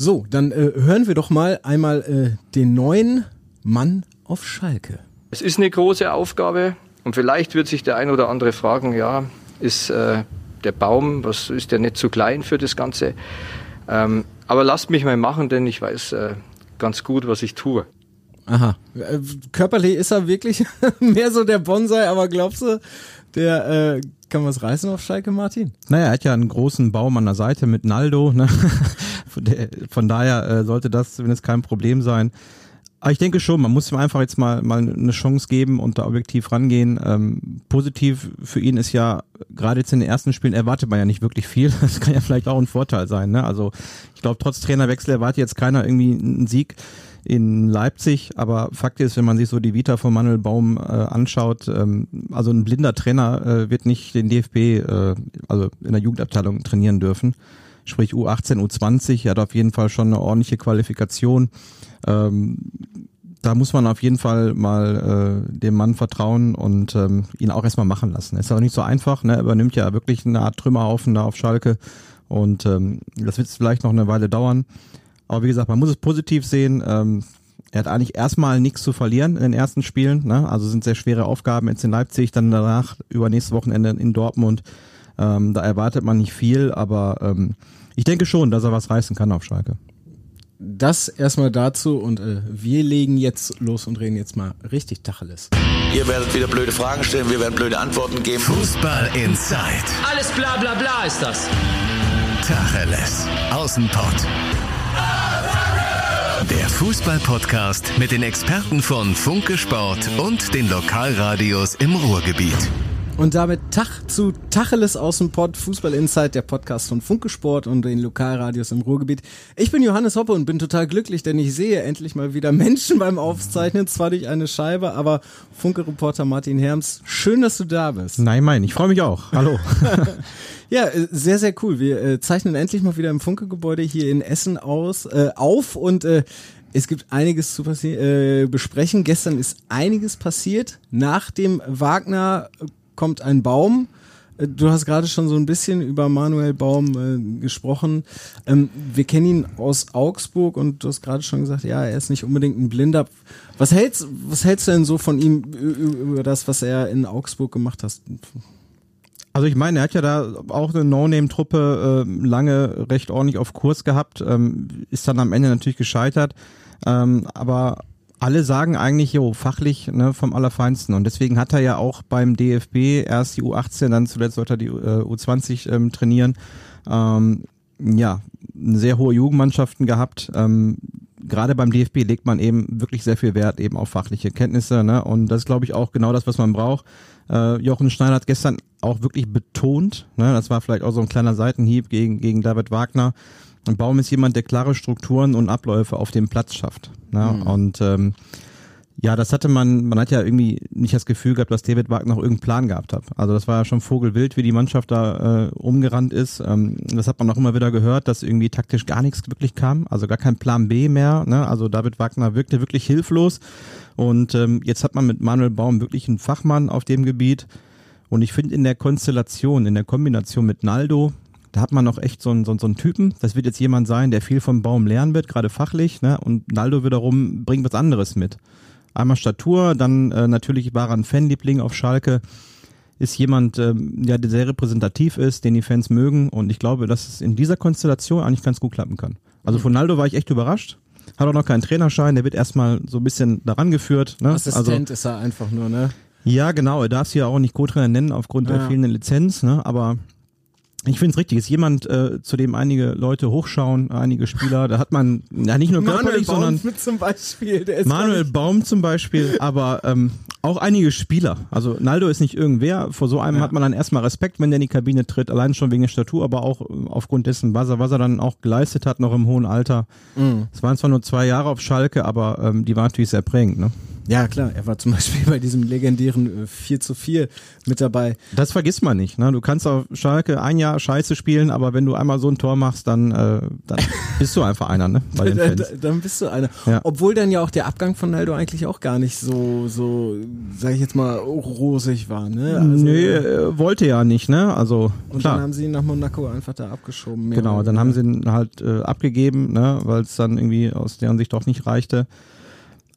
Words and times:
So, 0.00 0.24
dann 0.30 0.52
äh, 0.52 0.70
hören 0.76 1.08
wir 1.08 1.14
doch 1.16 1.28
mal 1.28 1.58
einmal 1.64 2.02
äh, 2.02 2.54
den 2.54 2.72
neuen 2.72 3.24
Mann 3.64 4.04
auf 4.22 4.46
Schalke. 4.46 5.00
Es 5.32 5.42
ist 5.42 5.58
eine 5.58 5.68
große 5.68 6.12
Aufgabe 6.12 6.76
und 7.02 7.16
vielleicht 7.16 7.56
wird 7.56 7.66
sich 7.66 7.82
der 7.82 7.96
ein 7.96 8.08
oder 8.08 8.28
andere 8.28 8.52
fragen, 8.52 8.94
ja, 8.94 9.24
ist 9.58 9.90
äh, 9.90 10.22
der 10.62 10.70
Baum, 10.72 11.24
was 11.24 11.50
ist 11.50 11.72
der 11.72 11.80
nicht 11.80 11.96
zu 11.96 12.10
klein 12.10 12.44
für 12.44 12.58
das 12.58 12.76
Ganze? 12.76 13.14
Ähm, 13.88 14.24
aber 14.46 14.62
lasst 14.62 14.88
mich 14.88 15.04
mal 15.04 15.16
machen, 15.16 15.48
denn 15.48 15.66
ich 15.66 15.82
weiß 15.82 16.12
äh, 16.12 16.34
ganz 16.78 17.02
gut, 17.02 17.26
was 17.26 17.42
ich 17.42 17.56
tue. 17.56 17.84
Aha. 18.46 18.76
Äh, 18.94 19.18
körperlich 19.50 19.96
ist 19.96 20.12
er 20.12 20.28
wirklich 20.28 20.64
mehr 21.00 21.32
so 21.32 21.42
der 21.42 21.58
Bonsai, 21.58 22.06
aber 22.06 22.28
glaubst 22.28 22.62
du, 22.62 22.80
der 23.34 23.96
äh, 23.96 24.00
kann 24.28 24.44
was 24.44 24.62
reißen 24.62 24.90
auf 24.90 25.00
Schalke, 25.00 25.30
Martin? 25.30 25.72
Naja, 25.88 26.06
er 26.06 26.12
hat 26.12 26.24
ja 26.24 26.34
einen 26.34 26.48
großen 26.48 26.92
Baum 26.92 27.16
an 27.16 27.24
der 27.24 27.34
Seite 27.34 27.66
mit 27.66 27.84
Naldo. 27.84 28.32
Ne? 28.32 28.48
Von 29.90 30.08
daher 30.08 30.48
äh, 30.48 30.64
sollte 30.64 30.90
das 30.90 31.16
zumindest 31.16 31.42
kein 31.42 31.62
Problem 31.62 32.02
sein. 32.02 32.32
Aber 33.00 33.12
ich 33.12 33.18
denke 33.18 33.38
schon, 33.38 33.60
man 33.60 33.70
muss 33.70 33.92
ihm 33.92 33.98
einfach 33.98 34.20
jetzt 34.20 34.38
mal, 34.38 34.60
mal 34.62 34.78
eine 34.78 35.12
Chance 35.12 35.46
geben 35.48 35.78
und 35.78 35.98
da 35.98 36.06
objektiv 36.06 36.50
rangehen. 36.50 36.98
Ähm, 37.04 37.60
positiv 37.68 38.30
für 38.42 38.58
ihn 38.58 38.76
ist 38.76 38.92
ja, 38.92 39.22
gerade 39.54 39.80
jetzt 39.80 39.92
in 39.92 40.00
den 40.00 40.08
ersten 40.08 40.32
Spielen 40.32 40.52
erwartet 40.52 40.90
man 40.90 40.98
ja 40.98 41.04
nicht 41.04 41.22
wirklich 41.22 41.46
viel. 41.46 41.72
Das 41.80 42.00
kann 42.00 42.14
ja 42.14 42.20
vielleicht 42.20 42.48
auch 42.48 42.58
ein 42.58 42.66
Vorteil 42.66 43.06
sein. 43.06 43.30
Ne? 43.30 43.44
Also 43.44 43.70
ich 44.16 44.22
glaube, 44.22 44.38
trotz 44.38 44.60
Trainerwechsel 44.60 45.12
erwartet 45.12 45.38
jetzt 45.38 45.54
keiner 45.54 45.84
irgendwie 45.84 46.12
einen 46.12 46.48
Sieg 46.48 46.74
in 47.28 47.68
Leipzig, 47.68 48.30
aber 48.36 48.70
Fakt 48.72 49.00
ist, 49.00 49.18
wenn 49.18 49.24
man 49.26 49.36
sich 49.36 49.50
so 49.50 49.60
die 49.60 49.74
Vita 49.74 49.98
von 49.98 50.14
Manuel 50.14 50.38
Baum 50.38 50.78
äh, 50.78 50.80
anschaut, 50.80 51.68
ähm, 51.68 52.08
also 52.32 52.50
ein 52.50 52.64
blinder 52.64 52.94
Trainer 52.94 53.46
äh, 53.46 53.70
wird 53.70 53.84
nicht 53.84 54.14
den 54.14 54.30
DFB, 54.30 54.56
äh, 54.56 55.14
also 55.46 55.68
in 55.84 55.92
der 55.92 56.00
Jugendabteilung 56.00 56.62
trainieren 56.62 57.00
dürfen. 57.00 57.34
Sprich 57.84 58.14
U18, 58.14 58.56
U20, 58.66 59.26
er 59.26 59.32
hat 59.32 59.38
auf 59.38 59.54
jeden 59.54 59.72
Fall 59.72 59.90
schon 59.90 60.08
eine 60.08 60.20
ordentliche 60.20 60.56
Qualifikation. 60.56 61.50
Ähm, 62.06 62.56
da 63.42 63.54
muss 63.54 63.74
man 63.74 63.86
auf 63.86 64.02
jeden 64.02 64.18
Fall 64.18 64.54
mal 64.54 65.44
äh, 65.46 65.52
dem 65.52 65.74
Mann 65.74 65.94
vertrauen 65.94 66.54
und 66.54 66.94
ähm, 66.94 67.24
ihn 67.38 67.50
auch 67.50 67.64
erstmal 67.64 67.86
machen 67.86 68.12
lassen. 68.12 68.38
Ist 68.38 68.50
auch 68.52 68.60
nicht 68.60 68.74
so 68.74 68.80
einfach, 68.80 69.22
ne? 69.22 69.34
Er 69.34 69.40
übernimmt 69.40 69.76
ja 69.76 69.92
wirklich 69.92 70.24
eine 70.24 70.40
Art 70.40 70.56
Trümmerhaufen 70.56 71.12
da 71.12 71.24
auf 71.24 71.36
Schalke 71.36 71.76
und 72.28 72.64
ähm, 72.64 73.00
das 73.16 73.36
wird 73.36 73.48
vielleicht 73.48 73.84
noch 73.84 73.90
eine 73.90 74.06
Weile 74.06 74.30
dauern. 74.30 74.64
Aber 75.28 75.42
wie 75.42 75.48
gesagt, 75.48 75.68
man 75.68 75.78
muss 75.78 75.90
es 75.90 75.96
positiv 75.96 76.44
sehen. 76.44 76.82
Ähm, 76.84 77.22
er 77.70 77.80
hat 77.80 77.88
eigentlich 77.88 78.16
erstmal 78.16 78.60
nichts 78.60 78.82
zu 78.82 78.92
verlieren 78.92 79.36
in 79.36 79.42
den 79.42 79.52
ersten 79.52 79.82
Spielen. 79.82 80.26
Ne? 80.26 80.48
Also 80.48 80.68
sind 80.68 80.84
sehr 80.84 80.94
schwere 80.94 81.26
Aufgaben 81.26 81.68
jetzt 81.68 81.84
in 81.84 81.90
Leipzig, 81.90 82.30
dann 82.32 82.50
danach 82.50 82.96
über 83.08 83.28
nächstes 83.28 83.52
Wochenende 83.52 83.90
in 83.90 84.12
Dortmund. 84.12 84.62
Ähm, 85.18 85.52
da 85.52 85.62
erwartet 85.62 86.04
man 86.04 86.18
nicht 86.18 86.32
viel, 86.32 86.72
aber 86.72 87.18
ähm, 87.20 87.54
ich 87.96 88.04
denke 88.04 88.24
schon, 88.24 88.50
dass 88.50 88.64
er 88.64 88.72
was 88.72 88.88
reißen 88.88 89.14
kann 89.16 89.32
auf 89.32 89.44
Schalke. 89.44 89.76
Das 90.60 91.08
erstmal 91.08 91.52
dazu 91.52 91.98
und 91.98 92.18
äh, 92.18 92.42
wir 92.48 92.82
legen 92.82 93.16
jetzt 93.16 93.60
los 93.60 93.86
und 93.86 94.00
reden 94.00 94.16
jetzt 94.16 94.36
mal 94.36 94.54
richtig 94.72 95.02
Tacheles. 95.02 95.50
Ihr 95.94 96.08
werdet 96.08 96.34
wieder 96.34 96.48
blöde 96.48 96.72
Fragen 96.72 97.04
stellen, 97.04 97.30
wir 97.30 97.38
werden 97.38 97.54
blöde 97.54 97.78
Antworten 97.78 98.22
geben. 98.22 98.42
Fußball 98.42 99.10
Inside. 99.14 99.58
Alles 100.10 100.32
bla 100.32 100.56
bla 100.56 100.74
bla 100.74 101.04
ist 101.04 101.22
das. 101.22 101.48
Tacheles. 102.44 103.26
Außenpott. 103.52 104.26
Der 106.50 106.66
Fußball-Podcast 106.66 107.98
mit 107.98 108.10
den 108.10 108.22
Experten 108.22 108.80
von 108.80 109.14
Funke 109.14 109.58
Sport 109.58 110.08
und 110.18 110.54
den 110.54 110.70
Lokalradios 110.70 111.74
im 111.74 111.94
Ruhrgebiet. 111.94 112.56
Und 113.18 113.34
damit 113.34 113.60
Tag 113.70 114.08
zu 114.10 114.32
Tacheles 114.48 114.96
aus 114.96 115.18
dem 115.18 115.30
Pod, 115.30 115.58
Fußball 115.58 115.92
Insight, 115.92 116.34
der 116.34 116.40
Podcast 116.40 116.88
von 116.88 117.02
Funke 117.02 117.28
Sport 117.28 117.66
und 117.66 117.82
den 117.82 117.98
Lokalradios 117.98 118.72
im 118.72 118.80
Ruhrgebiet. 118.80 119.20
Ich 119.56 119.70
bin 119.70 119.82
Johannes 119.82 120.16
Hoppe 120.16 120.32
und 120.32 120.46
bin 120.46 120.58
total 120.58 120.86
glücklich, 120.86 121.22
denn 121.22 121.38
ich 121.38 121.54
sehe 121.54 121.82
endlich 121.82 122.14
mal 122.14 122.32
wieder 122.32 122.50
Menschen 122.52 122.98
beim 122.98 123.18
Aufzeichnen, 123.18 123.86
zwar 123.86 124.08
durch 124.08 124.26
eine 124.26 124.46
Scheibe, 124.46 124.94
aber 124.94 125.20
Funke-Reporter 125.52 126.24
Martin 126.24 126.58
Herms, 126.58 127.02
schön, 127.04 127.42
dass 127.42 127.58
du 127.58 127.64
da 127.64 127.90
bist. 127.90 128.20
Nein, 128.20 128.42
mein, 128.42 128.64
ich 128.64 128.72
freue 128.72 128.88
mich 128.88 129.02
auch. 129.02 129.32
Hallo. 129.32 129.58
ja, 130.70 130.86
äh, 130.86 131.08
sehr, 131.10 131.38
sehr 131.38 131.54
cool. 131.62 131.78
Wir 131.78 132.02
äh, 132.02 132.20
zeichnen 132.20 132.54
endlich 132.54 132.82
mal 132.82 132.96
wieder 132.96 133.10
im 133.10 133.20
Funke-Gebäude 133.20 133.82
hier 133.82 134.10
in 134.10 134.20
Essen 134.20 134.58
aus, 134.58 135.06
äh, 135.06 135.30
auf 135.34 135.76
und 135.76 136.04
äh, 136.04 136.24
es 136.72 136.86
gibt 136.86 137.06
einiges 137.10 137.54
zu 137.54 137.62
äh, 137.62 138.46
besprechen. 138.46 139.04
Gestern 139.04 139.38
ist 139.38 139.58
einiges 139.68 140.16
passiert. 140.16 140.78
Nach 140.90 141.30
dem 141.30 141.62
Wagner 141.66 142.50
kommt 142.94 143.22
ein 143.22 143.42
Baum. 143.42 143.88
Äh, 144.36 144.48
du 144.48 144.70
hast 144.70 144.84
gerade 144.84 145.06
schon 145.06 145.28
so 145.28 145.36
ein 145.36 145.46
bisschen 145.46 145.80
über 145.80 146.08
Manuel 146.08 146.52
Baum 146.52 147.38
äh, 147.38 147.40
gesprochen. 147.40 148.04
Ähm, 148.46 148.68
wir 148.94 149.04
kennen 149.04 149.26
ihn 149.26 149.46
aus 149.56 149.86
Augsburg 149.94 150.56
und 150.56 150.84
du 150.84 150.88
hast 150.88 151.00
gerade 151.00 151.22
schon 151.22 151.40
gesagt, 151.40 151.64
ja, 151.64 151.84
er 151.84 151.96
ist 151.96 152.10
nicht 152.10 152.24
unbedingt 152.24 152.58
ein 152.58 152.68
Blinder. 152.68 153.06
Was 153.56 153.72
hältst, 153.72 154.06
was 154.26 154.44
hältst 154.44 154.68
du 154.68 154.72
denn 154.72 154.84
so 154.84 154.98
von 154.98 155.18
ihm 155.18 155.44
über 155.44 156.22
das, 156.22 156.46
was 156.46 156.62
er 156.62 156.88
in 156.88 157.06
Augsburg 157.06 157.50
gemacht 157.52 157.82
hat? 157.82 157.92
Also 159.38 159.46
ich 159.46 159.54
meine, 159.54 159.78
er 159.78 159.82
hat 159.84 159.94
ja 159.94 160.00
da 160.00 160.32
auch 160.48 160.74
eine 160.74 160.82
No-Name-Truppe 160.82 162.04
äh, 162.04 162.26
lange 162.26 162.86
recht 162.90 163.08
ordentlich 163.08 163.38
auf 163.38 163.52
Kurs 163.52 163.84
gehabt, 163.84 164.20
ähm, 164.20 164.66
ist 164.90 165.06
dann 165.06 165.20
am 165.20 165.32
Ende 165.32 165.48
natürlich 165.48 165.76
gescheitert. 165.76 166.34
Ähm, 166.84 167.28
aber 167.34 167.84
alle 168.18 168.42
sagen 168.42 168.76
eigentlich, 168.76 169.12
jo, 169.12 169.34
fachlich 169.34 169.92
ne, 169.92 170.12
vom 170.12 170.34
Allerfeinsten. 170.34 170.92
Und 170.92 171.04
deswegen 171.04 171.38
hat 171.38 171.52
er 171.52 171.60
ja 171.60 171.76
auch 171.76 172.02
beim 172.02 172.34
DFB 172.34 173.06
erst 173.06 173.36
die 173.36 173.44
U18, 173.44 173.90
dann 173.90 174.08
zuletzt 174.08 174.34
sollte 174.34 174.54
er 174.54 174.56
die 174.56 174.66
äh, 174.66 175.02
U20 175.04 175.70
ähm, 175.70 175.92
trainieren. 175.92 176.34
Ähm, 176.90 177.44
ja, 177.78 178.22
sehr 178.56 178.98
hohe 178.98 179.14
Jugendmannschaften 179.14 179.86
gehabt. 179.86 180.32
Ähm, 180.34 180.78
Gerade 181.20 181.54
beim 181.54 181.70
DFB 181.70 181.98
legt 181.98 182.26
man 182.26 182.40
eben 182.40 182.66
wirklich 182.80 183.04
sehr 183.04 183.16
viel 183.16 183.36
Wert 183.36 183.60
eben 183.60 183.76
auf 183.76 183.88
fachliche 183.88 184.32
Kenntnisse. 184.32 184.82
Ne? 184.82 185.04
Und 185.04 185.28
das 185.28 185.42
ist, 185.42 185.46
glaube 185.46 185.64
ich, 185.64 185.74
auch 185.74 185.92
genau 185.92 186.12
das, 186.12 186.26
was 186.26 186.38
man 186.38 186.52
braucht. 186.52 186.86
Äh, 187.30 187.60
Jochen 187.60 187.90
Schneider 187.90 188.14
hat 188.14 188.26
gestern 188.26 188.58
auch 188.80 189.02
wirklich 189.02 189.30
betont, 189.30 190.06
ne? 190.16 190.32
das 190.32 190.50
war 190.50 190.60
vielleicht 190.60 190.82
auch 190.82 190.92
so 190.92 191.00
ein 191.00 191.08
kleiner 191.08 191.34
Seitenhieb 191.34 191.88
gegen, 191.88 192.20
gegen 192.20 192.42
David 192.42 192.70
Wagner, 192.70 193.12
ein 193.66 193.76
Baum 193.76 193.98
ist 193.98 194.10
jemand, 194.10 194.36
der 194.36 194.42
klare 194.42 194.74
Strukturen 194.74 195.34
und 195.34 195.48
Abläufe 195.48 195.96
auf 195.96 196.10
dem 196.10 196.28
Platz 196.28 196.54
schafft. 196.54 196.90
Ne? 197.10 197.38
Mhm. 197.40 197.42
Und 197.42 197.80
ähm, 197.80 198.14
ja, 199.00 199.14
das 199.14 199.32
hatte 199.32 199.46
man, 199.48 199.84
man 199.84 200.00
hat 200.00 200.10
ja 200.10 200.22
irgendwie 200.22 200.60
nicht 200.70 200.92
das 200.92 201.06
Gefühl 201.06 201.34
gehabt, 201.34 201.52
dass 201.52 201.62
David 201.62 201.88
Wagner 201.88 202.14
noch 202.14 202.22
irgendeinen 202.22 202.40
Plan 202.40 202.68
gehabt 202.68 202.92
hat. 202.92 203.04
Also 203.16 203.32
das 203.32 203.46
war 203.46 203.58
ja 203.58 203.64
schon 203.64 203.80
vogelwild, 203.80 204.36
wie 204.36 204.42
die 204.42 204.50
Mannschaft 204.50 204.90
da 204.90 205.46
äh, 205.46 205.50
umgerannt 205.50 206.12
ist. 206.12 206.40
Ähm, 206.44 206.76
das 206.82 207.06
hat 207.06 207.18
man 207.20 207.30
auch 207.30 207.36
immer 207.36 207.54
wieder 207.54 207.70
gehört, 207.70 208.08
dass 208.08 208.24
irgendwie 208.24 208.50
taktisch 208.50 208.86
gar 208.86 209.02
nichts 209.02 209.22
wirklich 209.28 209.54
kam, 209.54 209.86
also 209.88 210.08
gar 210.08 210.18
kein 210.18 210.36
Plan 210.36 210.66
B 210.66 210.88
mehr. 210.88 211.24
Ne? 211.28 211.46
Also 211.46 211.68
David 211.68 212.00
Wagner 212.00 212.34
wirkte 212.34 212.58
wirklich 212.60 212.86
hilflos. 212.86 213.38
Und 213.98 214.36
ähm, 214.36 214.60
jetzt 214.62 214.84
hat 214.84 214.94
man 214.94 215.06
mit 215.08 215.20
Manuel 215.20 215.50
Baum 215.50 215.80
wirklich 215.80 216.06
einen 216.06 216.20
Fachmann 216.20 216.70
auf 216.70 216.84
dem 216.84 217.04
Gebiet. 217.04 217.48
Und 218.08 218.22
ich 218.22 218.32
finde 218.32 218.54
in 218.54 218.62
der 218.62 218.76
Konstellation, 218.76 219.66
in 219.66 219.74
der 219.74 219.82
Kombination 219.82 220.46
mit 220.46 220.62
Naldo, 220.62 221.12
da 221.50 221.60
hat 221.60 221.72
man 221.72 221.84
noch 221.84 221.98
echt 221.98 222.22
so 222.22 222.30
einen, 222.30 222.44
so, 222.44 222.56
so 222.56 222.68
einen 222.68 222.76
Typen. 222.76 223.12
Das 223.20 223.34
wird 223.34 223.44
jetzt 223.44 223.58
jemand 223.58 223.88
sein, 223.88 224.12
der 224.12 224.22
viel 224.22 224.40
vom 224.40 224.62
Baum 224.62 224.86
lernen 224.86 225.14
wird, 225.14 225.26
gerade 225.26 225.48
fachlich. 225.48 226.00
Ne? 226.00 226.16
Und 226.16 226.52
Naldo 226.52 226.84
wiederum 226.84 227.44
bringt 227.44 227.64
was 227.64 227.74
anderes 227.74 228.14
mit. 228.14 228.36
Einmal 228.94 229.16
Statur, 229.16 229.74
dann 229.74 230.12
äh, 230.12 230.28
natürlich 230.28 230.72
war 230.74 230.90
er 230.90 230.94
ein 230.94 231.02
Fanliebling 231.02 231.60
auf 231.60 231.74
Schalke. 231.74 232.20
Ist 233.00 233.18
jemand, 233.18 233.58
ähm, 233.58 234.04
ja, 234.06 234.16
der 234.16 234.30
sehr 234.30 234.46
repräsentativ 234.46 235.18
ist, 235.18 235.44
den 235.44 235.54
die 235.54 235.62
Fans 235.62 235.90
mögen. 235.90 236.28
Und 236.28 236.50
ich 236.50 236.60
glaube, 236.60 236.86
dass 236.86 237.08
es 237.08 237.20
in 237.20 237.34
dieser 237.34 237.56
Konstellation 237.56 238.22
eigentlich 238.22 238.44
ganz 238.44 238.60
gut 238.60 238.70
klappen 238.70 238.96
kann. 238.96 239.16
Also 239.42 239.58
von 239.58 239.72
Naldo 239.72 239.98
war 239.98 240.06
ich 240.06 240.14
echt 240.14 240.30
überrascht. 240.30 240.78
Hat 241.16 241.28
auch 241.28 241.32
noch 241.32 241.44
keinen 241.44 241.62
Trainerschein, 241.62 242.14
der 242.14 242.24
wird 242.24 242.34
erstmal 242.34 242.80
so 242.88 242.98
ein 242.98 243.04
bisschen 243.04 243.42
daran 243.44 243.70
geführt. 243.70 244.16
Ne? 244.20 244.30
Assistent 244.30 244.68
also, 244.68 244.92
ist 244.92 245.04
er 245.04 245.18
einfach 245.18 245.50
nur, 245.50 245.68
ne? 245.68 245.90
Ja, 246.24 246.52
genau. 246.52 246.82
Er 246.82 246.88
darf 246.88 247.08
sie 247.08 247.18
ja 247.20 247.26
auch 247.26 247.38
nicht 247.38 247.54
Co-Trainer 247.54 247.88
nennen 247.88 248.12
aufgrund 248.12 248.50
ja. 248.50 248.58
der 248.58 248.66
fehlenden 248.66 248.90
Lizenz, 248.90 249.42
ne? 249.42 249.64
Aber 249.64 249.96
ich 250.86 250.98
finde 250.98 251.12
es 251.12 251.18
richtig. 251.18 251.38
Ist 251.38 251.48
jemand, 251.48 251.86
äh, 251.86 252.22
zu 252.22 252.36
dem 252.36 252.54
einige 252.54 252.92
Leute 252.92 253.30
hochschauen, 253.30 253.90
einige 253.90 254.26
Spieler. 254.26 254.68
Da 254.68 254.78
hat 254.78 254.92
man 254.92 255.24
ja 255.30 255.58
nicht 255.58 255.72
nur 255.72 255.82
Manuel 255.82 256.24
Baum 256.24 256.42
sondern 256.42 256.76
zum 256.76 256.98
Beispiel. 256.98 257.64
Der 257.64 257.78
ist 257.78 257.86
Manuel 257.86 258.24
Baum 258.24 258.64
zum 258.64 258.80
Beispiel, 258.80 259.36
aber 259.40 259.80
ähm, 259.84 260.12
auch 260.40 260.56
einige 260.56 260.92
Spieler. 260.92 261.36
Also 261.50 261.76
Naldo 261.80 262.06
ist 262.06 262.20
nicht 262.20 262.34
irgendwer. 262.34 262.92
Vor 262.92 263.08
so 263.08 263.18
einem 263.18 263.38
ja. 263.38 263.42
hat 263.42 263.52
man 263.52 263.62
dann 263.62 263.72
erstmal 263.72 264.04
Respekt, 264.04 264.38
wenn 264.38 264.50
der 264.50 264.56
in 264.58 264.62
die 264.62 264.68
Kabine 264.68 265.04
tritt. 265.04 265.30
Allein 265.30 265.52
schon 265.52 265.72
wegen 265.72 265.82
der 265.82 265.88
Statur, 265.88 266.22
aber 266.22 266.42
auch 266.42 266.60
äh, 266.60 266.64
aufgrund 266.88 267.26
dessen, 267.26 267.54
was 267.54 267.68
er, 267.68 267.80
was 267.80 267.90
er 267.90 267.98
dann 267.98 268.20
auch 268.20 268.40
geleistet 268.40 268.86
hat, 268.86 269.00
noch 269.00 269.12
im 269.12 269.26
hohen 269.26 269.46
Alter. 269.46 269.86
Mhm. 270.14 270.46
Es 270.52 270.62
waren 270.62 270.76
zwar 270.76 270.90
nur 270.90 271.02
zwei 271.02 271.26
Jahre 271.26 271.48
auf 271.48 271.60
Schalke, 271.60 272.04
aber 272.04 272.38
ähm, 272.40 272.64
die 272.64 272.76
waren 272.76 272.84
natürlich 272.84 273.10
sehr 273.10 273.22
prägend. 273.22 273.58
Ne? 273.58 273.72
Ja, 274.08 274.26
klar, 274.26 274.50
er 274.54 274.66
war 274.66 274.78
zum 274.78 274.92
Beispiel 274.98 275.20
bei 275.26 275.38
diesem 275.38 275.62
legendären 275.62 276.44
äh, 276.44 276.46
4 276.46 276.80
zu 276.80 276.94
4 276.94 277.28
mit 277.66 277.80
dabei. 277.80 278.16
Das 278.34 278.52
vergisst 278.52 278.82
man 278.82 278.96
nicht. 278.96 279.18
Ne? 279.18 279.30
Du 279.32 279.40
kannst 279.42 279.66
auf 279.66 279.84
Schalke 279.92 280.40
ein 280.40 280.56
Jahr 280.56 280.80
Scheiße 280.80 281.14
spielen, 281.14 281.50
aber 281.50 281.74
wenn 281.74 281.84
du 281.84 281.94
einmal 281.94 282.18
so 282.18 282.30
ein 282.30 282.38
Tor 282.38 282.56
machst, 282.56 282.86
dann, 282.86 283.10
äh, 283.12 283.40
dann 283.66 283.78
bist 284.18 284.34
du 284.34 284.42
einfach 284.42 284.70
einer, 284.70 284.88
ne? 284.88 285.02
Bei 285.14 285.26
den 285.26 285.36
Fans. 285.36 285.56
da- 285.70 285.76
Dann 285.80 286.00
bist 286.00 286.20
du 286.22 286.28
einer. 286.32 286.48
Ja. 286.64 286.80
Obwohl 286.84 287.14
dann 287.14 287.30
ja 287.30 287.42
auch 287.42 287.50
der 287.50 287.66
Abgang 287.66 287.94
von 287.94 288.10
Naldo 288.10 288.32
eigentlich 288.32 288.64
auch 288.64 288.80
gar 288.80 288.98
nicht 288.98 289.18
so, 289.18 289.68
so, 289.68 290.16
sag 290.58 290.72
ich 290.72 290.80
jetzt 290.80 290.96
mal, 290.96 291.16
rosig 291.16 292.08
war, 292.08 292.30
ne? 292.30 292.56
Also, 292.58 292.84
nee, 292.84 293.06
äh, 293.08 293.58
wollte 293.58 293.86
ja 293.86 294.04
nicht, 294.04 294.30
ne? 294.30 294.54
Also 294.56 294.90
Und 295.10 295.16
dann 295.16 295.20
klar. 295.20 295.40
haben 295.42 295.52
sie 295.52 295.66
ihn 295.66 295.72
nach 295.72 295.82
Monaco 295.82 296.26
einfach 296.28 296.54
da 296.54 296.70
abgeschoben. 296.70 297.30
Genau, 297.30 297.62
dann 297.62 297.78
haben 297.78 297.92
sie 297.92 298.00
ihn 298.00 298.32
halt 298.32 298.62
äh, 298.62 298.80
abgegeben, 298.80 299.52
ne, 299.52 299.80
weil 299.82 300.00
es 300.00 300.16
dann 300.16 300.38
irgendwie 300.38 300.72
aus 300.72 300.96
deren 300.96 301.18
Sicht 301.18 301.32
doch 301.34 301.44
nicht 301.44 301.66
reichte. 301.66 302.06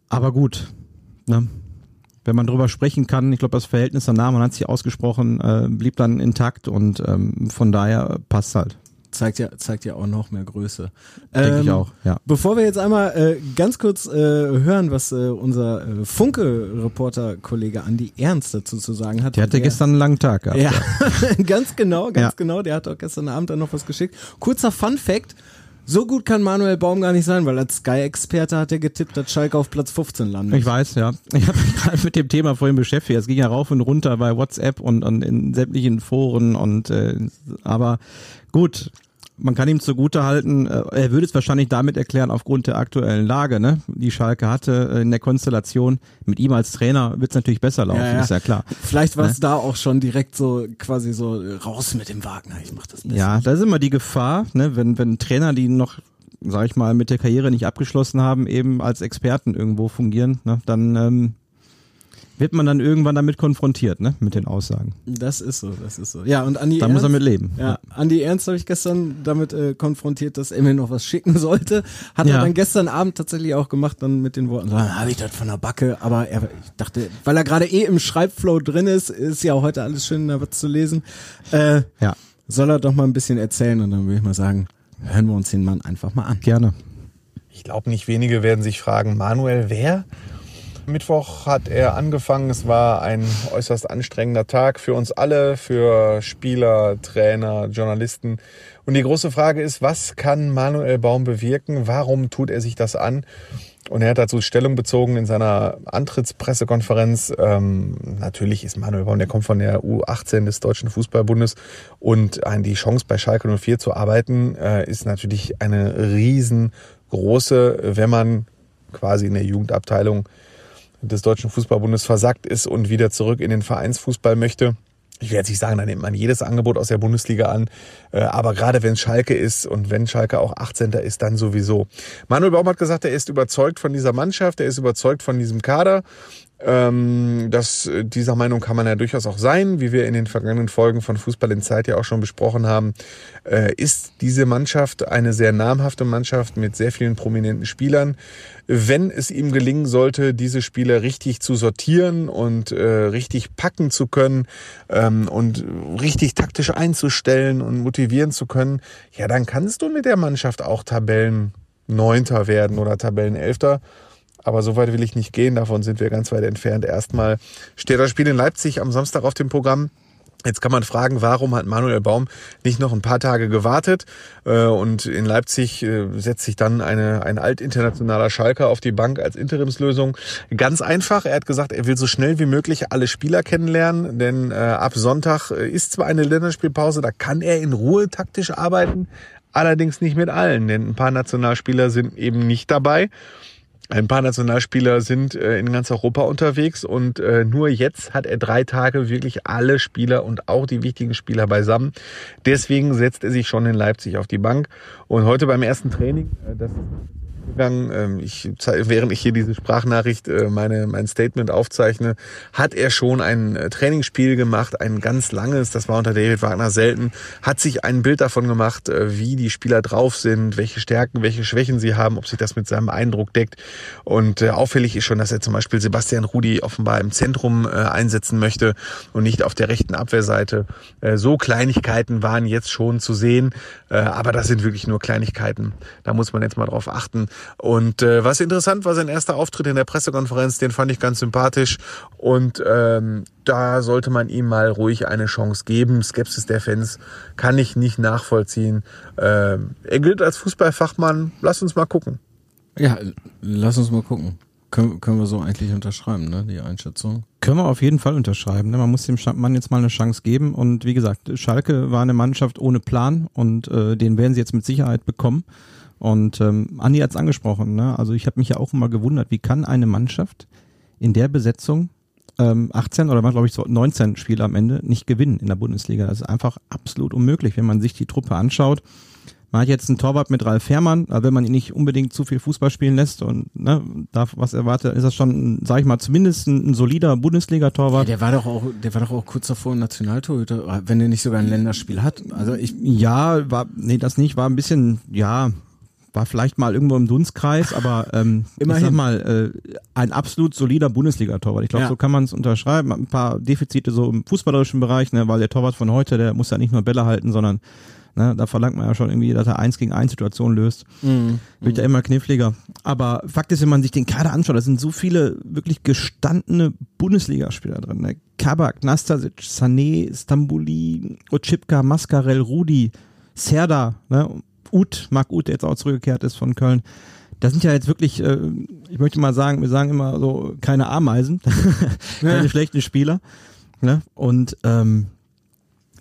Aber 0.08 0.32
gut, 0.32 0.68
ne? 1.28 1.48
Wenn 2.24 2.36
man 2.36 2.46
drüber 2.46 2.70
sprechen 2.70 3.08
kann, 3.08 3.34
ich 3.34 3.40
glaube, 3.40 3.58
das 3.58 3.66
Verhältnis 3.66 4.06
danach, 4.06 4.32
man 4.32 4.44
hat 4.44 4.54
sich 4.54 4.70
ausgesprochen, 4.70 5.42
äh, 5.42 5.68
blieb 5.70 5.96
dann 5.96 6.20
intakt 6.20 6.68
und 6.68 7.02
ähm, 7.08 7.50
von 7.50 7.72
daher 7.72 8.20
passt 8.30 8.54
halt. 8.54 8.78
zeigt 9.10 9.40
ja, 9.40 9.50
zeigt 9.58 9.86
ja 9.86 9.96
auch 9.96 10.06
noch 10.06 10.30
mehr 10.30 10.44
Größe. 10.44 10.92
Denke 11.34 11.62
ich 11.62 11.68
Ähm, 11.68 11.74
auch, 11.74 11.92
ja. 12.04 12.18
Bevor 12.28 12.58
wir 12.58 12.64
jetzt 12.64 12.78
einmal 12.78 13.10
äh, 13.18 13.42
ganz 13.56 13.80
kurz 13.80 14.06
äh, 14.06 14.12
hören, 14.12 14.92
was 14.92 15.12
äh, 15.12 15.16
unser 15.30 15.82
äh, 15.88 16.06
Funke-Reporter-Kollege 16.06 17.84
Andi 17.84 18.14
Ernst 18.18 18.54
dazu 18.54 18.78
zu 18.78 18.94
sagen 18.94 19.24
hat. 19.24 19.36
Der 19.36 19.44
hatte 19.44 19.62
gestern 19.62 19.92
einen 19.92 20.00
langen 20.00 20.20
Tag 20.20 20.44
gehabt. 20.44 20.60
Ja, 20.62 20.72
ganz 21.46 21.76
genau, 21.76 22.12
ganz 22.12 22.34
Ja. 22.34 22.34
genau. 22.36 22.62
Der 22.62 22.76
hat 22.76 22.88
auch 22.88 22.98
gestern 22.98 23.28
Abend 23.30 23.50
dann 23.50 23.60
noch 23.60 23.74
was 23.74 23.86
geschickt. 23.86 24.16
Kurzer 24.40 24.72
Fun-Fact. 24.72 25.36
So 25.92 26.06
gut 26.06 26.26
kann 26.26 26.42
Manuel 26.42 26.78
Baum 26.78 27.02
gar 27.02 27.12
nicht 27.12 27.26
sein, 27.26 27.46
weil 27.46 27.60
als 27.60 27.76
Sky-Experte 27.78 28.56
hat 28.56 28.72
er 28.72 28.80
getippt, 28.80 29.18
dass 29.18 29.30
Schalke 29.30 29.58
auf 29.58 29.70
Platz 29.70 29.92
15 29.92 30.26
landet. 30.32 30.58
Ich 30.58 30.66
weiß, 30.66 30.96
ja. 30.96 31.12
Ich 31.34 31.46
habe 31.46 31.58
mich 31.58 31.76
gerade 31.84 31.98
mit 32.02 32.16
dem 32.16 32.30
Thema 32.30 32.56
vorhin 32.56 32.78
beschäftigt. 32.78 33.20
Es 33.20 33.28
ging 33.28 33.38
ja 33.38 33.48
rauf 33.48 33.72
und 33.72 33.82
runter 33.82 34.16
bei 34.16 34.38
WhatsApp 34.38 34.80
und, 34.80 35.04
und 35.04 35.22
in 35.22 35.54
sämtlichen 35.54 36.00
Foren 36.00 36.56
und 36.56 36.90
äh, 36.92 37.16
aber 37.64 38.00
gut. 38.54 38.90
Man 39.44 39.56
kann 39.56 39.68
ihm 39.68 39.80
zugute 39.80 40.24
halten, 40.24 40.68
äh, 40.68 40.84
er 40.92 41.12
würde 41.12 41.26
es 41.26 41.34
wahrscheinlich 41.34 41.68
damit 41.68 41.98
erklären, 41.98 42.30
aufgrund 42.32 42.68
der 42.68 42.78
aktuellen 42.78 43.26
Lage, 43.26 43.60
ne, 43.60 43.82
die 43.88 44.12
Schalke 44.12 44.48
hatte 44.50 44.92
äh, 44.94 45.02
in 45.02 45.10
der 45.12 45.20
Konstellation. 45.20 46.00
Mit 46.26 46.40
ihm 46.40 46.54
als 46.54 46.72
Trainer 46.72 47.20
wird 47.20 47.32
es 47.32 47.36
natürlich 47.36 47.60
besser 47.62 47.86
laufen, 47.86 48.02
Ja, 48.02 48.14
ja. 48.14 48.22
ist 48.22 48.30
ja 48.30 48.40
klar. 48.40 48.64
Vielleicht 48.82 49.18
war 49.18 49.26
es 49.26 49.38
Ne? 49.38 49.42
da 49.42 49.56
auch 49.56 49.76
schon 49.76 50.00
direkt 50.00 50.36
so 50.36 50.66
quasi 50.78 51.14
so 51.14 51.42
raus 51.66 51.96
mit 51.96 52.10
dem 52.10 52.24
Wagner. 52.24 52.56
Ich 52.64 52.74
mach 52.74 52.86
das 52.88 53.02
besser. 53.02 53.16
Ja, 53.16 53.40
da 53.42 53.52
ist 53.54 53.62
immer 53.62 53.80
die 53.80 53.90
Gefahr, 53.90 54.46
ne, 54.54 54.76
wenn, 54.76 54.98
wenn 54.98 55.18
Trainer, 55.18 55.54
die 55.54 55.68
noch, 55.70 56.00
sag 56.42 56.66
ich 56.68 56.76
mal, 56.76 56.94
mit 56.94 57.10
der 57.10 57.18
Karriere 57.18 57.50
nicht 57.52 57.66
abgeschlossen 57.66 58.22
haben, 58.22 58.48
eben 58.48 58.82
als 58.82 59.02
Experten 59.02 59.54
irgendwo 59.56 59.88
fungieren, 59.88 60.40
ne, 60.44 60.60
dann 60.66 60.96
ähm, 60.96 61.34
wird 62.42 62.52
man 62.54 62.66
dann 62.66 62.82
irgendwann 62.82 63.16
damit 63.16 63.38
konfrontiert, 63.38 64.02
ne, 64.02 64.16
mit 64.20 64.36
den 64.36 64.46
Aussagen. 64.48 64.94
Das 65.06 65.40
ist 65.40 65.62
so, 65.62 65.70
das 65.82 65.98
ist 65.98 66.12
so. 66.12 66.26
Ja, 66.26 66.44
und 66.44 66.58
Andi 66.58 66.80
Da 66.80 66.88
Ernst, 66.88 66.94
muss 66.96 67.04
er 67.04 67.10
mit 67.10 67.22
leben. 67.22 67.52
Ja, 67.58 67.80
Andi 67.92 68.22
Ernst 68.22 68.48
habe 68.48 68.58
ich 68.58 68.66
gestern 68.66 69.16
damit 69.24 69.54
äh, 69.54 69.74
konfrontiert, 69.76 70.38
dass 70.38 70.52
er 70.52 70.62
mir 70.62 70.74
noch 70.74 70.90
was 70.90 71.06
schicken 71.06 71.38
sollte. 71.38 71.84
Hat 72.16 72.28
er 72.28 72.34
Ja. 72.34 72.42
dann 72.42 72.54
gestern 72.54 72.90
Abend 72.90 73.16
tatsächlich 73.16 73.56
auch 73.56 73.70
gemacht, 73.70 73.98
dann 74.02 74.22
mit 74.22 74.36
den 74.36 74.50
Worten, 74.50 74.70
so, 74.70 74.76
dann 74.76 75.00
habe 75.00 75.10
ich 75.12 75.18
das 75.18 75.34
von 75.34 75.48
der 75.48 75.58
Backe, 75.58 75.98
aber 76.02 76.28
er, 76.28 76.42
ich 76.44 76.72
dachte, 76.76 77.10
weil 77.24 77.38
er 77.38 77.44
gerade 77.46 77.66
eh 77.66 77.86
im 77.86 78.00
Schreibflow 78.00 78.60
drin 78.60 78.88
ist, 78.88 79.10
ist 79.10 79.44
ja 79.44 79.54
auch 79.54 79.62
heute 79.62 79.84
alles 79.84 80.06
schön 80.06 80.28
da 80.28 80.42
was 80.42 80.50
zu 80.52 80.68
lesen, 80.68 81.04
äh, 81.52 81.84
Ja, 82.02 82.16
soll 82.48 82.70
er 82.72 82.80
doch 82.80 82.94
mal 82.94 83.04
ein 83.06 83.14
bisschen 83.14 83.38
erzählen 83.38 83.80
und 83.80 83.92
dann 83.92 84.06
würde 84.08 84.18
ich 84.18 84.24
mal 84.24 84.34
sagen, 84.34 84.68
hören 85.04 85.28
wir 85.28 85.36
uns 85.36 85.52
den 85.52 85.64
Mann 85.64 85.82
einfach 85.82 86.16
mal 86.16 86.24
an. 86.26 86.40
gerne. 86.42 86.74
Ich 87.54 87.64
glaube, 87.64 87.90
nicht 87.90 88.08
wenige 88.08 88.42
werden 88.44 88.64
sich 88.64 88.82
fragen, 88.82 89.16
Manuel, 89.18 89.66
wer? 89.70 90.06
Mittwoch 90.86 91.46
hat 91.46 91.68
er 91.68 91.96
angefangen. 91.96 92.50
Es 92.50 92.68
war 92.68 93.02
ein 93.02 93.24
äußerst 93.54 93.90
anstrengender 93.90 94.48
Tag 94.48 94.80
für 94.80 94.94
uns 94.94 95.12
alle, 95.12 95.58
für 95.58 96.22
Spieler, 96.22 97.02
Trainer, 97.02 97.68
Journalisten. 97.68 98.38
Und 98.86 98.96
die 98.96 99.04
große 99.04 99.32
Frage 99.32 99.62
ist, 99.62 99.82
was 99.82 100.16
kann 100.16 100.50
Manuel 100.50 100.98
Baum 100.98 101.24
bewirken? 101.24 101.88
Warum 101.88 102.30
tut 102.30 102.50
er 102.50 102.62
sich 102.62 102.76
das 102.76 102.96
an? 102.96 103.26
Und 103.90 104.02
er 104.02 104.12
hat 104.12 104.18
dazu 104.18 104.42
Stellung 104.42 104.76
bezogen 104.76 105.18
in 105.18 105.26
seiner 105.26 105.78
Antrittspressekonferenz. 105.86 107.34
Ähm, 107.38 107.98
natürlich 108.20 108.64
ist 108.64 108.78
Manuel 108.78 109.06
Baum, 109.06 109.18
der 109.18 109.28
kommt 109.28 109.46
von 109.46 109.60
der 109.60 109.82
U18 109.82 110.46
des 110.46 110.60
Deutschen 110.60 110.90
Fußballbundes 110.90 111.56
und 112.00 112.42
die 112.60 112.74
Chance 112.74 113.06
bei 113.08 113.18
Schalke 113.18 113.48
04 113.58 113.80
zu 113.80 113.94
arbeiten, 113.94 114.56
äh, 114.56 114.90
ist 114.90 115.06
natürlich 115.06 115.62
eine 115.62 116.14
riesengroße, 116.14 117.80
wenn 117.96 118.10
man 118.10 118.46
quasi 118.94 119.26
in 119.26 119.34
der 119.34 119.44
Jugendabteilung 119.44 120.28
des 121.02 121.22
Deutschen 121.22 121.50
Fußballbundes 121.50 122.06
versackt 122.06 122.46
ist 122.46 122.68
und 122.68 122.90
wieder 122.90 123.10
zurück 123.10 123.40
in 123.40 123.50
den 123.50 123.62
Vereinsfußball 123.62 124.36
möchte. 124.36 124.76
Ich 125.22 125.30
werde 125.30 125.42
jetzt 125.42 125.50
nicht 125.50 125.60
sagen, 125.60 125.78
da 125.78 125.86
nimmt 125.86 126.02
man 126.02 126.16
jedes 126.16 126.42
Angebot 126.42 126.80
aus 126.80 126.88
der 126.88 126.98
Bundesliga 126.98 127.46
an, 127.46 127.70
äh, 128.12 128.22
aber 128.22 128.56
gerade 128.56 128.82
wenn 128.82 128.96
Schalke 128.96 129.36
ist 129.36 129.68
und 129.68 129.92
wenn 129.92 130.08
Schalke 130.08 130.40
auch 130.40 130.58
18. 130.58 130.94
ist, 130.94 131.22
dann 131.22 131.38
sowieso. 131.38 131.86
Manuel 132.28 132.52
Baum 132.52 132.68
hat 132.68 132.78
gesagt, 132.78 133.06
er 133.06 133.12
ist 133.12 133.30
überzeugt 133.30 133.80
von 133.80 133.94
dieser 133.94 134.14
Mannschaft, 134.14 134.60
er 134.60 134.66
ist 134.66 134.80
überzeugt 134.80 135.22
von 135.22 135.38
diesem 135.38 135.62
Kader. 135.62 136.02
Ähm, 136.64 137.48
das, 137.50 137.88
äh, 137.88 138.06
dieser 138.06 138.36
Meinung 138.36 138.60
kann 138.60 138.76
man 138.76 138.86
ja 138.86 138.96
durchaus 138.96 139.26
auch 139.26 139.38
sein, 139.38 139.80
wie 139.80 139.92
wir 139.92 140.06
in 140.06 140.14
den 140.14 140.28
vergangenen 140.28 140.68
Folgen 140.68 141.02
von 141.02 141.18
Fußball 141.18 141.52
in 141.52 141.62
Zeit 141.62 141.88
ja 141.88 141.98
auch 141.98 142.04
schon 142.04 142.20
besprochen 142.20 142.68
haben, 142.68 142.94
äh, 143.44 143.74
ist 143.76 144.14
diese 144.22 144.46
Mannschaft 144.46 145.08
eine 145.08 145.34
sehr 145.34 145.52
namhafte 145.52 146.06
Mannschaft 146.06 146.58
mit 146.58 146.76
sehr 146.76 146.92
vielen 146.92 147.16
prominenten 147.16 147.66
Spielern. 147.66 148.16
Wenn 148.68 149.10
es 149.10 149.32
ihm 149.32 149.52
gelingen 149.52 149.86
sollte, 149.86 150.34
diese 150.34 150.62
Spieler 150.62 151.02
richtig 151.02 151.40
zu 151.40 151.56
sortieren 151.56 152.30
und 152.30 152.72
äh, 152.72 152.84
richtig 152.84 153.56
packen 153.56 153.90
zu 153.90 154.08
können 154.08 154.48
ähm, 154.90 155.28
und 155.28 155.66
richtig 156.00 156.36
taktisch 156.36 156.70
einzustellen 156.70 157.62
und 157.62 157.80
motivieren 157.80 158.32
zu 158.32 158.46
können, 158.46 158.82
ja, 159.14 159.28
dann 159.28 159.46
kannst 159.46 159.82
du 159.82 159.90
mit 159.90 160.06
der 160.06 160.18
Mannschaft 160.18 160.62
auch 160.62 160.84
Tabellen 160.84 161.54
Neunter 161.88 162.48
werden 162.48 162.78
oder 162.78 162.98
Tabellenelfter. 162.98 163.82
Aber 164.44 164.62
so 164.62 164.76
weit 164.76 164.92
will 164.92 165.04
ich 165.04 165.16
nicht 165.16 165.34
gehen, 165.34 165.56
davon 165.56 165.84
sind 165.84 166.00
wir 166.00 166.10
ganz 166.10 166.32
weit 166.32 166.44
entfernt. 166.44 166.86
Erstmal 166.86 167.38
steht 167.76 168.00
das 168.00 168.10
Spiel 168.10 168.28
in 168.28 168.36
Leipzig 168.36 168.82
am 168.82 168.92
Samstag 168.92 169.24
auf 169.24 169.34
dem 169.34 169.50
Programm. 169.50 169.90
Jetzt 170.44 170.60
kann 170.60 170.72
man 170.72 170.82
fragen, 170.82 171.22
warum 171.22 171.54
hat 171.54 171.68
Manuel 171.68 172.02
Baum 172.02 172.28
nicht 172.64 172.80
noch 172.80 172.94
ein 172.94 173.02
paar 173.04 173.20
Tage 173.20 173.48
gewartet? 173.48 174.06
Äh, 174.44 174.66
Und 174.66 175.06
in 175.06 175.26
Leipzig 175.26 175.84
äh, 175.84 176.08
setzt 176.18 176.46
sich 176.46 176.56
dann 176.56 176.82
eine, 176.82 177.24
ein 177.24 177.38
altinternationaler 177.38 178.32
Schalker 178.32 178.68
auf 178.68 178.80
die 178.80 178.92
Bank 178.92 179.20
als 179.20 179.36
Interimslösung. 179.36 180.18
Ganz 180.56 180.82
einfach, 180.82 181.26
er 181.26 181.36
hat 181.36 181.46
gesagt, 181.46 181.72
er 181.72 181.86
will 181.86 181.96
so 181.96 182.08
schnell 182.08 182.40
wie 182.40 182.48
möglich 182.48 182.92
alle 182.92 183.06
Spieler 183.06 183.44
kennenlernen, 183.44 184.18
denn 184.18 184.52
äh, 184.52 184.56
ab 184.56 184.94
Sonntag 184.96 185.52
ist 185.52 185.92
zwar 185.92 186.08
eine 186.08 186.24
Länderspielpause, 186.24 187.02
da 187.02 187.12
kann 187.12 187.42
er 187.42 187.62
in 187.62 187.74
Ruhe 187.74 188.10
taktisch 188.10 188.50
arbeiten, 188.50 189.08
allerdings 189.52 190.02
nicht 190.02 190.18
mit 190.18 190.30
allen, 190.30 190.68
denn 190.68 190.90
ein 190.90 190.96
paar 190.96 191.12
Nationalspieler 191.12 191.92
sind 191.92 192.18
eben 192.18 192.48
nicht 192.48 192.72
dabei. 192.72 193.10
Ein 193.90 194.08
paar 194.08 194.22
Nationalspieler 194.22 195.02
sind 195.02 195.36
äh, 195.36 195.60
in 195.60 195.72
ganz 195.72 195.92
Europa 195.92 196.22
unterwegs 196.22 196.86
und 196.86 197.20
äh, 197.20 197.44
nur 197.44 197.68
jetzt 197.68 198.14
hat 198.14 198.26
er 198.26 198.38
drei 198.38 198.64
Tage 198.64 199.10
wirklich 199.10 199.46
alle 199.48 199.80
Spieler 199.80 200.24
und 200.24 200.48
auch 200.48 200.66
die 200.66 200.84
wichtigen 200.84 201.14
Spieler 201.14 201.48
beisammen. 201.48 201.92
Deswegen 202.46 202.94
setzt 202.94 203.24
er 203.24 203.32
sich 203.32 203.48
schon 203.48 203.66
in 203.66 203.76
Leipzig 203.76 204.18
auf 204.18 204.28
die 204.28 204.38
Bank 204.38 204.70
und 205.08 205.26
heute 205.26 205.46
beim 205.48 205.62
ersten 205.62 205.92
Training, 205.92 206.32
äh, 206.48 206.56
das 206.56 206.72
gegangen. 207.46 207.92
Ähm, 207.94 208.20
Ich, 208.20 208.50
während 208.66 209.12
ich 209.12 209.20
hier 209.20 209.32
diese 209.32 209.56
Sprachnachricht, 209.56 210.28
äh, 210.28 210.50
meine, 210.50 210.86
mein 210.88 211.08
Statement 211.08 211.50
aufzeichne, 211.50 212.16
hat 212.54 212.74
er 212.74 212.90
schon 212.90 213.20
ein 213.20 213.56
äh, 213.56 213.70
Trainingsspiel 213.70 214.36
gemacht, 214.36 214.80
ein 214.80 215.00
ganz 215.00 215.32
langes, 215.32 215.72
das 215.72 215.90
war 215.90 215.98
unter 215.98 216.14
David 216.14 216.42
Wagner 216.42 216.70
selten, 216.70 217.12
hat 217.42 217.60
sich 217.60 217.84
ein 217.84 218.04
Bild 218.04 218.22
davon 218.22 218.48
gemacht, 218.48 218.90
äh, 218.90 219.18
wie 219.18 219.36
die 219.36 219.50
Spieler 219.50 219.82
drauf 219.82 220.16
sind, 220.16 220.58
welche 220.58 220.80
Stärken, 220.80 221.24
welche 221.24 221.44
Schwächen 221.44 221.80
sie 221.80 221.96
haben, 221.96 222.18
ob 222.18 222.28
sich 222.28 222.38
das 222.38 222.56
mit 222.56 222.68
seinem 222.68 222.90
Eindruck 222.90 223.34
deckt. 223.34 223.56
Und 224.04 224.44
auffällig 224.44 224.96
ist 224.96 225.06
schon, 225.06 225.18
dass 225.18 225.32
er 225.32 225.40
zum 225.40 225.54
Beispiel 225.54 225.82
Sebastian 225.82 226.24
Rudi 226.24 226.62
offenbar 226.62 227.02
im 227.02 227.12
Zentrum 227.12 227.66
einsetzen 227.66 228.40
möchte 228.40 228.76
und 229.14 229.24
nicht 229.24 229.44
auf 229.44 229.56
der 229.56 229.70
rechten 229.70 229.96
Abwehrseite. 229.96 230.66
So 231.16 231.38
Kleinigkeiten 231.38 232.24
waren 232.24 232.46
jetzt 232.46 232.72
schon 232.72 233.00
zu 233.00 233.14
sehen, 233.14 233.52
aber 233.90 234.32
das 234.32 234.48
sind 234.48 234.64
wirklich 234.64 234.88
nur 234.88 235.00
Kleinigkeiten. 235.00 235.74
Da 236.04 236.14
muss 236.14 236.34
man 236.34 236.42
jetzt 236.42 236.58
mal 236.58 236.66
drauf 236.66 236.88
achten. 236.88 237.28
Und 237.58 238.02
äh, 238.02 238.24
was 238.24 238.40
interessant 238.40 238.86
war, 238.86 238.96
sein 238.96 239.08
erster 239.08 239.36
Auftritt 239.36 239.68
in 239.68 239.76
der 239.76 239.86
Pressekonferenz, 239.86 240.58
den 240.58 240.72
fand 240.72 240.92
ich 240.92 241.00
ganz 241.00 241.20
sympathisch. 241.20 241.78
Und 242.18 242.64
ähm, 242.66 243.26
da 243.46 243.82
sollte 243.82 244.10
man 244.10 244.30
ihm 244.30 244.46
mal 244.46 244.70
ruhig 244.70 245.08
eine 245.08 245.26
Chance 245.26 245.64
geben. 245.66 246.04
Skepsis 246.04 246.46
der 246.46 246.62
Fans 246.62 247.00
kann 247.36 247.58
ich 247.58 247.76
nicht 247.76 248.00
nachvollziehen. 248.00 248.84
Ähm, 249.18 249.72
er 249.84 250.00
gilt 250.00 250.22
als 250.22 250.38
Fußballfachmann. 250.38 251.32
Lass 251.42 251.62
uns 251.62 251.76
mal 251.76 251.86
gucken. 251.86 252.20
Ja, 252.78 252.98
lass 253.42 253.78
uns 253.78 253.92
mal 253.92 254.04
gucken. 254.04 254.38
Können, 254.72 255.02
können 255.02 255.20
wir 255.20 255.26
so 255.26 255.42
eigentlich 255.42 255.74
unterschreiben, 255.74 256.30
ne, 256.30 256.46
die 256.48 256.62
Einschätzung? 256.62 257.24
Können 257.42 257.58
wir 257.58 257.66
auf 257.66 257.82
jeden 257.82 258.00
Fall 258.00 258.14
unterschreiben. 258.14 258.70
Ne? 258.70 258.78
Man 258.78 258.90
muss 258.90 259.06
dem 259.06 259.18
Mann 259.36 259.54
jetzt 259.54 259.70
mal 259.70 259.78
eine 259.78 259.90
Chance 259.90 260.22
geben. 260.24 260.56
Und 260.56 260.86
wie 260.86 260.94
gesagt, 260.94 261.38
Schalke 261.38 261.92
war 261.92 262.02
eine 262.02 262.14
Mannschaft 262.14 262.58
ohne 262.58 262.80
Plan 262.80 263.28
und 263.34 263.68
äh, 263.68 263.98
den 263.98 264.18
werden 264.18 264.34
sie 264.34 264.40
jetzt 264.40 264.54
mit 264.54 264.66
Sicherheit 264.66 265.06
bekommen. 265.06 265.44
Und 266.02 266.42
ähm, 266.42 266.80
Andi 266.80 266.98
hat 266.98 267.12
es 267.12 267.16
angesprochen. 267.16 267.76
Ne? 267.76 267.98
Also 268.00 268.14
ich 268.14 268.26
habe 268.26 268.40
mich 268.40 268.50
ja 268.50 268.58
auch 268.58 268.74
immer 268.74 268.90
gewundert, 268.90 269.30
wie 269.30 269.38
kann 269.38 269.66
eine 269.66 269.86
Mannschaft 269.86 270.48
in 270.98 271.14
der 271.14 271.28
Besetzung 271.28 271.90
ähm, 272.40 272.72
18 272.74 273.12
oder 273.12 273.22
glaube 273.22 273.46
ich 273.46 273.54
so 273.54 273.64
19 273.68 274.16
Spiele 274.16 274.44
am 274.44 274.56
Ende 274.56 274.80
nicht 274.82 275.06
gewinnen 275.06 275.38
in 275.38 275.46
der 275.46 275.56
Bundesliga. 275.56 276.08
Das 276.08 276.22
ist 276.22 276.28
einfach 276.28 276.58
absolut 276.72 277.14
unmöglich, 277.14 277.56
wenn 277.56 277.68
man 277.68 277.82
sich 277.82 277.94
die 277.94 278.08
Truppe 278.08 278.36
anschaut. 278.36 278.82
Man 279.52 279.62
hat 279.62 279.68
jetzt 279.68 279.90
einen 279.90 280.00
Torwart 280.00 280.32
mit 280.32 280.44
Ralf 280.44 280.64
Fährmann, 280.64 281.06
aber 281.10 281.26
wenn 281.28 281.36
man 281.36 281.46
ihn 281.46 281.52
nicht 281.52 281.72
unbedingt 281.76 282.14
zu 282.14 282.26
viel 282.26 282.40
Fußball 282.40 282.72
spielen 282.72 282.96
lässt 282.96 283.22
und 283.22 283.56
ne, 283.56 283.84
da 284.12 284.26
was 284.38 284.54
erwartet, 284.56 284.96
ist 284.96 285.04
das 285.04 285.14
schon, 285.14 285.60
sag 285.62 285.82
ich 285.82 285.86
mal, 285.86 286.00
zumindest 286.00 286.48
ein, 286.48 286.74
solider 286.74 287.16
Bundesliga-Torwart. 287.16 288.08
Ja, 288.08 288.16
der 288.18 288.22
war 288.22 288.32
doch 288.32 288.48
auch, 288.48 288.64
der 288.82 288.92
war 288.96 289.02
doch 289.02 289.12
auch 289.12 289.26
kurz 289.26 289.46
davor 289.48 289.76
Nationaltorhüter, 289.76 290.82
wenn 290.88 291.00
er 291.00 291.10
nicht 291.10 291.22
sogar 291.22 291.42
ein 291.42 291.48
Länderspiel 291.48 292.02
hat. 292.02 292.24
Also 292.32 292.56
ich, 292.56 292.74
Ja, 292.82 293.52
war, 293.52 293.68
nee, 293.76 294.00
das 294.00 294.18
nicht, 294.18 294.36
war 294.36 294.50
ein 294.50 294.56
bisschen, 294.56 295.02
ja, 295.12 295.52
war 296.14 296.26
vielleicht 296.26 296.58
mal 296.58 296.74
irgendwo 296.74 296.98
im 296.98 297.08
Dunstkreis, 297.08 297.74
aber 297.74 298.08
ähm, 298.14 298.46
Immerhin. 298.60 298.82
ich 298.84 298.88
sag 298.88 298.94
mal, 298.96 299.52
äh, 299.64 299.78
ein 299.94 300.12
absolut 300.12 300.54
solider 300.54 300.90
Bundesliga-Torwart. 300.90 301.64
Ich 301.64 301.70
glaube, 301.70 301.84
Ja. 301.84 301.90
so 301.90 301.96
kann 301.96 302.12
man 302.12 302.26
es 302.26 302.34
unterschreiben. 302.34 302.92
Ein 302.92 303.08
paar 303.08 303.40
Defizite 303.40 303.92
so 303.92 304.10
im 304.10 304.26
fußballerischen 304.26 304.80
Bereich, 304.80 305.14
ne, 305.14 305.28
weil 305.28 305.40
der 305.40 305.50
Torwart 305.50 305.76
von 305.76 305.90
heute, 305.92 306.18
der 306.18 306.34
muss 306.34 306.50
ja 306.50 306.58
nicht 306.58 306.72
nur 306.74 306.82
Bälle 306.82 307.06
halten, 307.06 307.32
sondern 307.32 307.62
ne, 308.16 308.36
da 308.36 308.46
verlangt 308.46 308.76
man 308.76 308.88
ja 308.88 308.94
schon 308.94 309.10
irgendwie, 309.10 309.34
dass 309.34 309.48
er 309.48 309.58
eins 309.60 309.78
gegen 309.78 309.94
eins 309.94 310.12
Situationen 310.12 310.58
löst. 310.58 310.84
Wird 311.62 311.78
ja 311.78 311.84
immer 311.86 312.02
kniffliger. 312.02 312.56
Aber 312.84 313.24
Fakt 313.28 313.54
ist, 313.54 313.62
wenn 313.62 313.70
man 313.70 313.82
sich 313.82 313.92
den 313.92 314.06
Kader 314.06 314.34
anschaut, 314.34 314.58
da 314.58 314.62
sind 314.62 314.82
so 314.82 314.92
viele 314.92 315.38
wirklich 315.46 315.84
gestandene 315.84 316.74
Bundesligaspieler 316.98 317.80
drin. 317.80 318.02
Ne? 318.02 318.18
Kabak, 318.38 318.84
Nastasic, 318.84 319.40
Sané, 319.42 320.14
Stambuli, 320.14 321.20
Ochipka, 321.32 321.84
Mascarell, 321.84 322.42
Rudi, 322.42 322.92
Serda, 323.34 323.96
ne? 324.10 324.30
Ut, 324.72 325.08
Marc 325.12 325.32
Ut, 325.32 325.48
der 325.48 325.54
jetzt 325.54 325.66
auch 325.66 325.76
zurückgekehrt 325.76 326.24
ist 326.24 326.36
von 326.36 326.56
Köln. 326.56 326.82
Das 327.40 327.52
sind 327.54 327.64
ja 327.64 327.74
jetzt 327.74 327.88
wirklich, 327.88 328.24
äh, 328.24 328.38
ich 328.90 329.00
möchte 329.00 329.20
mal 329.20 329.34
sagen, 329.34 329.62
wir 329.62 329.70
sagen 329.70 329.90
immer 329.90 330.20
so, 330.20 330.56
keine 330.62 330.88
Ameisen, 330.88 331.42
keine 332.22 332.50
schlechten 332.50 332.82
Spieler. 332.82 333.20
Ne? 333.82 334.02
Und 334.14 334.58
ähm, 334.64 335.08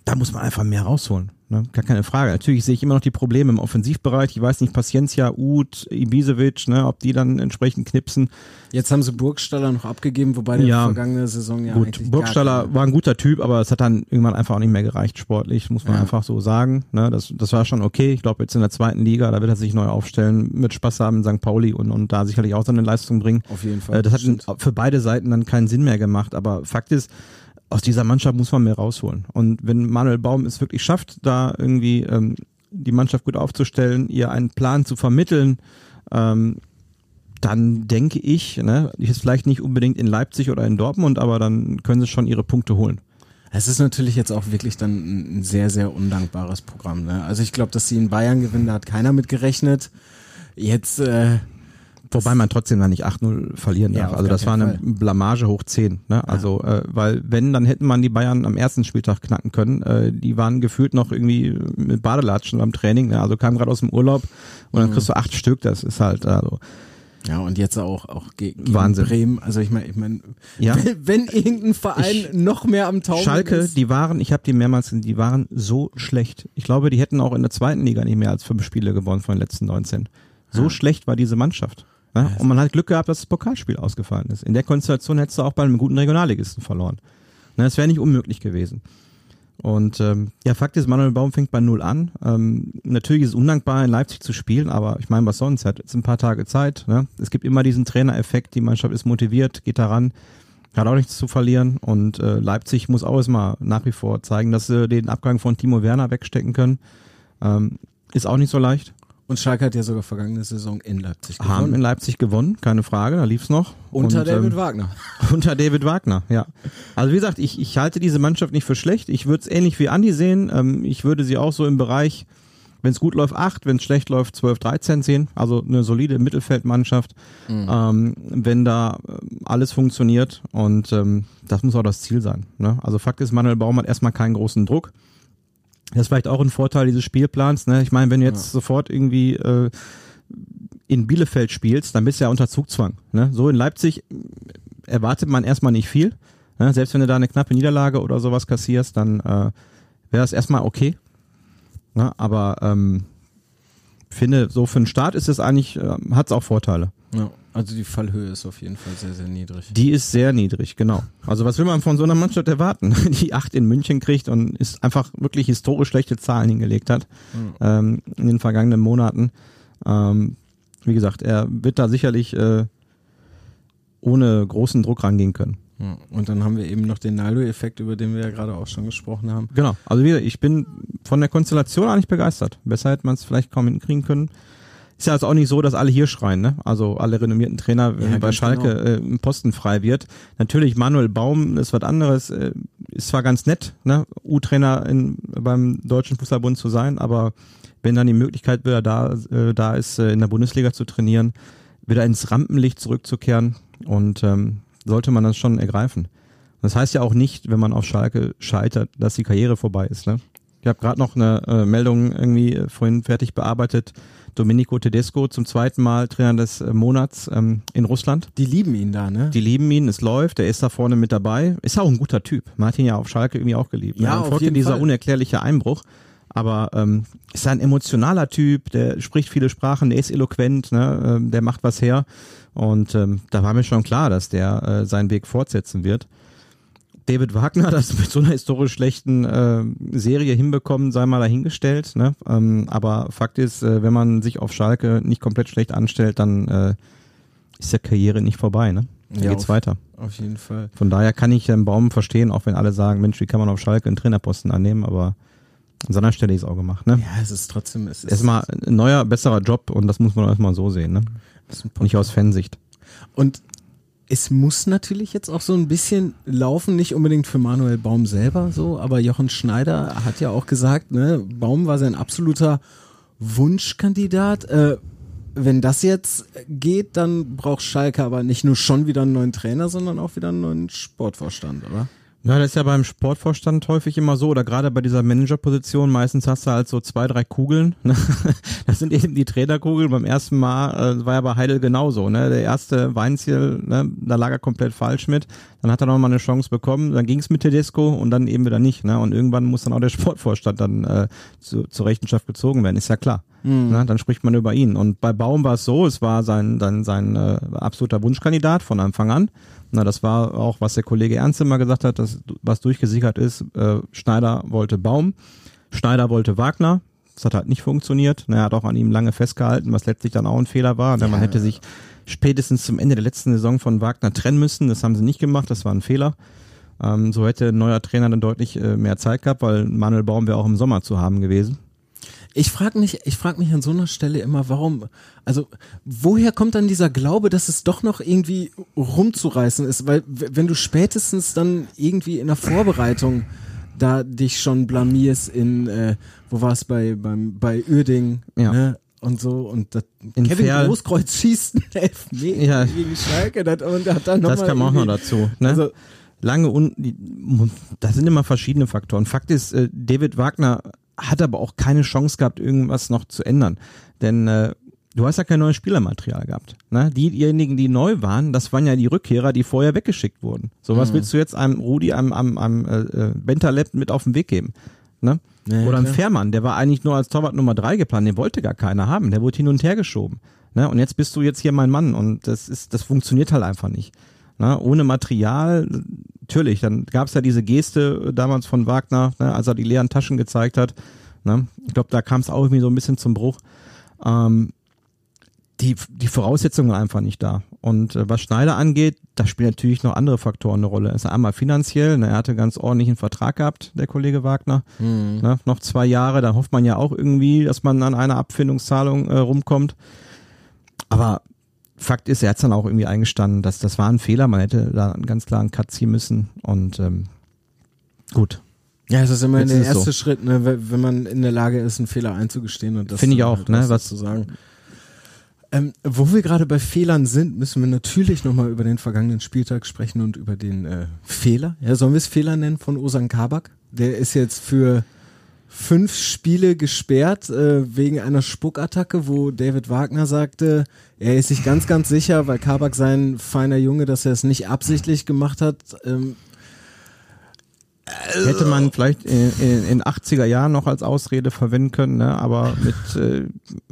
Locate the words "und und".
21.73-22.13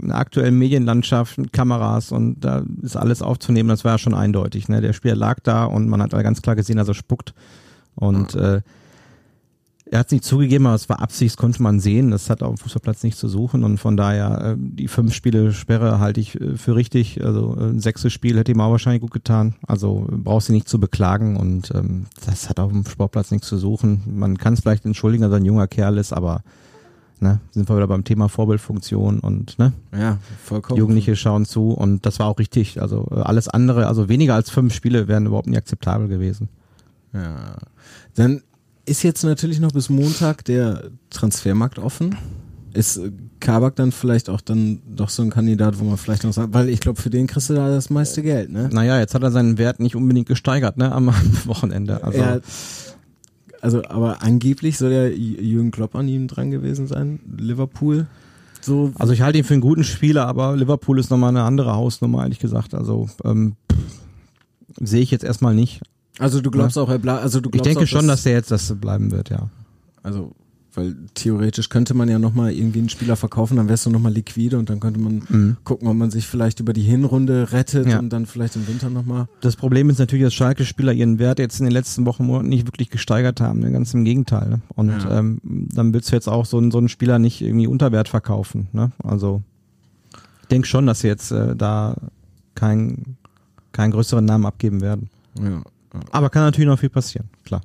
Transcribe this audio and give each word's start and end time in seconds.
einer 0.04 0.16
aktuellen 0.16 0.58
Medienlandschaft, 0.60 1.38
mit 1.38 1.54
Kameras 1.54 2.12
und 2.12 2.42
da 2.42 2.64
ist 2.82 2.98
alles 2.98 3.22
aufzunehmen, 3.22 3.70
das 3.70 3.86
war 3.86 3.94
ja 3.94 3.98
schon 3.98 4.14
eindeutig. 4.14 4.68
Ne? 4.68 4.82
Der 4.82 4.92
Spieler 4.92 5.16
lag 5.16 5.40
da 5.44 5.64
und 5.64 5.88
man 5.88 6.02
hat 6.02 6.12
da 6.12 6.22
ganz 6.24 6.42
klar 6.42 6.58
gesehen, 6.58 6.76
dass 6.76 6.90
er 6.90 6.94
spuckt. 6.94 7.34
Und 7.96 8.36
äh, 8.36 8.62
er 9.92 10.00
hat 10.00 10.08
es 10.08 10.12
nicht 10.12 10.24
zugegeben, 10.24 10.68
aber 10.68 10.76
es 10.76 10.88
war 10.88 11.00
Absicht, 11.00 11.36
konnte 11.38 11.64
man 11.64 11.80
sehen. 11.80 12.12
Das 12.12 12.30
hat 12.30 12.44
auf 12.44 12.56
dem 12.56 12.58
Fußballplatz 12.58 13.04
nichts 13.04 13.20
zu 13.20 13.28
suchen 13.28 13.64
und 13.64 13.80
von 13.80 13.98
daher 13.98 14.54
äh, 14.54 14.56
die 14.58 14.88
fünf 14.88 15.14
Spiele 15.14 15.52
Sperre 15.52 16.00
halte 16.00 16.20
ich 16.20 16.40
äh, 16.40 16.58
für 16.58 16.76
richtig. 16.76 17.24
Also 17.24 17.56
äh, 17.60 17.70
ein 17.70 17.80
sechstes 17.80 18.14
Spiel 18.14 18.38
hätte 18.38 18.52
ihm 18.52 18.62
auch 18.62 18.72
wahrscheinlich 18.72 19.02
gut 19.02 19.12
getan. 19.12 19.56
Also 19.66 20.08
äh, 20.12 20.16
brauchst 20.16 20.50
du 20.50 20.54
nicht 20.54 20.70
zu 20.70 20.80
beklagen 20.80 21.38
und 21.38 21.72
ähm, 21.74 22.06
das 22.26 22.50
hat 22.50 22.60
auf 22.60 22.72
dem 22.72 22.86
Sportplatz 22.86 23.32
nichts 23.32 23.48
zu 23.48 23.58
suchen. 23.58 24.04
Man 24.06 24.38
kann 24.38 24.54
es 24.54 24.60
vielleicht 24.60 24.86
entschuldigen, 24.86 25.24
dass 25.24 25.32
er 25.32 25.38
ein 25.38 25.46
junger 25.46 25.68
Kerl 25.68 25.98
ist, 25.98 26.14
aber 26.14 26.44
ne, 27.20 27.40
sind 27.50 27.68
wir 27.68 27.76
wieder 27.76 27.88
beim 27.88 28.04
Thema 28.04 28.30
Vorbildfunktion 28.30 29.20
und 29.20 29.58
ne, 29.58 29.74
ja, 29.98 30.20
vollkommen. 30.44 30.78
Jugendliche 30.78 31.16
schauen 31.16 31.46
zu 31.46 31.72
und 31.72 32.06
das 32.06 32.20
war 32.20 32.28
auch 32.28 32.38
richtig. 32.38 32.80
Also 32.80 33.08
äh, 33.10 33.22
alles 33.22 33.48
andere, 33.48 33.88
also 33.88 34.08
weniger 34.08 34.36
als 34.36 34.52
fünf 34.52 34.72
Spiele 34.76 35.08
wären 35.08 35.26
überhaupt 35.26 35.48
nicht 35.48 35.58
akzeptabel 35.58 36.08
gewesen. 36.08 36.48
Ja. 37.12 37.58
Dann 38.14 38.44
ist 38.90 39.04
jetzt 39.04 39.24
natürlich 39.24 39.60
noch 39.60 39.72
bis 39.72 39.90
Montag 39.90 40.44
der 40.46 40.92
Transfermarkt 41.10 41.80
offen. 41.80 42.18
Ist 42.74 42.98
äh, 42.98 43.12
Kabak 43.40 43.76
dann 43.76 43.92
vielleicht 43.92 44.30
auch 44.30 44.42
dann 44.42 44.82
doch 44.88 45.10
so 45.10 45.22
ein 45.22 45.30
Kandidat, 45.30 45.80
wo 45.80 45.86
man 45.86 45.98
vielleicht 45.98 46.24
noch 46.24 46.34
sagt, 46.34 46.54
weil 46.54 46.70
ich 46.70 46.80
glaube, 46.80 47.02
für 47.02 47.10
den 47.10 47.28
kriegst 47.28 47.50
du 47.50 47.54
da 47.54 47.70
das 47.70 47.90
meiste 47.90 48.22
Geld, 48.22 48.52
ne? 48.52 48.70
Naja, 48.72 49.00
jetzt 49.00 49.16
hat 49.16 49.24
er 49.24 49.32
seinen 49.32 49.58
Wert 49.58 49.80
nicht 49.80 49.96
unbedingt 49.96 50.28
gesteigert, 50.28 50.78
ne, 50.78 50.92
am 50.92 51.08
Wochenende. 51.46 52.04
Also, 52.04 52.20
Er, 52.20 52.42
also, 53.62 53.84
aber 53.86 54.22
angeblich 54.22 54.78
soll 54.78 54.92
ja 54.92 55.06
Jürgen 55.08 55.72
Klopp 55.72 55.96
an 55.96 56.08
ihm 56.08 56.28
dran 56.28 56.52
gewesen 56.52 56.88
sein, 56.88 57.20
Liverpool. 57.38 58.08
So, 58.62 58.92
also 59.00 59.14
ich 59.14 59.22
halte 59.22 59.38
ihn 59.38 59.44
für 59.44 59.54
einen 59.54 59.62
guten 59.62 59.84
Spieler, 59.84 60.28
aber 60.28 60.56
Liverpool 60.56 61.00
ist 61.00 61.10
nochmal 61.10 61.30
eine 61.30 61.44
andere 61.44 61.74
Hausnummer, 61.74 62.24
ehrlich 62.24 62.40
gesagt. 62.40 62.74
Also 62.74 63.10
ähm, 63.24 63.56
sehe 64.80 65.02
ich 65.02 65.12
jetzt 65.12 65.24
erstmal 65.24 65.56
nicht. 65.56 65.82
Also 66.20 66.42
du 66.42 66.52
glaubst 66.52 66.78
auch, 66.78 66.90
er 66.90 67.00
bleibt, 67.00 67.24
also 67.24 67.40
du 67.40 67.50
Ich 67.50 67.54
glaubst 67.54 67.66
denke 67.68 67.84
auch, 67.84 67.88
schon, 67.88 68.08
dass 68.08 68.24
der 68.24 68.34
jetzt 68.34 68.52
das 68.52 68.74
bleiben 68.80 69.12
wird, 69.12 69.30
ja. 69.30 69.50
also 70.04 70.34
Weil 70.76 70.96
theoretisch 71.16 71.70
könnte 71.70 71.96
man 71.96 72.08
ja 72.10 72.20
nochmal 72.20 72.52
irgendwie 72.52 72.78
einen 72.80 72.90
Spieler 72.90 73.16
verkaufen, 73.16 73.58
dann 73.58 73.68
wärst 73.68 73.88
du 73.88 73.90
nochmal 73.90 74.14
liquide 74.14 74.58
und 74.60 74.70
dann 74.70 74.80
könnte 74.80 75.00
man 75.00 75.58
gucken, 75.64 75.88
ob 75.88 75.96
man 75.98 76.12
sich 76.12 76.28
vielleicht 76.28 76.60
über 76.60 76.74
die 76.74 76.84
Hinrunde 76.84 77.52
rettet 77.52 77.88
Ja. 77.88 77.98
und 78.00 78.12
dann 78.12 78.28
vielleicht 78.28 78.56
im 78.56 78.68
Winter 78.68 78.90
nochmal. 78.92 79.28
Das 79.42 79.56
Problem 79.56 79.90
ist 79.90 79.98
natürlich, 79.98 80.24
dass 80.26 80.34
Schalke-Spieler 80.36 80.94
ihren 80.94 81.18
Wert 81.18 81.40
jetzt 81.40 81.60
in 81.60 81.66
den 81.66 81.74
letzten 81.74 82.06
Wochen, 82.06 82.24
Monaten 82.26 82.50
nicht 82.50 82.68
wirklich 82.68 82.92
gesteigert 82.92 83.42
haben. 83.42 83.60
Ne? 83.62 83.72
Ganz 83.72 83.94
im 83.96 84.06
Gegenteil. 84.06 84.48
Ne? 84.50 84.62
Und 84.76 84.90
Ja. 84.90 85.20
ähm, 85.20 85.40
dann 85.44 85.92
willst 85.92 86.12
du 86.12 86.16
jetzt 86.16 86.30
auch 86.30 86.46
so 86.46 86.58
einen, 86.60 86.70
so 86.70 86.78
einen 86.78 86.88
Spieler 86.88 87.18
nicht 87.18 87.42
irgendwie 87.42 87.68
unter 87.68 87.92
Wert 87.92 88.08
verkaufen. 88.08 88.68
Ne? 88.72 88.92
Also 89.04 89.42
ich 90.42 90.48
denke 90.50 90.68
schon, 90.68 90.86
dass 90.86 91.00
sie 91.02 91.08
jetzt 91.08 91.32
äh, 91.32 91.56
da 91.56 91.96
keinen 92.54 93.18
keinen 93.72 93.92
größeren 93.92 94.24
Namen 94.24 94.46
abgeben 94.46 94.82
werden. 94.82 95.10
Ja. 95.42 95.64
Aber 96.12 96.30
kann 96.30 96.44
natürlich 96.44 96.68
noch 96.68 96.80
viel 96.80 96.90
passieren, 96.90 97.30
klar. 97.44 97.62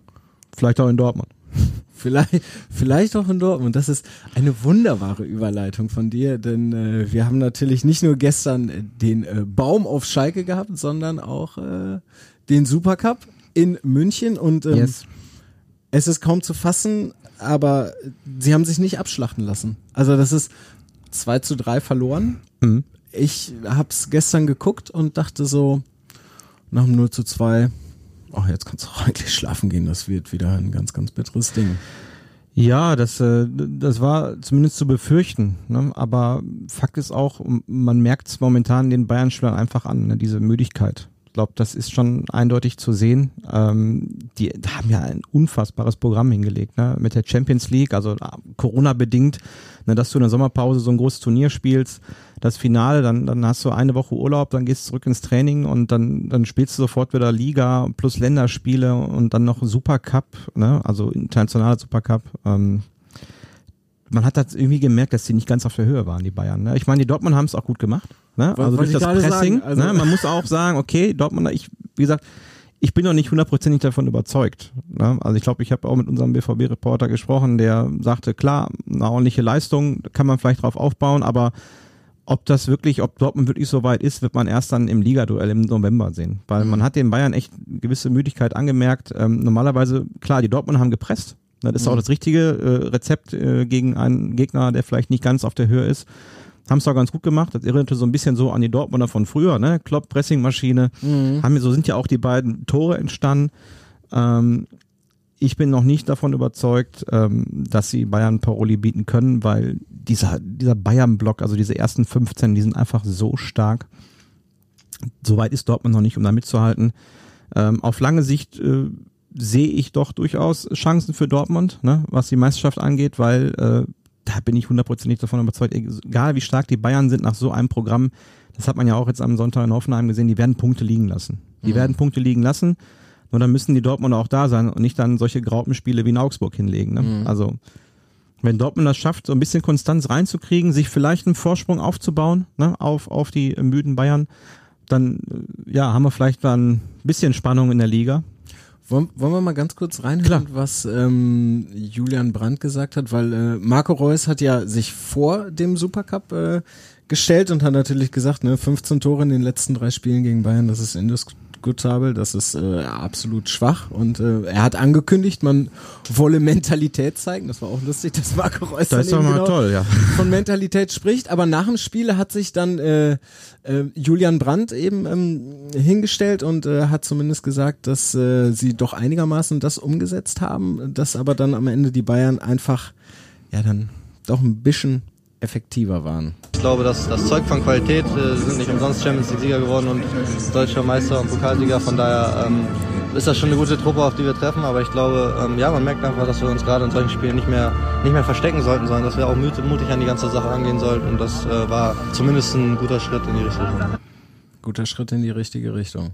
Vielleicht 0.57 0.81
auch 0.81 0.89
in 0.89 0.97
Dortmund. 0.97 1.29
Vielleicht, 1.97 2.43
vielleicht 2.69 3.17
auch 3.17 3.31
in 3.31 3.39
Dortmund. 3.39 3.77
Das 3.77 3.89
ist 3.89 4.05
eine 4.35 4.63
wunderbare 4.63 5.25
Überleitung 5.25 5.89
von 5.89 6.11
dir, 6.11 6.37
denn 6.37 6.73
äh, 6.75 7.11
wir 7.11 7.25
haben 7.25 7.39
natürlich 7.39 7.83
nicht 7.83 8.03
nur 8.03 8.17
gestern 8.17 8.69
äh, 8.69 8.83
den 8.83 9.25
äh, 9.25 9.45
Baum 9.47 9.87
auf 9.87 10.05
Schalke 10.05 10.45
gehabt, 10.45 10.77
sondern 10.77 11.19
auch 11.19 11.57
äh, 11.57 12.01
den 12.51 12.67
Supercup 12.67 13.21
in 13.55 13.79
München 13.83 14.37
und 14.37 14.67
ähm, 14.67 14.87
es 15.93 16.09
ist 16.09 16.21
kaum 16.21 16.43
zu 16.43 16.53
fassen, 16.53 17.15
aber 17.39 17.95
sie 18.39 18.53
haben 18.53 18.67
sich 18.67 18.79
nicht 18.79 18.99
abschlachten 18.99 19.45
lassen. 19.45 19.77
Also 19.95 20.17
das 20.17 20.33
ist 20.33 20.51
2 21.13 21.39
zu 21.39 21.57
3 21.57 21.81
verloren. 21.81 22.41
Mhm. 22.61 22.85
Ich 23.13 23.55
hab's 23.65 24.11
gestern 24.11 24.47
geguckt 24.47 24.91
und 24.91 25.17
dachte 25.17 25.47
so, 25.47 25.83
nach 26.71 26.85
dem 26.85 26.97
0 26.97 27.11
zu 27.11 27.23
2, 27.23 27.71
ach, 28.35 28.49
jetzt 28.49 28.67
kannst 28.67 28.85
du 28.85 28.89
auch 28.89 29.03
eigentlich 29.07 29.33
schlafen 29.33 29.71
gehen, 29.71 29.87
das 29.87 30.09
wird 30.09 30.33
wieder 30.33 30.53
ein 30.57 30.71
ganz, 30.71 30.93
ganz 30.93 31.11
bitteres 31.11 31.53
Ding. 31.53 31.77
Ja, 32.57 32.95
das, 32.95 33.19
äh, 33.19 33.47
das 33.51 34.01
war 34.01 34.41
zumindest 34.41 34.77
zu 34.77 34.87
befürchten. 34.87 35.57
Ne? 35.67 35.91
Aber 35.97 36.43
Fakt 36.69 36.99
ist 36.99 37.11
auch, 37.11 37.41
man 37.67 38.01
merkt 38.01 38.29
es 38.29 38.41
momentan 38.41 38.91
den 38.91 39.09
Bayern-Spielern 39.09 39.55
einfach 39.55 39.87
an, 39.87 40.07
ne? 40.07 40.17
diese 40.17 40.39
Müdigkeit. 40.39 41.09
Glaube, 41.35 41.53
das 41.57 41.75
ist 41.75 41.93
schon 41.93 42.25
eindeutig 42.31 42.77
zu 42.77 42.93
sehen. 42.93 43.33
Ähm, 43.53 44.19
die 44.39 44.51
haben 44.69 44.89
ja 44.89 45.01
ein 45.01 45.21
unfassbares 45.33 45.97
Programm 45.97 46.31
hingelegt, 46.31 46.79
ne? 46.79 46.97
mit 47.01 47.17
der 47.17 47.25
Champions 47.27 47.71
League, 47.71 47.93
also 47.93 48.13
äh, 48.13 48.29
Corona-bedingt, 48.57 49.39
ne? 49.85 49.97
dass 49.97 50.11
du 50.11 50.19
in 50.19 50.23
der 50.23 50.31
Sommerpause 50.31 50.79
so 50.79 50.93
ein 50.93 50.97
großes 50.97 51.19
Turnier 51.19 51.51
spielst, 51.51 52.01
das 52.41 52.57
Finale, 52.57 53.03
dann, 53.03 53.27
dann 53.27 53.45
hast 53.45 53.65
du 53.65 53.71
eine 53.71 53.97
Woche 53.97 54.15
Urlaub, 54.15 54.51
dann 54.51 54.65
gehst 54.65 54.87
du 54.87 54.91
zurück 54.91 55.07
ins 55.07 55.23
Training 55.23 55.65
und 55.65 55.91
dann, 55.91 56.29
dann 56.29 56.47
spielst 56.47 56.79
du 56.79 56.85
sofort 56.85 57.13
wieder 57.13 57.33
Liga 57.33 57.89
plus 57.97 58.21
Länderspiele 58.21 58.95
und 58.95 59.35
dann 59.35 59.43
noch 59.43 59.59
Supercup, 59.61 60.27
ne? 60.55 60.83
also 60.85 61.11
internationaler 61.11 61.81
Supercup. 61.81 62.23
Ähm, 62.45 62.85
man 64.15 64.25
hat 64.25 64.37
das 64.37 64.55
irgendwie 64.55 64.81
gemerkt, 64.81 65.13
dass 65.13 65.25
die 65.25 65.35
nicht 65.35 65.47
ganz 65.47 65.67
auf 65.67 65.75
der 65.77 65.85
Höhe 65.85 66.07
waren, 66.07 66.23
die 66.23 66.31
Bayern. 66.31 66.63
Ne? 66.63 66.77
Ich 66.77 66.87
meine, 66.87 67.01
die 67.01 67.07
Dortmund 67.07 67.37
haben 67.37 67.45
es 67.45 67.55
auch 67.55 67.65
gut 67.65 67.79
gemacht. 67.79 68.09
Ne? 68.37 68.57
Also 68.57 68.77
durch 68.77 68.93
das 68.93 69.03
Pressing. 69.03 69.61
also- 69.63 69.83
ne? 69.83 69.93
Man 69.93 70.09
muss 70.09 70.25
auch 70.25 70.47
sagen, 70.47 70.79
okay, 70.79 71.13
Dortmund, 71.13 71.51
ich, 71.53 71.69
wie 71.97 72.03
gesagt, 72.03 72.25
ich 72.81 72.95
bin 72.95 73.05
noch 73.05 73.13
nicht 73.13 73.31
hundertprozentig 73.31 73.81
davon 73.81 74.07
überzeugt. 74.07 74.73
Ne? 74.89 75.19
Also 75.21 75.37
ich 75.37 75.43
glaube, 75.43 75.63
ich 75.63 75.73
habe 75.73 75.89
auch 75.89 75.97
mit 75.97 76.09
unserem 76.09 76.33
BVB-Reporter 76.33 77.09
gesprochen, 77.09 77.59
der 77.59 77.91
sagte, 78.01 78.35
klar, 78.35 78.71
eine 78.91 79.11
ordentliche 79.11 79.43
Leistung, 79.43 80.03
kann 80.13 80.27
man 80.27 80.39
vielleicht 80.39 80.63
drauf 80.63 80.77
aufbauen, 80.77 81.23
aber 81.23 81.53
ob 82.27 82.45
das 82.47 82.69
wirklich, 82.69 83.03
ob 83.03 83.19
Dortmund 83.19 83.49
wirklich 83.49 83.69
so 83.69 83.83
weit 83.83 84.03
ist, 84.03 84.23
wird 84.23 84.35
man 84.35 84.47
erst 84.47 84.73
dann 84.73 84.89
im 84.89 85.03
Ligaduell 85.03 85.51
im 85.51 85.61
November 85.63 86.13
sehen. 86.13 86.41
Weil 86.49 86.65
man 86.65 86.83
hat 86.83 86.97
den 86.97 87.11
Bayern 87.11 87.33
echt 87.35 87.53
gewisse 87.67 88.09
Müdigkeit 88.11 88.57
angemerkt. 88.57 89.13
Ähm, 89.17 89.41
normalerweise, 89.41 90.07
klar, 90.21 90.41
die 90.41 90.49
Dortmund 90.49 90.79
haben 90.79 90.91
gepresst. 90.91 91.37
Das 91.73 91.83
ist 91.83 91.89
auch 91.89 91.97
das 91.97 92.09
richtige 92.09 92.41
äh, 92.41 92.89
Rezept 92.89 93.33
äh, 93.33 93.67
gegen 93.67 93.97
einen 93.97 94.37
Gegner, 94.37 94.73
der 94.73 94.83
vielleicht 94.83 95.11
nicht 95.11 95.23
ganz 95.23 95.45
auf 95.45 95.55
der 95.55 95.69
Höhe 95.69 95.85
ist. 95.85 96.07
Haben 96.69 96.79
es 96.79 96.89
auch 96.89 96.95
ganz 96.95 97.13
gut 97.13 97.23
gemacht. 97.23 97.55
Das 97.55 97.65
erinnerte 97.65 97.95
so 97.95 98.07
ein 98.07 98.13
bisschen 98.13 98.37
so 98.37 98.51
an 98.51 98.63
die 98.63 98.71
Dortmunder 98.71 99.09
von 99.09 99.27
früher, 99.27 99.59
ne? 99.59 99.81
Klopp, 99.81 100.09
Pressingmaschine. 100.09 100.91
Haben, 101.43 101.61
so 101.61 101.71
sind 101.73 101.87
ja 101.87 101.97
auch 101.97 102.07
die 102.07 102.19
beiden 102.19 102.65
Tore 102.65 102.97
entstanden. 102.97 103.51
Ähm, 104.13 104.67
ich 105.39 105.57
bin 105.57 105.69
noch 105.69 105.85
nicht 105.85 106.09
davon 106.09 106.33
überzeugt, 106.33 107.05
ähm, 107.13 107.45
dass 107.51 107.91
sie 107.91 108.07
Bayern 108.07 108.41
Paroli 108.41 108.79
bieten 108.79 109.05
können, 109.05 109.45
weil 109.45 109.79
dieser, 109.89 110.39
dieser 110.41 110.75
Bayern-Block, 110.75 111.43
also 111.43 111.55
diese 111.55 111.77
ersten 111.77 112.05
15, 112.05 112.55
die 112.55 112.63
sind 112.63 112.77
einfach 112.77 113.05
so 113.05 113.37
stark. 113.37 113.87
Soweit 115.27 115.53
ist 115.53 115.69
Dortmund 115.69 115.95
noch 115.95 116.01
nicht, 116.01 116.17
um 116.17 116.23
da 116.23 116.33
mitzuhalten. 116.33 116.93
Ähm, 117.55 117.83
auf 117.83 118.01
lange 118.01 118.23
Sicht 118.23 118.59
äh, 118.59 118.87
sehe 119.35 119.69
ich 119.69 119.93
doch 119.93 120.13
durchaus 120.13 120.69
Chancen 120.73 121.15
für 121.15 121.29
Dortmund, 121.29 121.81
ne, 121.83 122.05
was 122.09 122.29
die 122.29 122.37
Meisterschaft 122.37 122.79
angeht, 122.79 123.19
weil 123.19 123.53
äh, 123.59 123.91
da 124.25 124.41
bin 124.45 124.57
ich 124.57 124.69
hundertprozentig 124.69 125.19
davon 125.19 125.41
überzeugt, 125.41 125.75
egal 125.75 126.35
wie 126.35 126.41
stark 126.41 126.69
die 126.69 126.77
Bayern 126.77 127.11
sind 127.11 127.23
nach 127.23 127.35
so 127.35 127.51
einem 127.51 127.69
Programm, 127.69 128.11
das 128.57 128.69
hat 128.69 128.77
man 128.77 128.87
ja 128.87 128.95
auch 128.95 129.09
jetzt 129.09 129.21
am 129.21 129.37
Sonntag 129.37 129.65
in 129.65 129.73
Hoffenheim 129.73 130.09
gesehen, 130.09 130.29
die 130.29 130.39
werden 130.39 130.55
Punkte 130.55 130.85
liegen 130.85 131.09
lassen. 131.09 131.41
Die 131.65 131.75
werden 131.75 131.97
Punkte 131.97 132.21
liegen 132.21 132.43
lassen, 132.43 132.77
nur 133.33 133.41
dann 133.41 133.51
müssen 133.51 133.75
die 133.75 133.81
Dortmunder 133.81 134.19
auch 134.19 134.29
da 134.29 134.49
sein 134.49 134.69
und 134.69 134.81
nicht 134.81 134.99
dann 134.99 135.17
solche 135.17 135.41
Graupenspiele 135.41 136.05
wie 136.05 136.11
in 136.11 136.19
Augsburg 136.19 136.55
hinlegen. 136.55 136.95
Ne? 136.95 137.27
Also 137.27 137.55
wenn 138.45 138.59
Dortmund 138.59 138.87
das 138.87 138.99
schafft, 138.99 139.27
so 139.27 139.33
ein 139.33 139.41
bisschen 139.41 139.63
Konstanz 139.63 140.11
reinzukriegen, 140.11 140.75
sich 140.75 140.91
vielleicht 140.91 141.27
einen 141.27 141.35
Vorsprung 141.35 141.81
aufzubauen 141.81 142.47
ne, 142.59 142.79
auf, 142.79 143.11
auf 143.11 143.31
die 143.31 143.57
müden 143.61 143.97
Bayern, 143.97 144.29
dann 144.89 145.21
äh, 145.31 145.73
ja, 145.73 145.93
haben 145.93 146.03
wir 146.03 146.11
vielleicht 146.11 146.45
dann 146.45 146.73
ein 146.73 146.81
bisschen 147.05 147.33
Spannung 147.33 147.73
in 147.73 147.79
der 147.79 147.87
Liga. 147.87 148.23
Wollen, 148.87 149.09
wollen 149.17 149.33
wir 149.33 149.41
mal 149.41 149.53
ganz 149.53 149.77
kurz 149.77 150.05
reinhören, 150.05 150.49
was 150.53 150.85
ähm, 150.85 151.67
Julian 151.75 152.35
Brandt 152.35 152.61
gesagt 152.61 152.97
hat, 152.97 153.13
weil 153.13 153.33
äh, 153.33 153.57
Marco 153.57 153.95
Reus 153.95 154.29
hat 154.29 154.43
ja 154.43 154.67
sich 154.67 154.93
vor 154.93 155.51
dem 155.51 155.79
Supercup 155.79 156.33
äh, 156.33 156.61
gestellt 157.09 157.51
und 157.51 157.63
hat 157.63 157.73
natürlich 157.73 158.13
gesagt, 158.13 158.45
ne, 158.45 158.59
15 158.59 159.01
Tore 159.01 159.23
in 159.23 159.31
den 159.31 159.41
letzten 159.41 159.73
drei 159.73 159.91
Spielen 159.91 160.23
gegen 160.23 160.43
Bayern, 160.43 160.69
das 160.69 160.81
ist 160.81 160.97
indiskutabel, 161.65 162.15
das 162.15 162.35
ist 162.35 162.55
äh, 162.55 162.85
absolut 162.85 163.49
schwach. 163.49 163.91
Und 163.91 164.21
äh, 164.21 164.43
er 164.45 164.63
hat 164.63 164.77
angekündigt, 164.77 165.43
man 165.43 165.71
wolle 166.13 166.41
Mentalität 166.41 167.19
zeigen, 167.19 167.49
das 167.49 167.63
war 167.63 167.69
auch 167.71 167.81
lustig, 167.83 168.13
dass 168.13 168.37
Marco 168.37 168.67
Reus 168.67 168.89
Das 168.89 169.07
ist 169.07 169.13
doch 169.13 169.23
mal 169.23 169.33
genau 169.33 169.47
toll, 169.47 169.71
ja. 169.73 169.85
von 170.17 170.29
Mentalität 170.31 170.93
spricht, 170.93 171.31
aber 171.31 171.47
nach 171.47 171.67
dem 171.67 171.77
Spiel 171.77 172.17
hat 172.17 172.33
sich 172.33 172.53
dann 172.53 172.79
äh, 172.79 173.13
äh, 173.63 173.85
Julian 173.95 174.39
Brandt 174.39 174.73
eben 174.73 175.07
ähm, 175.07 175.43
hingestellt 175.75 176.43
und 176.43 176.67
äh, 176.67 176.87
hat 176.89 177.05
zumindest 177.05 177.43
gesagt, 177.43 177.87
dass 177.87 178.15
äh, 178.15 178.53
sie 178.53 178.75
doch 178.75 178.93
einigermaßen 178.93 179.61
das 179.61 179.79
umgesetzt 179.79 180.41
haben, 180.41 180.93
dass 180.93 181.17
aber 181.17 181.35
dann 181.35 181.55
am 181.55 181.67
Ende 181.67 181.93
die 181.93 182.03
Bayern 182.03 182.39
einfach 182.39 182.93
ja 183.51 183.63
dann 183.63 183.89
doch 184.27 184.41
ein 184.41 184.57
bisschen 184.57 185.03
effektiver 185.45 186.05
waren. 186.05 186.35
Ich 186.55 186.61
glaube, 186.61 186.83
das, 186.83 187.09
das 187.09 187.27
zeugt 187.27 187.47
von 187.47 187.63
Qualität. 187.63 188.05
Wir 188.17 188.37
sind 188.37 188.59
nicht 188.59 188.71
umsonst 188.71 189.03
Champions 189.05 189.31
League-Sieger 189.31 189.61
geworden 189.61 189.89
und 189.89 190.03
deutscher 190.53 190.83
Meister 190.83 191.21
und 191.21 191.29
Pokalsieger. 191.29 191.79
Von 191.79 191.97
daher 191.97 192.47
ähm, 192.47 192.67
ist 193.15 193.27
das 193.27 193.37
schon 193.37 193.51
eine 193.51 193.59
gute 193.59 193.79
Truppe, 193.79 194.03
auf 194.03 194.17
die 194.17 194.25
wir 194.25 194.35
treffen. 194.35 194.65
Aber 194.65 194.81
ich 194.81 194.91
glaube, 194.91 195.37
ähm, 195.45 195.59
ja, 195.59 195.71
man 195.71 195.85
merkt 195.85 196.03
einfach, 196.03 196.27
dass 196.27 196.41
wir 196.41 196.49
uns 196.49 196.65
gerade 196.65 196.87
in 196.87 196.91
solchen 196.91 197.11
Spielen 197.11 197.37
nicht 197.37 197.49
mehr, 197.49 197.73
nicht 198.03 198.13
mehr 198.13 198.25
verstecken 198.25 198.63
sollten, 198.63 198.87
sondern 198.87 199.05
dass 199.05 199.17
wir 199.17 199.29
auch 199.29 199.37
mutig, 199.37 199.65
mutig 199.65 199.89
an 199.91 200.01
die 200.01 200.07
ganze 200.07 200.29
Sache 200.31 200.49
angehen 200.49 200.79
sollten. 200.81 201.07
Und 201.07 201.21
das 201.21 201.45
äh, 201.45 201.69
war 201.71 201.95
zumindest 202.13 202.55
ein 202.55 202.77
guter 202.77 202.99
Schritt 202.99 203.27
in 203.27 203.37
die 203.37 203.45
richtige 203.45 203.69
Richtung. 203.69 203.99
Guter 204.63 204.87
Schritt 204.87 205.13
in 205.13 205.23
die 205.23 205.31
richtige 205.31 205.75
Richtung. 205.75 206.13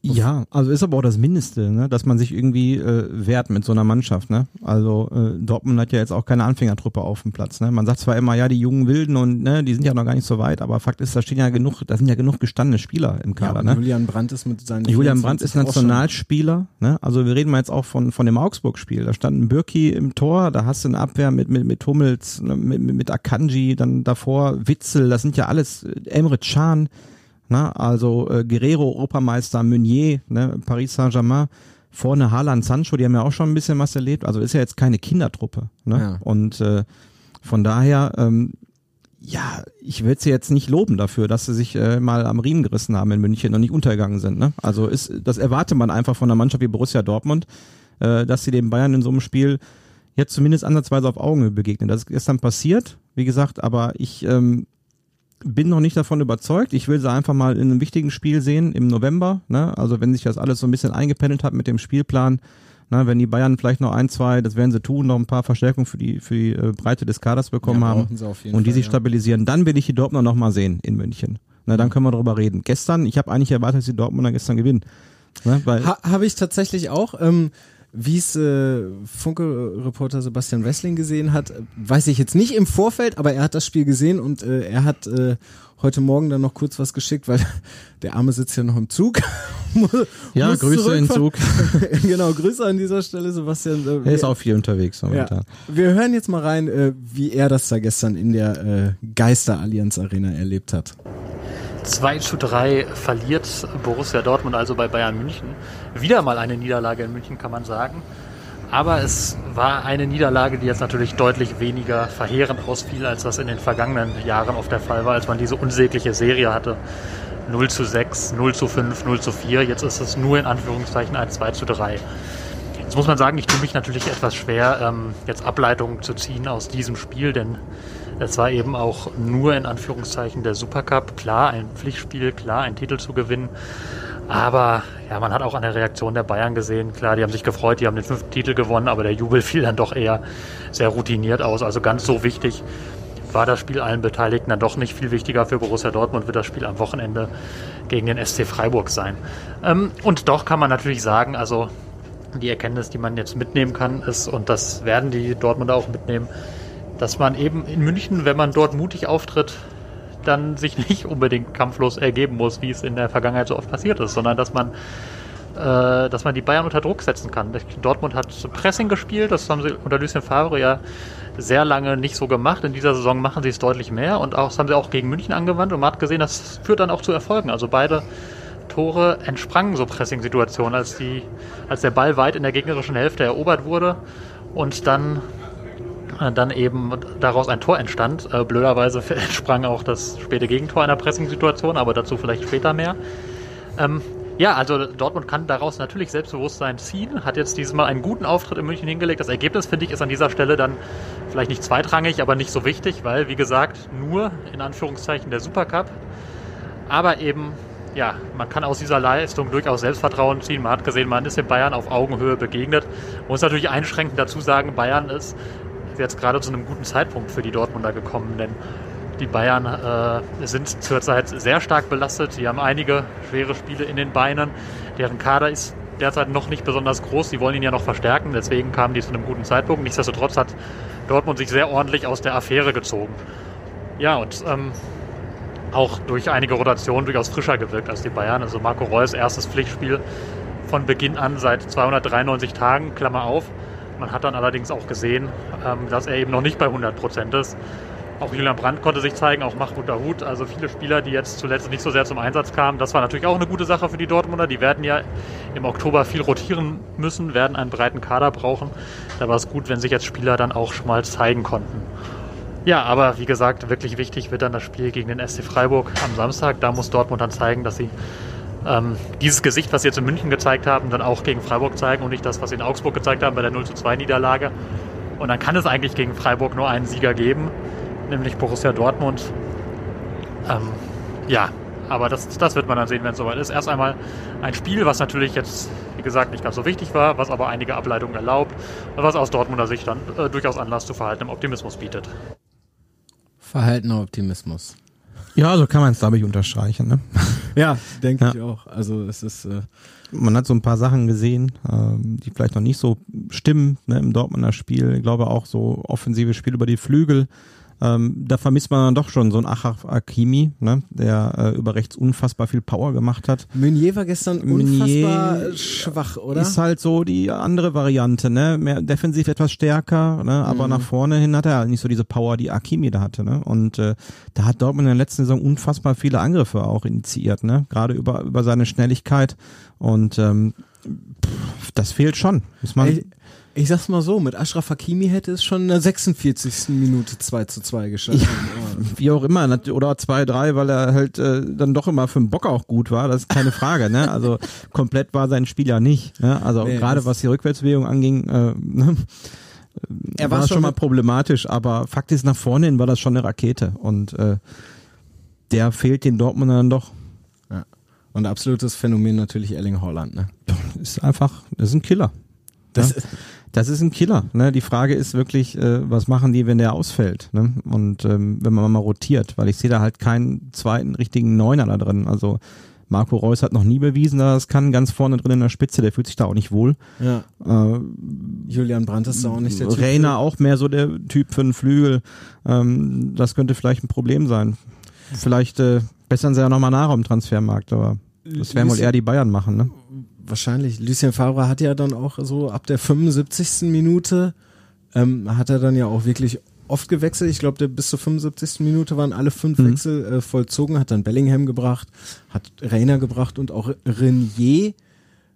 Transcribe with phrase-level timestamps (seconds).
[0.00, 3.64] Ja, also ist aber auch das Mindeste, ne, dass man sich irgendwie äh, wehrt mit
[3.64, 4.30] so einer Mannschaft.
[4.30, 4.46] Ne?
[4.62, 7.60] Also äh, Dortmund hat ja jetzt auch keine Anfängertruppe auf dem Platz.
[7.60, 7.70] Ne?
[7.72, 10.14] Man sagt zwar immer, ja, die jungen Wilden und ne, die sind ja noch gar
[10.14, 12.78] nicht so weit, aber Fakt ist, da stehen ja genug, da sind ja genug gestandene
[12.78, 13.60] Spieler im Ja, Kader.
[13.60, 13.74] und ne?
[13.74, 16.98] Julian Brandt ist mit seinen Julian Brandt ist 24 auch schon- Nationalspieler, ne?
[17.02, 19.04] Also wir reden mal jetzt auch von, von dem Augsburg-Spiel.
[19.04, 22.40] Da stand ein Birki im Tor, da hast du eine Abwehr mit, mit, mit Hummels,
[22.40, 22.56] ne?
[22.56, 26.88] mit, mit, mit Akanji, dann davor Witzel, das sind ja alles äh, Emre Can,
[27.48, 27.74] ne?
[27.76, 30.58] Also äh, Guerrero, Europameister, Meunier, ne?
[30.64, 31.48] Paris Saint-Germain,
[31.90, 34.24] vorne Haaland, Sancho, die haben ja auch schon ein bisschen was erlebt.
[34.24, 35.98] Also ist ja jetzt keine Kindertruppe, ne?
[35.98, 36.18] Ja.
[36.20, 36.84] Und äh,
[37.42, 38.52] von daher, ähm,
[39.20, 42.62] ja, ich will sie jetzt nicht loben dafür, dass sie sich äh, mal am Riemen
[42.62, 44.38] gerissen haben in München und nicht untergegangen sind.
[44.38, 44.52] Ne?
[44.62, 47.46] Also ist, das erwartet man einfach von einer Mannschaft wie Borussia Dortmund,
[47.98, 49.58] äh, dass sie den Bayern in so einem Spiel
[50.14, 51.88] jetzt zumindest ansatzweise auf Augenhöhe begegnen.
[51.88, 54.66] Das ist gestern passiert, wie gesagt, aber ich ähm,
[55.44, 56.72] bin noch nicht davon überzeugt.
[56.72, 59.40] Ich will sie einfach mal in einem wichtigen Spiel sehen im November.
[59.48, 59.76] Ne?
[59.78, 62.40] Also wenn sich das alles so ein bisschen eingependelt hat mit dem Spielplan,
[62.90, 65.42] Na, wenn die Bayern vielleicht noch ein, zwei, das werden sie tun, noch ein paar
[65.42, 68.74] Verstärkungen für die, für die äh, Breite des Kaders bekommen Ja, haben und die Fall,
[68.74, 68.90] sich ja.
[68.90, 71.38] stabilisieren, dann will ich die Dortmunder noch mal sehen in München.
[71.66, 72.62] Na, dann können wir darüber reden.
[72.64, 74.80] Gestern, ich habe eigentlich erwartet, dass die Dortmunder gestern gewinnen.
[75.44, 77.14] Ne, Ha, Habe ich tatsächlich auch.
[77.20, 77.50] Ähm,
[77.92, 83.32] wie es äh, Funke-Reporter Sebastian Wessling gesehen hat, weiß ich jetzt nicht im Vorfeld, aber
[83.32, 85.36] er hat das Spiel gesehen und äh, er hat äh,
[85.80, 87.40] heute Morgen dann noch kurz was geschickt, weil
[88.02, 89.18] der Arme sitzt ja noch im Zug.
[90.32, 91.10] Ja, Grüße in.
[91.10, 91.34] Zug.
[92.02, 93.86] genau, Grüße an dieser Stelle, Sebastian.
[93.86, 95.08] Äh, Er ist auch viel unterwegs ja.
[95.08, 95.42] momentan.
[95.68, 99.98] Wir hören jetzt mal rein, äh, wie er das da gestern in der äh, Geister-Allianz
[99.98, 100.96] Arena erlebt hat.
[101.88, 103.48] 2 zu 3 verliert
[103.82, 105.54] Borussia Dortmund also bei Bayern München.
[105.94, 108.02] Wieder mal eine Niederlage in München, kann man sagen.
[108.70, 113.46] Aber es war eine Niederlage, die jetzt natürlich deutlich weniger verheerend ausfiel, als das in
[113.46, 116.76] den vergangenen Jahren oft der Fall war, als man diese unsägliche Serie hatte.
[117.50, 119.62] 0 zu 6, 0 zu 5, 0 zu 4.
[119.62, 121.98] Jetzt ist es nur in Anführungszeichen ein 2 zu 3.
[122.78, 126.46] Jetzt muss man sagen, ich tue mich natürlich etwas schwer, ähm, jetzt Ableitungen zu ziehen
[126.48, 127.56] aus diesem Spiel, denn
[128.20, 131.16] es war eben auch nur in Anführungszeichen der Supercup.
[131.16, 133.48] Klar, ein Pflichtspiel, klar, ein Titel zu gewinnen.
[134.28, 137.44] Aber ja, man hat auch an der Reaktion der Bayern gesehen, klar, die haben sich
[137.44, 140.22] gefreut, die haben den fünften Titel gewonnen, aber der Jubel fiel dann doch eher
[140.70, 141.62] sehr routiniert aus.
[141.62, 142.62] Also ganz so wichtig
[143.32, 144.94] war das Spiel allen Beteiligten dann doch nicht.
[144.94, 147.28] Viel wichtiger für Borussia Dortmund wird das Spiel am Wochenende
[147.88, 149.16] gegen den SC Freiburg sein.
[149.64, 151.68] Ähm, und doch kann man natürlich sagen, also
[152.34, 156.28] die Erkenntnis, die man jetzt mitnehmen kann, ist, und das werden die Dortmunder auch mitnehmen,
[156.98, 159.54] dass man eben in München, wenn man dort mutig auftritt,
[160.24, 164.00] dann sich nicht unbedingt kampflos ergeben muss, wie es in der Vergangenheit so oft passiert
[164.00, 164.72] ist, sondern dass man
[165.56, 167.48] äh, dass man die Bayern unter Druck setzen kann.
[167.82, 170.78] Dortmund hat Pressing gespielt, das haben sie unter Lucien Favre ja
[171.36, 172.64] sehr lange nicht so gemacht.
[172.64, 175.08] In dieser Saison machen sie es deutlich mehr und auch, das haben sie auch gegen
[175.08, 177.50] München angewandt und man hat gesehen, das führt dann auch zu Erfolgen.
[177.50, 178.02] Also beide
[178.68, 180.96] Tore entsprangen so Pressing-Situationen, als,
[181.68, 183.96] als der Ball weit in der gegnerischen Hälfte erobert wurde
[184.54, 185.22] und dann,
[186.18, 188.28] dann eben daraus ein Tor entstand.
[188.32, 192.96] Äh, blöderweise entsprang auch das späte Gegentor einer Pressing-Situation, aber dazu vielleicht später mehr.
[193.78, 194.02] Ähm,
[194.38, 198.58] ja, also Dortmund kann daraus natürlich Selbstbewusstsein ziehen, hat jetzt dieses Mal einen guten Auftritt
[198.58, 199.18] in München hingelegt.
[199.18, 200.76] Das Ergebnis, finde ich, ist an dieser Stelle dann
[201.28, 205.90] vielleicht nicht zweitrangig, aber nicht so wichtig, weil, wie gesagt, nur in Anführungszeichen der Supercup.
[206.88, 207.52] Aber eben,
[207.96, 210.62] ja, man kann aus dieser Leistung durchaus Selbstvertrauen ziehen.
[210.62, 212.86] Man hat gesehen, man ist in Bayern auf Augenhöhe begegnet.
[213.22, 215.36] Man muss natürlich einschränkend dazu sagen, Bayern ist
[215.98, 218.50] jetzt gerade zu einem guten Zeitpunkt für die Dortmunder gekommen, denn
[219.20, 222.32] die Bayern äh, sind zurzeit sehr stark belastet.
[222.32, 224.50] Sie haben einige schwere Spiele in den Beinen.
[224.96, 227.30] Deren Kader ist derzeit noch nicht besonders groß.
[227.30, 228.32] Sie wollen ihn ja noch verstärken.
[228.32, 229.82] Deswegen kamen die zu einem guten Zeitpunkt.
[229.82, 230.54] Nichtsdestotrotz hat
[231.08, 233.12] Dortmund sich sehr ordentlich aus der Affäre gezogen.
[233.98, 234.72] Ja, und ähm,
[235.72, 238.42] auch durch einige Rotationen durchaus frischer gewirkt als die Bayern.
[238.42, 240.00] Also Marco Reus erstes Pflichtspiel
[240.68, 243.44] von Beginn an seit 293 Tagen, Klammer auf.
[243.98, 245.28] Man hat dann allerdings auch gesehen,
[245.66, 247.56] ähm, dass er eben noch nicht bei 100 Prozent ist.
[248.20, 251.70] Auch Julian Brandt konnte sich zeigen, auch Mahmoud Dahoud, also viele Spieler, die jetzt zuletzt
[251.70, 252.76] nicht so sehr zum Einsatz kamen.
[252.78, 254.48] Das war natürlich auch eine gute Sache für die Dortmunder.
[254.48, 255.02] Die werden ja
[255.54, 258.70] im Oktober viel rotieren müssen, werden einen breiten Kader brauchen.
[259.20, 261.80] Da war es gut, wenn sich jetzt Spieler dann auch schon mal zeigen konnten.
[262.64, 266.14] Ja, aber wie gesagt, wirklich wichtig wird dann das Spiel gegen den SC Freiburg am
[266.16, 266.60] Samstag.
[266.60, 267.88] Da muss Dortmund dann zeigen, dass sie
[268.68, 272.02] ähm, dieses Gesicht, was sie jetzt in München gezeigt haben, dann auch gegen Freiburg zeigen
[272.02, 274.50] und nicht das, was sie in Augsburg gezeigt haben bei der 0 zu 2 Niederlage.
[275.18, 277.50] Und dann kann es eigentlich gegen Freiburg nur einen Sieger geben,
[278.10, 279.32] nämlich Borussia Dortmund.
[280.48, 280.68] Ähm,
[281.26, 281.48] ja,
[281.88, 283.50] aber das, das wird man dann sehen, wenn es soweit ist.
[283.50, 283.94] Erst einmal
[284.42, 287.74] ein Spiel, was natürlich jetzt, wie gesagt, nicht ganz so wichtig war, was aber einige
[287.74, 288.54] Ableitungen erlaubt
[288.96, 292.08] was aus Dortmunder Sicht dann äh, durchaus Anlass zu verhaltenem Optimismus bietet.
[293.38, 294.76] Verhaltener Optimismus.
[295.34, 296.88] Ja, so kann man es, glaube ich, unterstreichen.
[296.88, 296.98] Ne?
[297.56, 298.34] Ja, denke Ja.
[298.34, 298.66] ich auch.
[298.66, 299.60] Also es ist äh,
[300.10, 302.98] Man hat so ein paar Sachen gesehen, ähm, die vielleicht noch nicht so
[303.30, 304.94] stimmen ne, im Dortmunder Spiel.
[304.96, 307.28] Ich glaube auch so offensive Spiel über die Flügel.
[307.80, 311.74] Ähm, da vermisst man dann doch schon so einen Achraf Hakimi, ne, der äh, über
[311.74, 313.46] rechts unfassbar viel Power gemacht hat.
[313.54, 316.42] Meunier war gestern Meunier unfassbar schwach, oder?
[316.42, 318.58] Ist halt so die andere Variante, ne?
[318.58, 320.44] Mehr defensiv etwas stärker, ne?
[320.44, 320.70] Aber Mhm.
[320.70, 323.42] nach vorne hin hat er halt nicht so diese Power, die Akimi da hatte, ne?
[323.44, 323.94] Und äh,
[324.34, 327.66] da hat Dortmund in der letzten Saison unfassbar viele Angriffe auch initiiert, ne?
[327.68, 329.36] Gerade über über seine Schnelligkeit
[329.78, 330.54] und ähm,
[331.24, 332.42] pff, das fehlt schon.
[332.62, 333.04] Muss man ich,
[333.58, 336.68] ich sag's mal so, mit Ashraf Hakimi hätte es schon in der 46.
[336.68, 338.26] Minute 2 zu 2 geschafft.
[338.96, 342.30] wie auch immer, oder zwei, drei, weil er halt äh, dann doch immer für den
[342.30, 344.10] Bock auch gut war, das ist keine Frage, ne?
[344.10, 344.38] Also
[344.72, 346.40] komplett war sein Spiel ja nicht, ne?
[346.42, 348.96] Also Nee, gerade was die Rückwärtsbewegung anging, äh, ne?
[350.16, 352.86] Er war war das schon schon mal problematisch, aber Fakt ist, nach vorne hin war
[352.86, 354.36] das schon eine Rakete und äh,
[355.50, 356.92] der fehlt den Dortmundern doch.
[357.50, 357.64] Ja.
[358.12, 360.28] Und absolutes Phänomen natürlich Erling Haaland, ne?
[360.80, 362.12] Ist einfach, das ist ein Killer.
[362.72, 363.02] Das, ja.
[363.52, 364.24] Das ist ein Killer.
[364.32, 364.52] Ne?
[364.52, 367.30] Die Frage ist wirklich, äh, was machen die, wenn der ausfällt?
[367.32, 367.54] Ne?
[367.64, 371.66] Und ähm, wenn man mal rotiert, weil ich sehe da halt keinen zweiten richtigen Neuner
[371.66, 372.06] da drin.
[372.06, 372.38] Also
[372.88, 375.48] Marco Reus hat noch nie bewiesen, dass er das kann, ganz vorne drin in der
[375.48, 376.74] Spitze, der fühlt sich da auch nicht wohl.
[377.00, 377.24] ja.
[377.44, 377.80] Äh,
[378.48, 379.78] Julian Brandt ist da auch nicht der Typ.
[379.78, 382.00] Rainer auch mehr so der Typ für einen Flügel.
[382.46, 384.56] Ähm, das könnte vielleicht ein Problem sein.
[385.12, 389.00] Vielleicht äh, bessern sie ja nochmal nach am Transfermarkt, aber das werden wohl eher die
[389.00, 389.70] Bayern machen, ne?
[390.28, 390.78] Wahrscheinlich.
[390.80, 393.62] Lucien Favre hat ja dann auch so ab der 75.
[393.70, 394.34] Minute
[394.94, 396.38] ähm, hat er dann ja auch wirklich
[396.68, 397.30] oft gewechselt.
[397.30, 398.60] Ich glaube, der bis zur 75.
[398.60, 399.70] Minute waren alle fünf Mhm.
[399.72, 401.88] Wechsel äh, vollzogen, hat dann Bellingham gebracht,
[402.30, 404.74] hat Reiner gebracht und auch Renier.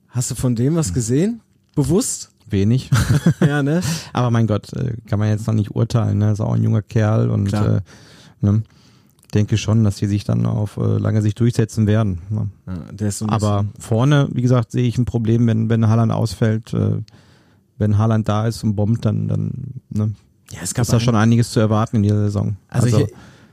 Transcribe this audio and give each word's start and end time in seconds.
Hast 0.08 0.30
du 0.30 0.34
von 0.34 0.54
dem 0.54 0.74
was 0.74 0.92
gesehen? 0.92 1.40
Bewusst? 1.74 2.30
Wenig. 2.50 2.90
Ja, 3.40 3.62
ne? 3.62 3.80
Aber 4.12 4.30
mein 4.30 4.46
Gott, 4.46 4.72
äh, 4.74 4.92
kann 5.06 5.18
man 5.18 5.28
jetzt 5.30 5.46
noch 5.46 5.54
nicht 5.54 5.74
urteilen, 5.74 6.18
ne? 6.18 6.32
Ist 6.32 6.40
auch 6.40 6.52
ein 6.54 6.62
junger 6.62 6.82
Kerl 6.82 7.30
und 7.30 7.46
Klar. 7.46 7.76
äh, 7.78 7.80
ne? 8.40 8.62
Denke 9.34 9.56
schon, 9.56 9.84
dass 9.84 9.96
die 9.96 10.06
sich 10.06 10.24
dann 10.24 10.46
auf 10.46 10.76
äh, 10.76 10.98
lange 10.98 11.22
Sicht 11.22 11.40
durchsetzen 11.40 11.86
werden. 11.86 12.18
Ne? 12.30 12.48
Ja, 12.66 13.10
Aber 13.28 13.66
vorne, 13.78 14.28
wie 14.32 14.42
gesagt, 14.42 14.72
sehe 14.72 14.84
ich 14.84 14.98
ein 14.98 15.04
Problem, 15.04 15.46
wenn, 15.46 15.68
wenn 15.68 15.88
Haaland 15.88 16.12
ausfällt. 16.12 16.74
Äh, 16.74 16.98
wenn 17.78 17.98
Haaland 17.98 18.28
da 18.28 18.46
ist 18.46 18.62
und 18.64 18.76
bombt, 18.76 19.04
dann, 19.04 19.28
dann 19.28 19.52
ne? 19.90 20.14
Ja, 20.50 20.58
es 20.62 20.74
gab 20.74 20.84
ist 20.84 20.92
da 20.92 21.00
schon 21.00 21.16
einiges 21.16 21.50
zu 21.50 21.60
erwarten 21.60 21.96
in 21.96 22.02
dieser 22.02 22.24
Saison. 22.24 22.56
Also, 22.68 22.98
ich, 22.98 23.06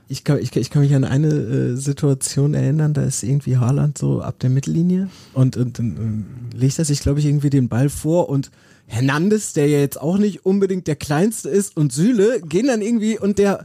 ich, 0.08 0.24
kann, 0.24 0.38
ich, 0.38 0.54
ich 0.54 0.70
kann 0.70 0.82
mich 0.82 0.94
an 0.94 1.04
eine 1.04 1.28
äh, 1.28 1.76
Situation 1.76 2.54
erinnern, 2.54 2.94
da 2.94 3.02
ist 3.02 3.22
irgendwie 3.22 3.56
Haaland 3.56 3.98
so 3.98 4.20
ab 4.20 4.38
der 4.40 4.50
Mittellinie 4.50 5.08
und, 5.32 5.56
und 5.56 5.78
dann 5.78 6.26
legt 6.54 6.78
er 6.78 6.84
sich, 6.84 7.00
glaube 7.00 7.20
ich, 7.20 7.26
irgendwie 7.26 7.50
den 7.50 7.68
Ball 7.68 7.88
vor 7.88 8.28
und 8.28 8.50
Hernandez, 8.86 9.52
der 9.52 9.68
ja 9.68 9.78
jetzt 9.78 10.00
auch 10.00 10.18
nicht 10.18 10.44
unbedingt 10.44 10.86
der 10.88 10.96
Kleinste 10.96 11.48
ist 11.48 11.76
und 11.76 11.92
Süle 11.92 12.40
gehen 12.42 12.66
dann 12.66 12.82
irgendwie 12.82 13.18
und 13.18 13.38
der 13.38 13.64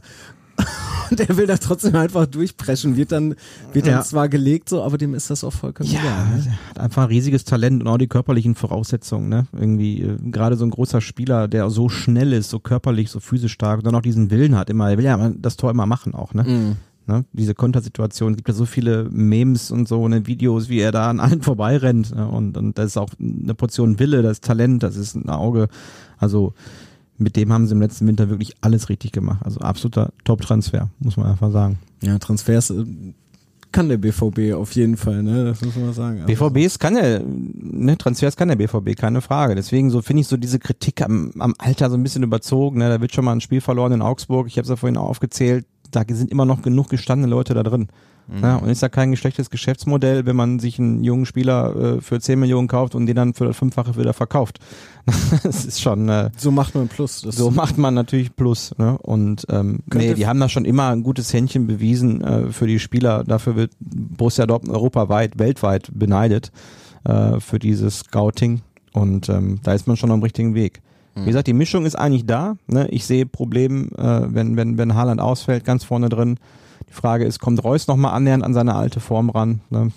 der 1.10 1.36
will 1.36 1.46
da 1.46 1.56
trotzdem 1.56 1.94
einfach 1.96 2.26
durchpreschen, 2.26 2.96
wird 2.96 3.12
dann, 3.12 3.34
wird 3.72 3.86
dann 3.86 3.94
Ja. 3.94 4.02
zwar 4.02 4.28
gelegt 4.28 4.68
so, 4.68 4.82
aber 4.82 4.98
dem 4.98 5.14
ist 5.14 5.30
das 5.30 5.44
auch 5.44 5.52
vollkommen 5.52 5.90
Ja, 5.90 6.00
egal. 6.00 6.26
Ne? 6.38 6.44
er 6.46 6.70
hat 6.70 6.78
einfach 6.80 7.02
ein 7.02 7.08
riesiges 7.08 7.44
Talent 7.44 7.82
und 7.82 7.88
auch 7.88 7.98
die 7.98 8.08
körperlichen 8.08 8.54
Voraussetzungen. 8.54 9.28
Ne? 9.28 9.46
Irgendwie 9.52 10.02
äh, 10.02 10.16
gerade 10.30 10.56
so 10.56 10.64
ein 10.64 10.70
großer 10.70 11.00
Spieler, 11.00 11.48
der 11.48 11.70
so 11.70 11.88
schnell 11.88 12.32
ist, 12.32 12.50
so 12.50 12.58
körperlich, 12.58 13.10
so 13.10 13.20
physisch 13.20 13.52
stark 13.52 13.78
und 13.78 13.86
dann 13.86 13.94
auch 13.94 14.02
diesen 14.02 14.30
Willen 14.30 14.56
hat, 14.56 14.70
immer, 14.70 14.90
er 14.90 14.98
will 14.98 15.04
ja 15.04 15.32
das 15.38 15.56
Tor 15.56 15.70
immer 15.70 15.86
machen 15.86 16.14
auch. 16.14 16.34
Ne? 16.34 16.44
Mhm. 16.44 16.76
Ne? 17.08 17.24
Diese 17.32 17.54
Kontersituation, 17.54 18.32
es 18.32 18.36
gibt 18.38 18.48
ja 18.48 18.54
so 18.54 18.64
viele 18.66 19.08
Memes 19.10 19.70
und 19.70 19.86
so, 19.86 20.08
ne, 20.08 20.26
Videos, 20.26 20.68
wie 20.68 20.80
er 20.80 20.90
da 20.90 21.08
an 21.08 21.20
allen 21.20 21.40
vorbeirennt. 21.42 22.14
Ne? 22.14 22.26
Und, 22.26 22.56
und 22.56 22.76
das 22.78 22.86
ist 22.86 22.96
auch 22.96 23.10
eine 23.20 23.54
Portion 23.54 24.00
Wille, 24.00 24.22
das 24.22 24.32
ist 24.38 24.44
Talent, 24.44 24.82
das 24.82 24.96
ist 24.96 25.14
ein 25.14 25.28
Auge. 25.28 25.68
Also 26.18 26.52
mit 27.18 27.36
dem 27.36 27.52
haben 27.52 27.66
sie 27.66 27.74
im 27.74 27.80
letzten 27.80 28.06
Winter 28.06 28.28
wirklich 28.28 28.54
alles 28.60 28.88
richtig 28.88 29.12
gemacht. 29.12 29.40
Also 29.44 29.60
absoluter 29.60 30.12
Top-Transfer, 30.24 30.88
muss 31.00 31.16
man 31.16 31.26
einfach 31.26 31.50
sagen. 31.50 31.78
Ja, 32.02 32.18
Transfers 32.18 32.70
äh, 32.70 32.84
kann 33.72 33.88
der 33.88 33.96
BVB 33.98 34.54
auf 34.54 34.72
jeden 34.72 34.96
Fall, 34.96 35.22
ne? 35.22 35.44
Das 35.44 35.62
muss 35.62 35.76
man 35.76 35.92
sagen. 35.92 36.22
Also- 36.22 36.26
BVBs 36.26 36.78
kann 36.78 36.94
der, 36.94 37.22
ne, 37.24 37.96
Transfers 37.98 38.36
kann 38.36 38.48
der 38.48 38.56
BVB, 38.56 38.96
keine 38.96 39.20
Frage. 39.20 39.54
Deswegen 39.54 39.90
so 39.90 40.02
finde 40.02 40.22
ich 40.22 40.28
so 40.28 40.36
diese 40.36 40.58
Kritik 40.58 41.02
am, 41.02 41.32
am 41.38 41.54
Alter 41.58 41.90
so 41.90 41.96
ein 41.96 42.02
bisschen 42.02 42.22
überzogen. 42.22 42.78
Ne? 42.78 42.88
Da 42.88 43.00
wird 43.00 43.12
schon 43.14 43.24
mal 43.24 43.32
ein 43.32 43.40
Spiel 43.40 43.60
verloren 43.60 43.92
in 43.92 44.02
Augsburg. 44.02 44.46
Ich 44.46 44.56
habe 44.56 44.62
es 44.64 44.70
ja 44.70 44.76
vorhin 44.76 44.96
aufgezählt. 44.96 45.66
Da 45.90 46.02
sind 46.08 46.30
immer 46.30 46.44
noch 46.44 46.62
genug 46.62 46.88
gestandene 46.88 47.30
Leute 47.30 47.54
da 47.54 47.62
drin. 47.62 47.88
Ja, 48.42 48.56
und 48.56 48.68
ist 48.68 48.82
ja 48.82 48.88
kein 48.88 49.14
schlechtes 49.16 49.50
Geschäftsmodell, 49.50 50.26
wenn 50.26 50.34
man 50.34 50.58
sich 50.58 50.78
einen 50.78 51.04
jungen 51.04 51.26
Spieler 51.26 51.96
äh, 51.96 52.00
für 52.00 52.20
10 52.20 52.40
Millionen 52.40 52.66
kauft 52.66 52.94
und 52.94 53.06
den 53.06 53.14
dann 53.14 53.34
für 53.34 53.44
das 53.44 53.56
Fünffache 53.56 53.96
wieder 53.96 54.12
verkauft. 54.12 54.58
das 55.44 55.64
ist 55.64 55.80
schon, 55.80 56.08
äh, 56.08 56.30
So 56.36 56.50
macht 56.50 56.74
man 56.74 56.88
Plus. 56.88 57.20
So 57.20 57.50
macht 57.50 57.78
man 57.78 57.94
natürlich 57.94 58.34
Plus. 58.34 58.74
Ne? 58.78 58.98
Und 58.98 59.46
ähm, 59.48 59.80
nee, 59.94 60.14
die 60.14 60.26
haben 60.26 60.40
da 60.40 60.48
schon 60.48 60.64
immer 60.64 60.88
ein 60.88 61.04
gutes 61.04 61.32
Händchen 61.32 61.68
bewiesen 61.68 62.20
äh, 62.22 62.52
für 62.52 62.66
die 62.66 62.80
Spieler. 62.80 63.22
Dafür 63.22 63.54
wird 63.54 63.72
Borussia 63.78 64.46
Dortmund 64.46 64.76
europaweit, 64.76 65.38
weltweit 65.38 65.90
beneidet 65.92 66.50
äh, 67.04 67.38
für 67.38 67.60
dieses 67.60 68.00
Scouting. 68.00 68.62
Und 68.92 69.28
ähm, 69.28 69.60
da 69.62 69.74
ist 69.74 69.86
man 69.86 69.96
schon 69.96 70.10
am 70.10 70.22
richtigen 70.22 70.54
Weg. 70.54 70.82
Wie 71.18 71.24
gesagt, 71.24 71.46
die 71.46 71.54
Mischung 71.54 71.86
ist 71.86 71.94
eigentlich 71.96 72.26
da. 72.26 72.56
Ne? 72.66 72.88
Ich 72.90 73.06
sehe 73.06 73.24
Probleme, 73.24 73.86
äh, 73.96 74.34
wenn, 74.34 74.56
wenn, 74.56 74.76
wenn 74.76 74.94
Haaland 74.94 75.18
ausfällt, 75.18 75.64
ganz 75.64 75.82
vorne 75.82 76.10
drin. 76.10 76.38
Die 76.88 76.92
Frage 76.92 77.24
ist, 77.24 77.40
kommt 77.40 77.62
Reus 77.62 77.86
nochmal 77.86 78.14
annähernd 78.14 78.44
an 78.44 78.54
seine 78.54 78.74
alte 78.74 79.00
Form 79.00 79.30
ran? 79.30 79.60
Ne? 79.70 79.92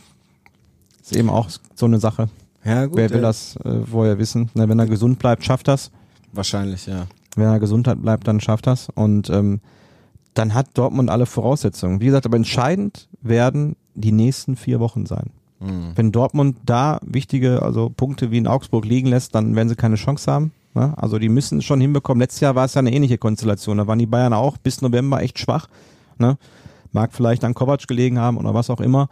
Ist 1.02 1.16
eben 1.16 1.30
auch 1.30 1.50
so 1.76 1.86
eine 1.86 2.00
Sache. 2.00 2.30
ja, 2.64 2.86
gut. 2.86 2.98
Wer 2.98 3.10
will 3.12 3.20
äh, 3.20 3.22
das 3.22 3.56
äh, 3.64 3.82
vorher 3.86 4.20
wissen? 4.20 4.50
Ne? 4.54 4.68
Wenn 4.70 4.80
er 4.80 4.88
gesund 4.88 5.20
bleibt, 5.20 5.44
schafft 5.44 5.68
das 5.68 5.92
Wahrscheinlich, 6.32 6.86
ja. 6.86 7.08
wenn 7.36 7.46
er 7.46 7.60
Gesundheit 7.60 8.02
bleibt, 8.02 8.28
dann 8.28 8.40
schafft 8.40 8.68
das. 8.68 8.90
Und 8.94 9.30
ähm, 9.30 9.62
dann 10.36 10.54
hat 10.54 10.68
Dortmund 10.76 11.10
alle 11.10 11.26
Voraussetzungen. 11.26 12.02
Wie 12.02 12.06
gesagt, 12.06 12.26
aber 12.26 12.38
entscheidend 12.38 13.08
werden 13.22 13.76
die 13.96 14.12
nächsten 14.12 14.56
vier 14.56 14.80
Wochen 14.80 15.06
sein. 15.06 15.32
Wenn 15.62 16.14
Dortmund 16.14 16.56
da 16.66 17.00
wichtige, 17.04 17.62
also 17.62 17.90
Punkte 17.90 18.32
wie 18.32 18.38
in 18.38 18.48
Augsburg 18.48 18.86
liegen 18.86 19.10
lässt, 19.10 19.36
dann 19.36 19.58
werden 19.58 19.68
sie 19.68 19.76
keine 19.76 19.96
Chance 19.96 20.32
haben. 20.32 20.54
Ne? 20.74 20.94
Also 20.96 21.20
die 21.20 21.28
müssen 21.28 21.58
es 21.58 21.66
schon 21.66 21.82
hinbekommen. 21.82 22.22
Letztes 22.22 22.40
Jahr 22.40 22.56
war 22.56 22.64
es 22.64 22.76
ja 22.76 22.80
eine 22.80 22.94
ähnliche 22.94 23.18
Konstellation. 23.18 23.78
Da 23.78 23.86
waren 23.86 24.00
die 24.00 24.06
Bayern 24.06 24.32
auch 24.32 24.56
bis 24.58 24.82
November 24.82 25.22
echt 25.22 25.38
schwach. 25.38 25.68
Ne? 26.18 26.38
Mag 26.92 27.14
vielleicht 27.14 27.44
an 27.44 27.54
Kovac 27.54 27.88
gelegen 27.88 28.20
haben 28.20 28.38
oder 28.38 28.54
was 28.54 28.70
auch 28.70 28.82
immer. 28.82 29.10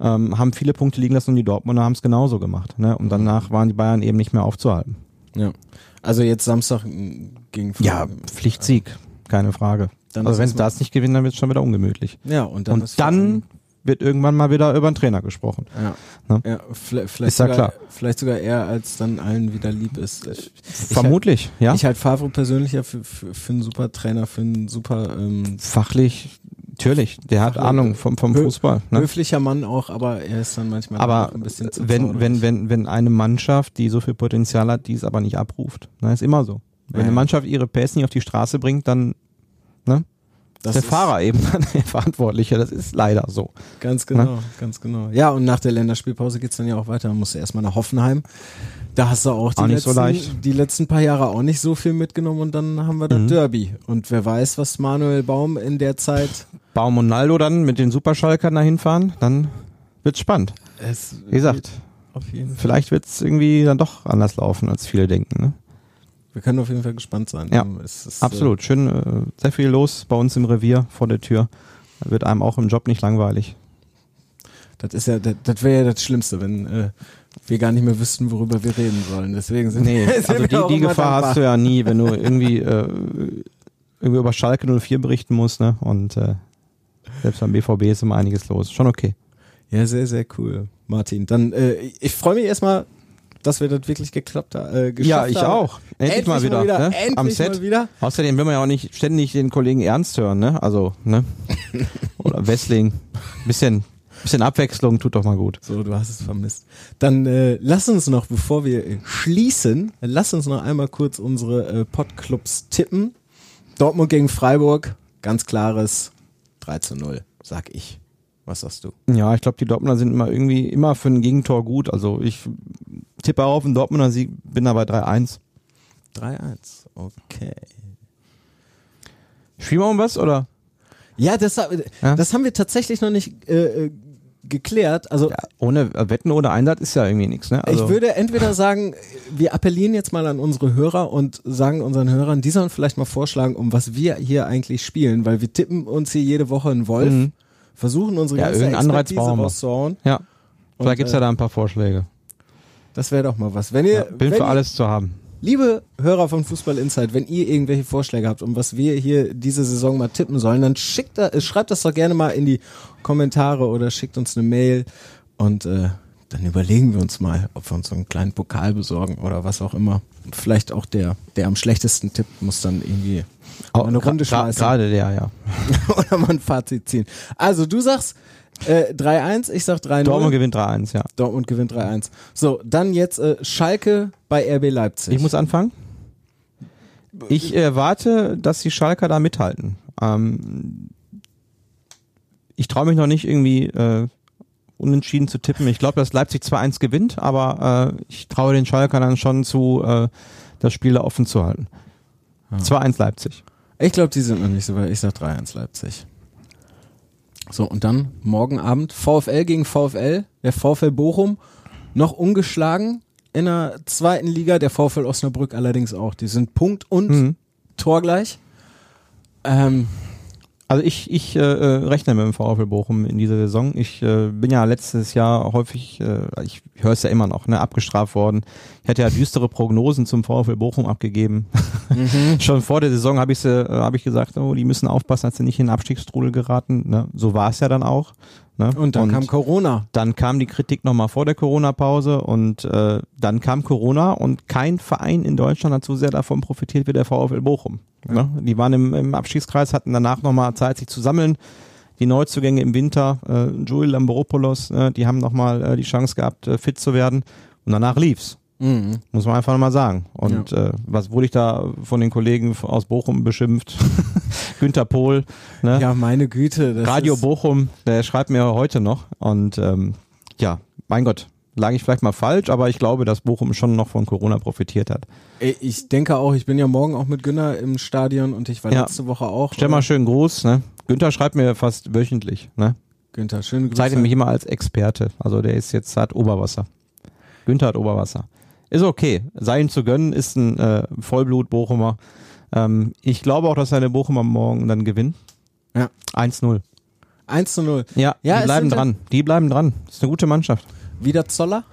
Ähm, 0.00 0.38
haben 0.38 0.52
viele 0.52 0.72
Punkte 0.72 1.00
liegen 1.00 1.14
lassen 1.14 1.30
und 1.30 1.36
die 1.36 1.44
Dortmunder 1.44 1.82
haben 1.82 1.92
es 1.92 2.02
genauso 2.02 2.38
gemacht. 2.38 2.78
Ne? 2.78 2.96
Und 2.96 3.08
danach 3.08 3.50
waren 3.50 3.68
die 3.68 3.74
Bayern 3.74 4.02
eben 4.02 4.16
nicht 4.16 4.32
mehr 4.32 4.44
aufzuhalten. 4.44 4.96
Ja. 5.34 5.52
Also 6.02 6.22
jetzt 6.22 6.44
Samstag 6.44 6.84
m, 6.84 7.32
gegen 7.52 7.74
Ja, 7.80 8.06
Pflichtsieg, 8.32 8.96
keine 9.28 9.52
Frage. 9.52 9.90
Dann 10.12 10.26
also 10.26 10.38
wenn 10.38 10.48
sie 10.48 10.54
das 10.54 10.78
nicht 10.78 10.92
gewinnen, 10.92 11.14
dann 11.14 11.24
wird 11.24 11.34
es 11.34 11.38
schon 11.40 11.50
wieder 11.50 11.62
ungemütlich. 11.62 12.18
Ja, 12.24 12.44
und 12.44 12.68
dann 12.68 12.82
Und 12.82 12.98
dann 12.98 13.42
wird 13.84 14.02
irgendwann 14.02 14.36
mal 14.36 14.50
wieder 14.50 14.74
über 14.74 14.90
den 14.90 14.94
Trainer 14.94 15.22
gesprochen. 15.22 15.66
Ja. 15.74 15.94
Ne? 16.28 16.42
Ja, 16.44 16.60
vielleicht, 16.72 17.10
vielleicht, 17.10 17.28
Ist 17.28 17.38
ja 17.38 17.46
sogar, 17.46 17.70
klar. 17.70 17.72
vielleicht 17.88 18.18
sogar 18.18 18.38
eher, 18.38 18.66
als 18.66 18.98
dann 18.98 19.18
allen 19.18 19.52
wieder 19.52 19.72
lieb 19.72 19.96
ist. 19.96 20.26
Ich, 20.26 20.52
ich 20.62 20.74
Vermutlich, 20.94 21.50
ja. 21.58 21.70
Halt, 21.70 21.78
ich 21.78 21.84
halte 21.84 21.98
Favre 21.98 22.28
persönlich 22.28 22.72
ja 22.72 22.82
für, 22.82 23.02
für, 23.02 23.34
für 23.34 23.52
einen 23.52 23.62
super 23.62 23.90
Trainer, 23.90 24.26
für 24.26 24.42
einen 24.42 24.68
super 24.68 25.16
ähm, 25.18 25.58
Fachlich, 25.58 26.38
natürlich. 26.78 27.18
Der 27.18 27.40
hat 27.40 27.54
Fachlich, 27.54 27.68
Ahnung 27.68 27.94
vom, 27.94 28.16
vom 28.16 28.34
Fußball. 28.34 28.82
Ne? 28.90 29.00
höflicher 29.00 29.40
Mann 29.40 29.64
auch, 29.64 29.90
aber 29.90 30.22
er 30.22 30.40
ist 30.40 30.56
dann 30.56 30.70
manchmal 30.70 31.00
Aber 31.00 31.32
ein 31.34 31.40
bisschen 31.40 31.72
zu 31.72 31.88
wenn, 31.88 32.20
wenn, 32.20 32.40
wenn, 32.40 32.68
wenn 32.70 32.86
eine 32.86 33.10
Mannschaft, 33.10 33.78
die 33.78 33.88
so 33.88 34.00
viel 34.00 34.14
Potenzial 34.14 34.70
hat, 34.70 34.86
die 34.86 34.94
es 34.94 35.04
aber 35.04 35.20
nicht 35.20 35.36
abruft, 35.36 35.88
ne, 36.00 36.12
ist 36.12 36.22
immer 36.22 36.44
so. 36.44 36.60
Wenn 36.88 37.00
Ja. 37.00 37.06
eine 37.06 37.14
Mannschaft 37.14 37.46
ihre 37.46 37.66
Pässe 37.66 37.98
nicht 37.98 38.04
auf 38.04 38.10
die 38.10 38.20
Straße 38.20 38.58
bringt, 38.58 38.86
dann 38.88 39.14
ne, 39.86 40.04
das 40.62 40.76
ist 40.76 40.82
der 40.84 40.90
Fahrer 40.90 41.22
eben 41.22 41.38
dann 41.52 41.64
der 41.74 41.82
Verantwortliche. 41.82 42.58
Das 42.58 42.70
ist 42.72 42.94
leider 42.94 43.24
so. 43.28 43.50
Ganz 43.80 44.06
genau, 44.06 44.38
ganz 44.58 44.80
genau. 44.80 45.08
Ja, 45.12 45.30
und 45.30 45.44
nach 45.44 45.60
der 45.60 45.72
Länderspielpause 45.72 46.40
geht's 46.40 46.56
dann 46.56 46.66
ja 46.66 46.76
auch 46.76 46.88
weiter. 46.88 47.08
Man 47.08 47.18
muss 47.18 47.34
erstmal 47.34 47.62
nach 47.62 47.74
Hoffenheim. 47.74 48.22
Da 48.94 49.10
hast 49.10 49.24
du 49.26 49.30
auch 49.30 49.54
die, 49.54 49.60
Auch 49.62 49.66
so 49.68 49.72
letzten, 49.74 49.94
leicht. 49.94 50.44
die 50.44 50.52
letzten 50.52 50.86
paar 50.88 51.00
Jahre 51.00 51.28
auch 51.28 51.42
nicht 51.42 51.60
so 51.60 51.76
viel 51.76 51.92
mitgenommen 51.92 52.40
und 52.40 52.54
dann 52.54 52.84
haben 52.86 52.98
wir 52.98 53.06
das 53.06 53.20
Mhm. 53.20 53.28
Derby. 53.28 53.74
Und 53.86 54.10
wer 54.10 54.24
weiß, 54.24 54.58
was 54.58 54.78
Manuel 54.80 55.22
Baum 55.22 55.56
in 55.56 55.78
der 55.78 55.96
Zeit. 55.96 56.46
Baum 56.74 56.98
und 56.98 57.06
Naldo 57.06 57.38
dann 57.38 57.62
mit 57.62 57.78
den 57.78 57.90
Superschalkern 57.92 58.54
dahin 58.56 58.78
fahren, 58.78 59.12
dann 59.20 59.48
wird's 60.02 60.18
spannend. 60.18 60.52
Es 60.80 61.14
Wie 61.26 61.36
gesagt, 61.36 61.70
auf 62.14 62.24
jeden 62.32 62.48
Fall. 62.48 62.56
vielleicht 62.58 62.90
wird's 62.90 63.20
irgendwie 63.22 63.62
dann 63.64 63.78
doch 63.78 64.04
anders 64.06 64.34
laufen, 64.36 64.68
als 64.68 64.86
viele 64.86 65.06
denken. 65.06 65.42
Ne? 65.42 65.52
Wir 66.38 66.42
können 66.42 66.60
auf 66.60 66.68
jeden 66.68 66.84
Fall 66.84 66.94
gespannt 66.94 67.28
sein. 67.28 67.50
Ja, 67.52 67.66
ist, 67.82 68.22
Absolut, 68.22 68.62
schön, 68.62 68.86
äh, 68.86 69.22
sehr 69.42 69.50
viel 69.50 69.66
los 69.66 70.04
bei 70.08 70.14
uns 70.14 70.36
im 70.36 70.44
Revier 70.44 70.86
vor 70.88 71.08
der 71.08 71.20
Tür. 71.20 71.48
Da 71.98 72.12
wird 72.12 72.22
einem 72.22 72.42
auch 72.42 72.58
im 72.58 72.68
Job 72.68 72.86
nicht 72.86 73.02
langweilig. 73.02 73.56
Äh, 74.44 74.44
das 74.78 74.94
ist 74.94 75.08
ja, 75.08 75.18
das, 75.18 75.34
das 75.42 75.64
wäre 75.64 75.84
ja 75.84 75.92
das 75.92 76.00
Schlimmste, 76.00 76.40
wenn 76.40 76.66
äh, 76.68 76.90
wir 77.48 77.58
gar 77.58 77.72
nicht 77.72 77.82
mehr 77.82 77.98
wüssten, 77.98 78.30
worüber 78.30 78.62
wir 78.62 78.78
reden 78.78 79.02
sollen. 79.10 79.32
Deswegen 79.32 79.72
sind, 79.72 79.82
Nee, 79.82 80.06
sind 80.20 80.30
also 80.30 80.62
auch 80.62 80.68
die, 80.68 80.74
die 80.74 80.80
Gefahr 80.80 81.10
dankbar. 81.10 81.22
hast 81.22 81.36
du 81.38 81.40
ja 81.42 81.56
nie, 81.56 81.84
wenn 81.84 81.98
du 81.98 82.06
irgendwie, 82.06 82.58
äh, 82.58 82.88
irgendwie 84.00 84.20
über 84.20 84.32
Schalke 84.32 84.68
04 84.80 85.00
berichten 85.00 85.34
musst, 85.34 85.58
ne? 85.58 85.76
Und 85.80 86.16
äh, 86.16 86.36
selbst 87.22 87.40
beim 87.40 87.50
BVB 87.50 87.82
ist 87.82 88.04
immer 88.04 88.14
einiges 88.14 88.48
los. 88.48 88.70
Schon 88.70 88.86
okay. 88.86 89.16
Ja, 89.72 89.84
sehr, 89.88 90.06
sehr 90.06 90.24
cool, 90.38 90.68
Martin. 90.86 91.26
Dann, 91.26 91.52
äh, 91.52 91.74
ich 91.98 92.14
freue 92.14 92.36
mich 92.36 92.44
erstmal, 92.44 92.86
dass 93.48 93.60
wir 93.60 93.68
das 93.68 93.88
wirklich 93.88 94.12
geklappt 94.12 94.54
haben. 94.54 94.74
Äh, 94.76 94.92
geschafft 94.92 95.08
Ja, 95.08 95.26
ich 95.26 95.36
haben. 95.42 95.50
auch. 95.52 95.80
Endlich, 95.98 96.26
mal 96.26 96.42
wieder. 96.42 96.62
ne? 96.64 96.94
Endlich 96.96 97.18
Am 97.18 97.30
Set. 97.30 97.54
mal 97.54 97.62
wieder. 97.62 97.88
Außerdem 98.00 98.36
will 98.36 98.44
man 98.44 98.52
ja 98.54 98.62
auch 98.62 98.66
nicht 98.66 98.94
ständig 98.94 99.32
den 99.32 99.50
Kollegen 99.50 99.80
ernst 99.80 100.18
hören, 100.18 100.38
ne? 100.38 100.62
Also, 100.62 100.92
ne? 101.04 101.24
Oder 102.18 102.46
Wessling. 102.46 102.92
Bisschen 103.46 103.84
Bisschen 104.22 104.42
Abwechslung 104.42 104.98
tut 104.98 105.14
doch 105.14 105.22
mal 105.24 105.36
gut. 105.36 105.58
So, 105.62 105.82
du 105.84 105.94
hast 105.94 106.10
es 106.10 106.22
vermisst. 106.22 106.66
Dann 106.98 107.24
äh, 107.26 107.56
lass 107.60 107.88
uns 107.88 108.08
noch, 108.08 108.26
bevor 108.26 108.64
wir 108.64 108.98
schließen, 109.04 109.92
lass 110.00 110.34
uns 110.34 110.46
noch 110.46 110.60
einmal 110.62 110.88
kurz 110.88 111.18
unsere 111.20 111.68
äh, 111.68 111.84
Podclubs 111.84 112.68
tippen. 112.68 113.14
Dortmund 113.78 114.10
gegen 114.10 114.28
Freiburg, 114.28 114.96
ganz 115.22 115.46
klares 115.46 116.10
3 116.60 116.80
zu 116.80 116.96
0, 116.96 117.20
sag 117.44 117.72
ich. 117.72 118.00
Was 118.48 118.60
sagst 118.60 118.82
du? 118.84 118.92
Ja, 119.12 119.34
ich 119.34 119.42
glaube, 119.42 119.58
die 119.58 119.66
Dortmunder 119.66 119.98
sind 119.98 120.10
immer 120.10 120.30
irgendwie 120.30 120.68
immer 120.70 120.94
für 120.94 121.08
ein 121.08 121.20
Gegentor 121.20 121.64
gut. 121.66 121.92
Also 121.92 122.22
ich 122.22 122.48
tippe 123.22 123.44
auf 123.44 123.64
einen 123.66 123.74
Dortmunder 123.74 124.10
Sieg, 124.10 124.30
bin 124.42 124.64
dabei 124.64 124.84
3-1. 124.84 125.38
3-1, 126.16 126.86
okay. 126.94 127.52
Spielen 129.58 129.82
wir 129.82 129.88
um 129.90 129.98
was 129.98 130.16
oder? 130.16 130.46
Ja, 131.18 131.36
das, 131.36 131.56
Ja? 131.56 132.14
das 132.16 132.32
haben 132.32 132.44
wir 132.44 132.52
tatsächlich 132.54 133.00
noch 133.02 133.10
nicht 133.10 133.46
äh, 133.50 133.86
äh, 133.86 133.90
geklärt. 134.44 135.10
Also 135.12 135.28
Ja, 135.30 135.36
ohne 135.58 135.90
äh, 135.94 136.08
Wetten 136.08 136.30
oder 136.30 136.50
Einsatz 136.50 136.80
ist 136.80 136.94
ja 136.94 137.06
irgendwie 137.06 137.26
nichts. 137.26 137.50
Ne? 137.50 137.62
Also, 137.66 137.84
ich 137.84 137.90
würde 137.90 138.14
entweder 138.14 138.54
sagen, 138.54 138.94
wir 139.36 139.52
appellieren 139.52 139.92
jetzt 139.92 140.12
mal 140.14 140.26
an 140.26 140.38
unsere 140.38 140.72
Hörer 140.74 141.12
und 141.12 141.42
sagen 141.44 141.82
unseren 141.82 142.08
Hörern, 142.08 142.40
die 142.40 142.50
sollen 142.50 142.70
vielleicht 142.70 142.96
mal 142.96 143.04
vorschlagen, 143.04 143.56
um 143.56 143.72
was 143.74 143.94
wir 143.94 144.14
hier 144.14 144.46
eigentlich 144.46 144.84
spielen, 144.86 145.26
weil 145.26 145.40
wir 145.42 145.52
tippen 145.52 145.86
uns 145.86 146.12
hier 146.12 146.22
jede 146.22 146.48
Woche 146.48 146.70
einen 146.70 146.88
Wolf, 146.88 147.12
Mhm. 147.12 147.32
Versuchen 147.78 148.18
unsere 148.18 148.40
Ja, 148.40 148.46
ganze 148.50 148.76
Anreiz 148.76 149.16
rauszuhauen. 149.16 149.96
ja, 150.04 150.20
vielleicht 150.78 150.98
gibt's 150.98 151.12
äh, 151.12 151.16
ja 151.16 151.20
da 151.20 151.28
ein 151.28 151.36
paar 151.36 151.48
Vorschläge. 151.48 152.04
Das 152.94 153.12
wäre 153.12 153.22
doch 153.22 153.38
mal 153.38 153.54
was. 153.54 153.72
Wenn 153.72 153.86
ihr, 153.86 153.92
Ja, 153.92 154.04
bin 154.04 154.18
wenn 154.18 154.32
für 154.32 154.38
ihr- 154.38 154.46
alles 154.48 154.74
zu 154.74 154.86
haben. 154.86 155.14
Liebe 155.40 155.84
Hörer 156.00 156.28
von 156.28 156.42
Fußball 156.42 156.76
Insight, 156.78 157.14
wenn 157.14 157.24
ihr 157.28 157.46
irgendwelche 157.46 157.84
Vorschläge 157.84 158.26
habt, 158.28 158.42
um 158.42 158.56
was 158.56 158.76
wir 158.76 158.94
hier 158.96 159.32
diese 159.32 159.62
Saison 159.64 159.96
mal 159.96 160.08
tippen 160.08 160.40
sollen, 160.40 160.62
dann 160.62 160.74
schickt 160.74 161.16
da, 161.16 161.28
äh, 161.28 161.40
schreibt 161.40 161.70
das 161.70 161.82
doch 161.82 161.94
gerne 161.94 162.14
mal 162.14 162.30
in 162.30 162.44
die 162.44 162.58
Kommentare 163.04 163.68
oder 163.68 163.92
schickt 163.92 164.18
uns 164.18 164.36
eine 164.36 164.44
Mail 164.46 164.84
und 165.36 165.64
äh, 165.64 165.90
dann 166.30 166.44
überlegen 166.44 166.92
wir 166.92 167.00
uns 167.00 167.20
mal, 167.20 167.48
ob 167.54 167.70
wir 167.70 167.76
uns 167.76 167.88
so 167.88 167.94
einen 167.94 168.08
kleinen 168.08 168.32
Pokal 168.32 168.74
besorgen 168.74 169.14
oder 169.18 169.44
was 169.44 169.62
auch 169.62 169.74
immer. 169.74 170.02
Vielleicht 170.32 170.72
auch 170.72 170.84
der, 170.86 171.14
der 171.36 171.46
am 171.46 171.54
schlechtesten 171.54 172.12
tippt, 172.12 172.42
muss 172.42 172.60
dann 172.60 172.82
irgendwie 172.82 173.24
eine 173.72 173.98
Runde 173.98 174.24
schmeißen 174.24 174.60
Gerade 174.60 174.90
der, 174.90 175.10
ja. 175.10 175.30
oder 175.96 176.18
mal 176.18 176.30
ein 176.30 176.40
Fazit 176.40 176.88
ziehen. 176.88 177.06
Also 177.36 177.66
du 177.66 177.80
sagst 177.80 178.16
äh, 178.66 178.92
3-1, 178.92 179.52
ich 179.52 179.64
sag 179.64 179.78
3-0. 179.78 180.04
Dortmund 180.04 180.32
gewinnt 180.32 180.56
3-1, 180.56 180.94
ja. 180.94 181.04
Dortmund 181.16 181.46
gewinnt 181.46 181.72
3-1. 181.72 182.10
So, 182.34 182.60
dann 182.64 182.92
jetzt 182.92 183.18
äh, 183.18 183.36
Schalke 183.42 184.10
bei 184.28 184.56
RB 184.56 184.70
Leipzig. 184.70 185.14
Ich 185.14 185.22
muss 185.22 185.34
anfangen. 185.34 185.72
Ich 187.28 187.54
erwarte, 187.54 188.36
dass 188.36 188.60
die 188.60 188.70
Schalker 188.70 189.08
da 189.08 189.18
mithalten. 189.18 189.76
Ähm, 190.00 190.90
ich 192.56 192.68
traue 192.68 192.86
mich 192.86 192.96
noch 192.96 193.06
nicht 193.06 193.26
irgendwie 193.26 193.66
äh, 193.66 194.08
unentschieden 194.78 195.28
zu 195.28 195.38
tippen. 195.38 195.66
Ich 195.68 195.78
glaube, 195.78 195.96
dass 195.96 196.12
Leipzig 196.12 196.42
2-1 196.42 196.80
gewinnt, 196.80 197.18
aber 197.18 197.94
äh, 197.98 198.02
ich 198.08 198.28
traue 198.28 198.54
den 198.54 198.66
Schalkern 198.66 199.02
dann 199.02 199.16
schon 199.16 199.44
zu, 199.44 199.82
äh, 199.84 200.08
das 200.60 200.72
Spiel 200.72 200.94
da 200.94 201.00
offen 201.00 201.26
zu 201.26 201.44
halten. 201.44 201.66
2-1 202.52 202.98
Leipzig. 202.98 203.44
Ich 203.78 203.92
glaube, 203.92 204.08
die 204.08 204.20
sind 204.20 204.40
noch 204.40 204.48
nicht 204.48 204.64
so 204.64 204.74
weit. 204.74 204.90
Ich 204.90 205.00
sag 205.00 205.12
3-1 205.14 205.56
Leipzig. 205.56 206.06
So, 207.50 207.64
und 207.68 207.84
dann 207.84 208.08
morgen 208.22 208.58
Abend 208.58 208.92
VfL 208.92 209.44
gegen 209.44 209.64
VfL. 209.64 210.24
Der 210.42 210.52
VfL 210.52 210.90
Bochum 210.90 211.38
noch 211.94 212.12
ungeschlagen 212.12 213.02
in 213.32 213.46
der 213.46 213.76
zweiten 213.86 214.26
Liga. 214.26 214.58
Der 214.58 214.70
VfL 214.70 215.06
Osnabrück 215.06 215.54
allerdings 215.54 215.94
auch. 215.94 216.14
Die 216.14 216.28
sind 216.28 216.54
Punkt 216.54 216.90
und 216.90 217.10
Mhm. 217.10 217.36
Tor 217.76 218.02
gleich. 218.02 218.38
Ähm, 219.44 219.86
Also 220.70 220.84
ich, 220.84 221.10
ich 221.10 221.34
äh, 221.34 221.40
äh, 221.40 221.86
rechne 221.86 222.14
mit 222.14 222.26
dem 222.26 222.34
VfL 222.34 222.66
Bochum 222.66 223.06
in 223.06 223.16
dieser 223.16 223.36
Saison. 223.36 223.72
Ich 223.74 224.02
äh, 224.02 224.28
bin 224.28 224.50
ja 224.50 224.64
letztes 224.64 225.14
Jahr 225.14 225.50
häufig, 225.54 225.98
äh, 226.02 226.26
ich 226.44 226.60
höre 226.74 226.92
es 226.92 227.02
ja 227.02 227.08
immer 227.08 227.26
noch, 227.26 227.46
ne, 227.46 227.58
abgestraft 227.58 228.14
worden. 228.14 228.42
Ich 228.82 228.88
hatte 228.90 229.00
ja 229.00 229.08
düstere 229.08 229.48
Prognosen 229.48 230.04
zum 230.04 230.24
VfL 230.24 230.56
Bochum 230.56 230.84
abgegeben. 230.84 231.46
Schon 232.38 232.60
vor 232.60 232.82
der 232.82 232.90
Saison 232.90 233.18
habe 233.18 233.32
ich 233.32 233.42
äh, 233.46 233.64
habe 233.64 233.96
ich 233.96 234.04
gesagt, 234.04 234.36
oh, 234.36 234.52
die 234.52 234.66
müssen 234.66 234.88
aufpassen, 234.88 235.28
dass 235.28 235.38
sie 235.38 235.42
nicht 235.42 235.58
in 235.58 235.66
den 235.66 235.72
Abstiegstrudel 235.72 236.32
geraten. 236.32 236.84
Ne? 236.86 237.08
So 237.14 237.32
war 237.32 237.48
es 237.48 237.60
ja 237.60 237.70
dann 237.70 237.82
auch. 237.82 238.12
Ne? 238.58 238.72
und 238.76 238.96
dann 238.96 239.12
kam 239.12 239.26
Corona. 239.28 239.86
Dann 239.92 240.16
kam 240.16 240.40
die 240.40 240.46
Kritik 240.46 240.84
nochmal 240.84 241.08
vor 241.08 241.24
der 241.24 241.36
Corona-Pause 241.36 242.20
und 242.22 242.64
äh, 242.64 243.00
dann 243.16 243.38
kam 243.38 243.62
Corona 243.62 244.12
und 244.12 244.48
kein 244.48 244.80
Verein 244.80 245.22
in 245.22 245.36
Deutschland 245.36 245.74
hat 245.74 245.84
so 245.84 245.94
sehr 245.94 246.10
davon 246.10 246.40
profitiert 246.40 246.88
wie 246.88 246.92
der 246.92 247.04
VfL 247.04 247.40
Bochum. 247.40 247.78
Ne? 248.08 248.28
Die 248.40 248.58
waren 248.58 248.72
im, 248.72 248.94
im 248.94 249.14
Abstiegskreis, 249.14 249.72
hatten 249.72 249.92
danach 249.92 250.22
nochmal 250.22 250.54
Zeit, 250.54 250.78
sich 250.78 250.88
zu 250.88 251.00
sammeln. 251.00 251.38
Die 252.00 252.06
Neuzugänge 252.06 252.60
im 252.60 252.74
Winter, 252.74 253.18
äh, 253.28 253.46
Joel 253.62 253.90
Lamboropoulos, 253.90 254.72
äh, 254.72 254.90
die 254.90 255.06
haben 255.06 255.18
nochmal 255.18 255.62
äh, 255.62 255.76
die 255.76 255.82
Chance 255.82 256.16
gehabt, 256.16 256.48
äh, 256.48 256.58
fit 256.58 256.80
zu 256.80 256.94
werden 256.94 257.22
und 257.64 257.72
danach 257.72 257.96
lief's. 257.96 258.38
Mhm. 258.60 258.98
Muss 259.12 259.24
man 259.26 259.36
einfach 259.36 259.52
nochmal 259.52 259.70
sagen. 259.72 260.06
Und 260.14 260.52
äh, 260.52 260.72
was 260.86 261.10
wurde 261.10 261.26
ich 261.26 261.30
da 261.30 261.72
von 261.82 262.00
den 262.00 262.10
Kollegen 262.10 262.56
aus 262.62 262.86
Bochum 262.86 263.22
beschimpft? 263.24 263.76
Günter 264.60 264.84
Pohl, 264.84 265.24
ne? 265.62 265.80
Ja, 265.80 265.94
meine 265.94 266.28
Güte. 266.28 266.86
Radio 266.86 267.16
Bochum, 267.16 267.68
der 267.86 268.02
schreibt 268.02 268.30
mir 268.30 268.44
heute 268.54 268.80
noch. 268.80 269.04
Und 269.18 269.58
ähm, 269.58 269.94
ja, 270.40 270.58
mein 270.88 271.04
Gott, 271.04 271.28
lag 271.54 271.70
ich 271.72 271.82
vielleicht 271.84 272.02
mal 272.02 272.12
falsch, 272.12 272.50
aber 272.50 272.68
ich 272.68 272.78
glaube, 272.78 273.04
dass 273.04 273.20
Bochum 273.20 273.54
schon 273.54 273.76
noch 273.76 273.88
von 273.88 274.06
Corona 274.06 274.38
profitiert 274.38 274.90
hat. 274.90 275.06
Ich 275.38 275.88
denke 275.88 276.16
auch, 276.16 276.34
ich 276.34 276.46
bin 276.46 276.58
ja 276.58 276.66
morgen 276.66 276.94
auch 276.96 277.06
mit 277.06 277.22
Günner 277.22 277.58
im 277.58 277.78
Stadion 277.78 278.32
und 278.32 278.48
ich 278.48 278.64
war 278.64 278.72
Ja. 278.72 278.82
letzte 278.82 279.06
Woche 279.06 279.26
auch. 279.26 279.52
Stell 279.54 279.68
mal 279.68 279.82
schön 279.82 280.04
Gruß, 280.04 280.44
ne? 280.44 280.62
Günther 280.88 281.12
schreibt 281.12 281.34
mir 281.34 281.54
fast 281.54 281.94
wöchentlich, 281.94 282.48
ne? 282.56 282.74
Günther, 283.12 283.42
schöne 283.42 283.68
Grüße. 283.68 283.76
Zeichnet 283.76 284.00
mich 284.02 284.12
immer 284.12 284.26
als 284.26 284.44
Experte. 284.44 285.08
Also 285.18 285.42
der 285.42 285.54
ist 285.54 285.72
jetzt, 285.72 285.96
hat 285.96 286.14
Oberwasser. 286.14 286.66
Günther 287.46 287.68
hat 287.68 287.76
Oberwasser. 287.76 288.24
Ist 288.70 288.82
okay. 288.82 289.22
Sei 289.34 289.60
ihm 289.60 289.68
zu 289.68 289.84
gönnen, 289.84 290.12
ist 290.12 290.36
ein 290.36 290.58
äh, 290.58 290.82
Vollblut-Bochumer. 291.00 291.96
Ähm, 292.54 292.92
ich 293.02 293.22
glaube 293.22 293.48
auch, 293.48 293.54
dass 293.54 293.70
seine 293.70 293.90
Bochumer 293.90 294.22
morgen 294.22 294.68
dann 294.68 294.84
gewinnen. 294.84 295.14
Ja. 295.74 295.90
1-0. 296.14 296.60
1 297.26 297.52
zu 297.52 297.62
0. 297.62 297.84
Ja, 297.94 298.16
Ja, 298.22 298.38
die 298.40 298.44
bleiben 298.46 298.70
dran. 298.70 298.96
Die 299.12 299.22
bleiben 299.22 299.50
dran. 299.50 299.72
Ist 299.88 300.02
eine 300.02 300.10
gute 300.10 300.26
Mannschaft. 300.26 300.66
Wieder 301.00 301.26
Zoller? 301.26 301.64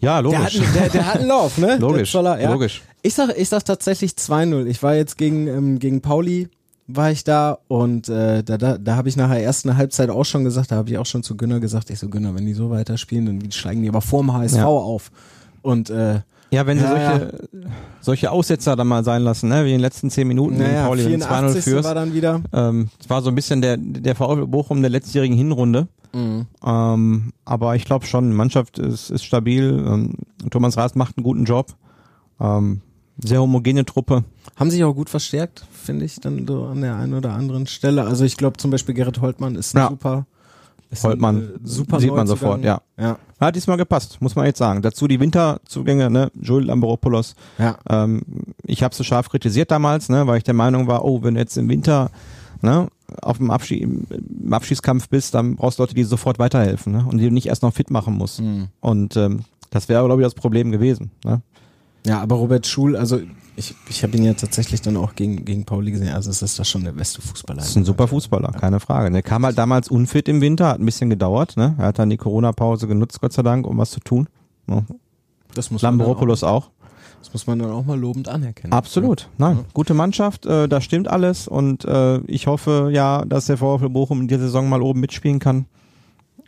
Ja, 0.00 0.20
Der 0.20 0.22
logisch. 0.22 0.60
hat, 0.60 0.74
der, 0.74 0.88
der 0.88 1.06
hat 1.06 1.18
einen 1.18 1.28
Lauf, 1.28 1.58
ne? 1.58 1.66
Der 1.68 1.78
Logisch, 1.78 2.10
Zoller, 2.10 2.40
ja. 2.40 2.50
logisch. 2.50 2.82
Ich 3.02 3.14
sag, 3.14 3.36
ich 3.38 3.48
sag 3.48 3.64
tatsächlich 3.64 4.12
2-0. 4.12 4.66
Ich 4.66 4.82
war 4.82 4.94
jetzt 4.94 5.16
gegen, 5.18 5.46
ähm, 5.46 5.78
gegen 5.78 6.00
Pauli, 6.00 6.48
war 6.96 7.10
ich 7.10 7.24
da 7.24 7.58
und 7.68 8.08
äh, 8.08 8.42
da, 8.42 8.56
da, 8.58 8.78
da 8.78 8.96
habe 8.96 9.08
ich 9.08 9.16
nachher 9.16 9.42
ersten 9.42 9.76
Halbzeit 9.76 10.10
auch 10.10 10.24
schon 10.24 10.44
gesagt, 10.44 10.70
da 10.72 10.76
habe 10.76 10.90
ich 10.90 10.98
auch 10.98 11.06
schon 11.06 11.22
zu 11.22 11.36
Günner 11.36 11.60
gesagt, 11.60 11.90
ich 11.90 11.98
so 11.98 12.08
Günner, 12.08 12.34
wenn 12.34 12.46
die 12.46 12.54
so 12.54 12.70
weiterspielen, 12.70 13.26
dann 13.40 13.50
steigen 13.50 13.82
die 13.82 13.88
aber 13.88 14.00
vorm 14.00 14.32
HSV 14.32 14.56
Ja. 14.56 14.66
auf. 14.66 15.10
Und 15.62 15.90
äh, 15.90 16.20
Ja, 16.50 16.66
wenn 16.66 16.78
sie 16.78 16.84
Ja, 16.84 17.18
solche, 17.20 17.32
solche 18.00 18.30
Aussetzer 18.30 18.76
dann 18.76 18.86
mal 18.88 19.04
sein 19.04 19.22
lassen, 19.22 19.48
ne? 19.48 19.64
wie 19.64 19.68
in 19.70 19.74
den 19.76 19.80
letzten 19.80 20.10
zehn 20.10 20.28
Minuten 20.28 20.58
naja, 20.58 20.86
Pauli, 20.86 21.04
wenn 21.04 21.20
du 21.20 21.26
2-0 21.26 21.28
84. 21.28 21.64
führst. 21.64 21.84
war 21.88 21.94
dann 21.94 22.12
wieder. 22.14 22.40
Ähm, 22.52 22.88
es 23.00 23.08
war 23.08 23.22
so 23.22 23.28
ein 23.30 23.34
bisschen 23.34 23.62
der, 23.62 23.76
der 23.78 24.14
VfL 24.14 24.46
Bochum 24.46 24.80
der 24.82 24.90
letztjährigen 24.90 25.36
Hinrunde. 25.36 25.88
Mhm. 26.14 26.46
Ähm, 26.64 27.32
aber 27.46 27.74
ich 27.76 27.84
glaube 27.86 28.04
schon, 28.06 28.30
die 28.30 28.36
Mannschaft 28.36 28.78
ist, 28.78 29.10
ist 29.10 29.24
stabil. 29.24 29.82
Ähm, 29.86 30.14
Thomas 30.50 30.76
Raas 30.76 30.94
macht 30.94 31.16
einen 31.16 31.24
guten 31.24 31.44
Job. 31.44 31.74
Ähm, 32.38 32.82
sehr 33.24 33.40
homogene 33.40 33.84
Truppe. 33.84 34.24
Haben 34.56 34.70
sich 34.70 34.84
auch 34.84 34.94
gut 34.94 35.10
verstärkt, 35.10 35.64
finde 35.72 36.04
ich, 36.04 36.16
dann 36.16 36.46
so 36.46 36.64
an 36.64 36.80
der 36.80 36.96
einen 36.96 37.14
oder 37.14 37.32
anderen 37.32 37.66
Stelle. 37.66 38.04
Also 38.04 38.24
ich 38.24 38.36
glaube 38.36 38.56
zum 38.58 38.70
Beispiel 38.70 38.94
Gerrit 38.94 39.20
Holtmann 39.20 39.54
ist 39.54 39.74
Ja. 39.74 39.88
super. 39.88 40.26
Ist 40.90 41.04
Holtmann, 41.04 41.42
äh, 41.42 41.58
super 41.64 42.00
sieht 42.00 42.14
man 42.14 42.26
sofort, 42.26 42.62
ja. 42.62 42.82
Ja. 42.98 43.16
Hat 43.40 43.56
diesmal 43.56 43.78
gepasst, 43.78 44.18
muss 44.20 44.36
man 44.36 44.44
jetzt 44.44 44.58
sagen. 44.58 44.82
Dazu 44.82 45.08
die 45.08 45.18
Winterzugänge, 45.18 46.10
ne? 46.10 46.30
Joel 46.38 46.66
Lamboropoulos. 46.66 47.34
Ja. 47.58 47.78
Ähm, 47.88 48.20
ich 48.64 48.82
habe 48.82 48.94
so 48.94 49.02
scharf 49.02 49.30
kritisiert 49.30 49.70
damals, 49.70 50.10
ne, 50.10 50.26
weil 50.26 50.36
ich 50.36 50.44
der 50.44 50.52
Meinung 50.54 50.86
war, 50.88 51.04
oh, 51.04 51.22
wenn 51.22 51.34
du 51.34 51.40
jetzt 51.40 51.56
im 51.56 51.70
Winter 51.70 52.10
ne, 52.60 52.88
auf 53.22 53.38
dem 53.38 53.50
Abschied, 53.50 53.80
im, 53.82 54.06
Abschießkampf 54.52 55.08
bist, 55.08 55.34
dann 55.34 55.56
brauchst 55.56 55.78
du 55.78 55.82
Leute, 55.82 55.94
die 55.94 56.04
sofort 56.04 56.38
weiterhelfen 56.38 56.92
ne, 56.92 57.06
und 57.10 57.16
die 57.18 57.24
du 57.24 57.32
nicht 57.32 57.46
erst 57.46 57.62
noch 57.62 57.72
fit 57.72 57.90
machen 57.90 58.14
musst. 58.14 58.40
Mhm. 58.40 58.68
Und 58.80 59.16
ähm, 59.16 59.44
das 59.70 59.88
wäre, 59.88 60.04
glaube 60.04 60.20
ich, 60.20 60.26
das 60.26 60.34
Problem 60.34 60.70
gewesen. 60.70 61.10
Ne? 61.24 61.40
Ja, 62.04 62.20
aber 62.20 62.36
Robert 62.36 62.66
Schul, 62.66 62.96
also 62.96 63.20
ich, 63.54 63.74
ich 63.88 64.02
habe 64.02 64.16
ihn 64.16 64.24
ja 64.24 64.32
tatsächlich 64.34 64.80
dann 64.80 64.96
auch 64.96 65.14
gegen, 65.14 65.44
gegen 65.44 65.64
Pauli 65.64 65.92
gesehen. 65.92 66.14
Also 66.14 66.30
es 66.30 66.42
ist 66.42 66.58
das 66.58 66.68
schon 66.68 66.84
der 66.84 66.92
beste 66.92 67.20
Fußballer. 67.20 67.60
Das 67.60 67.68
ist 67.68 67.76
ein 67.76 67.84
super 67.84 68.08
Fußballer, 68.08 68.50
keine 68.52 68.80
Frage. 68.80 69.10
Der 69.10 69.22
kam 69.22 69.44
halt 69.44 69.58
damals 69.58 69.88
unfit 69.88 70.28
im 70.28 70.40
Winter, 70.40 70.68
hat 70.68 70.80
ein 70.80 70.86
bisschen 70.86 71.10
gedauert. 71.10 71.56
Ne? 71.56 71.74
Er 71.78 71.86
hat 71.86 71.98
dann 71.98 72.10
die 72.10 72.16
Corona-Pause 72.16 72.86
genutzt, 72.88 73.20
Gott 73.20 73.32
sei 73.32 73.42
Dank, 73.42 73.66
um 73.66 73.78
was 73.78 73.90
zu 73.90 74.00
tun. 74.00 74.28
Ne? 74.66 74.84
Das 75.54 75.70
muss, 75.70 75.82
man 75.82 75.98
dann 75.98 76.06
auch, 76.06 76.42
auch. 76.42 76.70
das 77.18 77.32
muss 77.32 77.46
man 77.46 77.58
dann 77.58 77.70
auch 77.70 77.84
mal 77.84 77.98
lobend 77.98 78.28
anerkennen. 78.28 78.72
Absolut. 78.72 79.28
Nein, 79.36 79.66
gute 79.74 79.92
Mannschaft, 79.92 80.46
äh, 80.46 80.66
da 80.66 80.80
stimmt 80.80 81.08
alles 81.08 81.46
und 81.46 81.84
äh, 81.84 82.18
ich 82.20 82.46
hoffe 82.46 82.88
ja, 82.90 83.24
dass 83.26 83.46
der 83.46 83.58
VfL 83.58 83.90
Bochum 83.90 84.22
in 84.22 84.28
dieser 84.28 84.40
Saison 84.40 84.70
mal 84.70 84.80
oben 84.80 85.00
mitspielen 85.00 85.40
kann. 85.40 85.66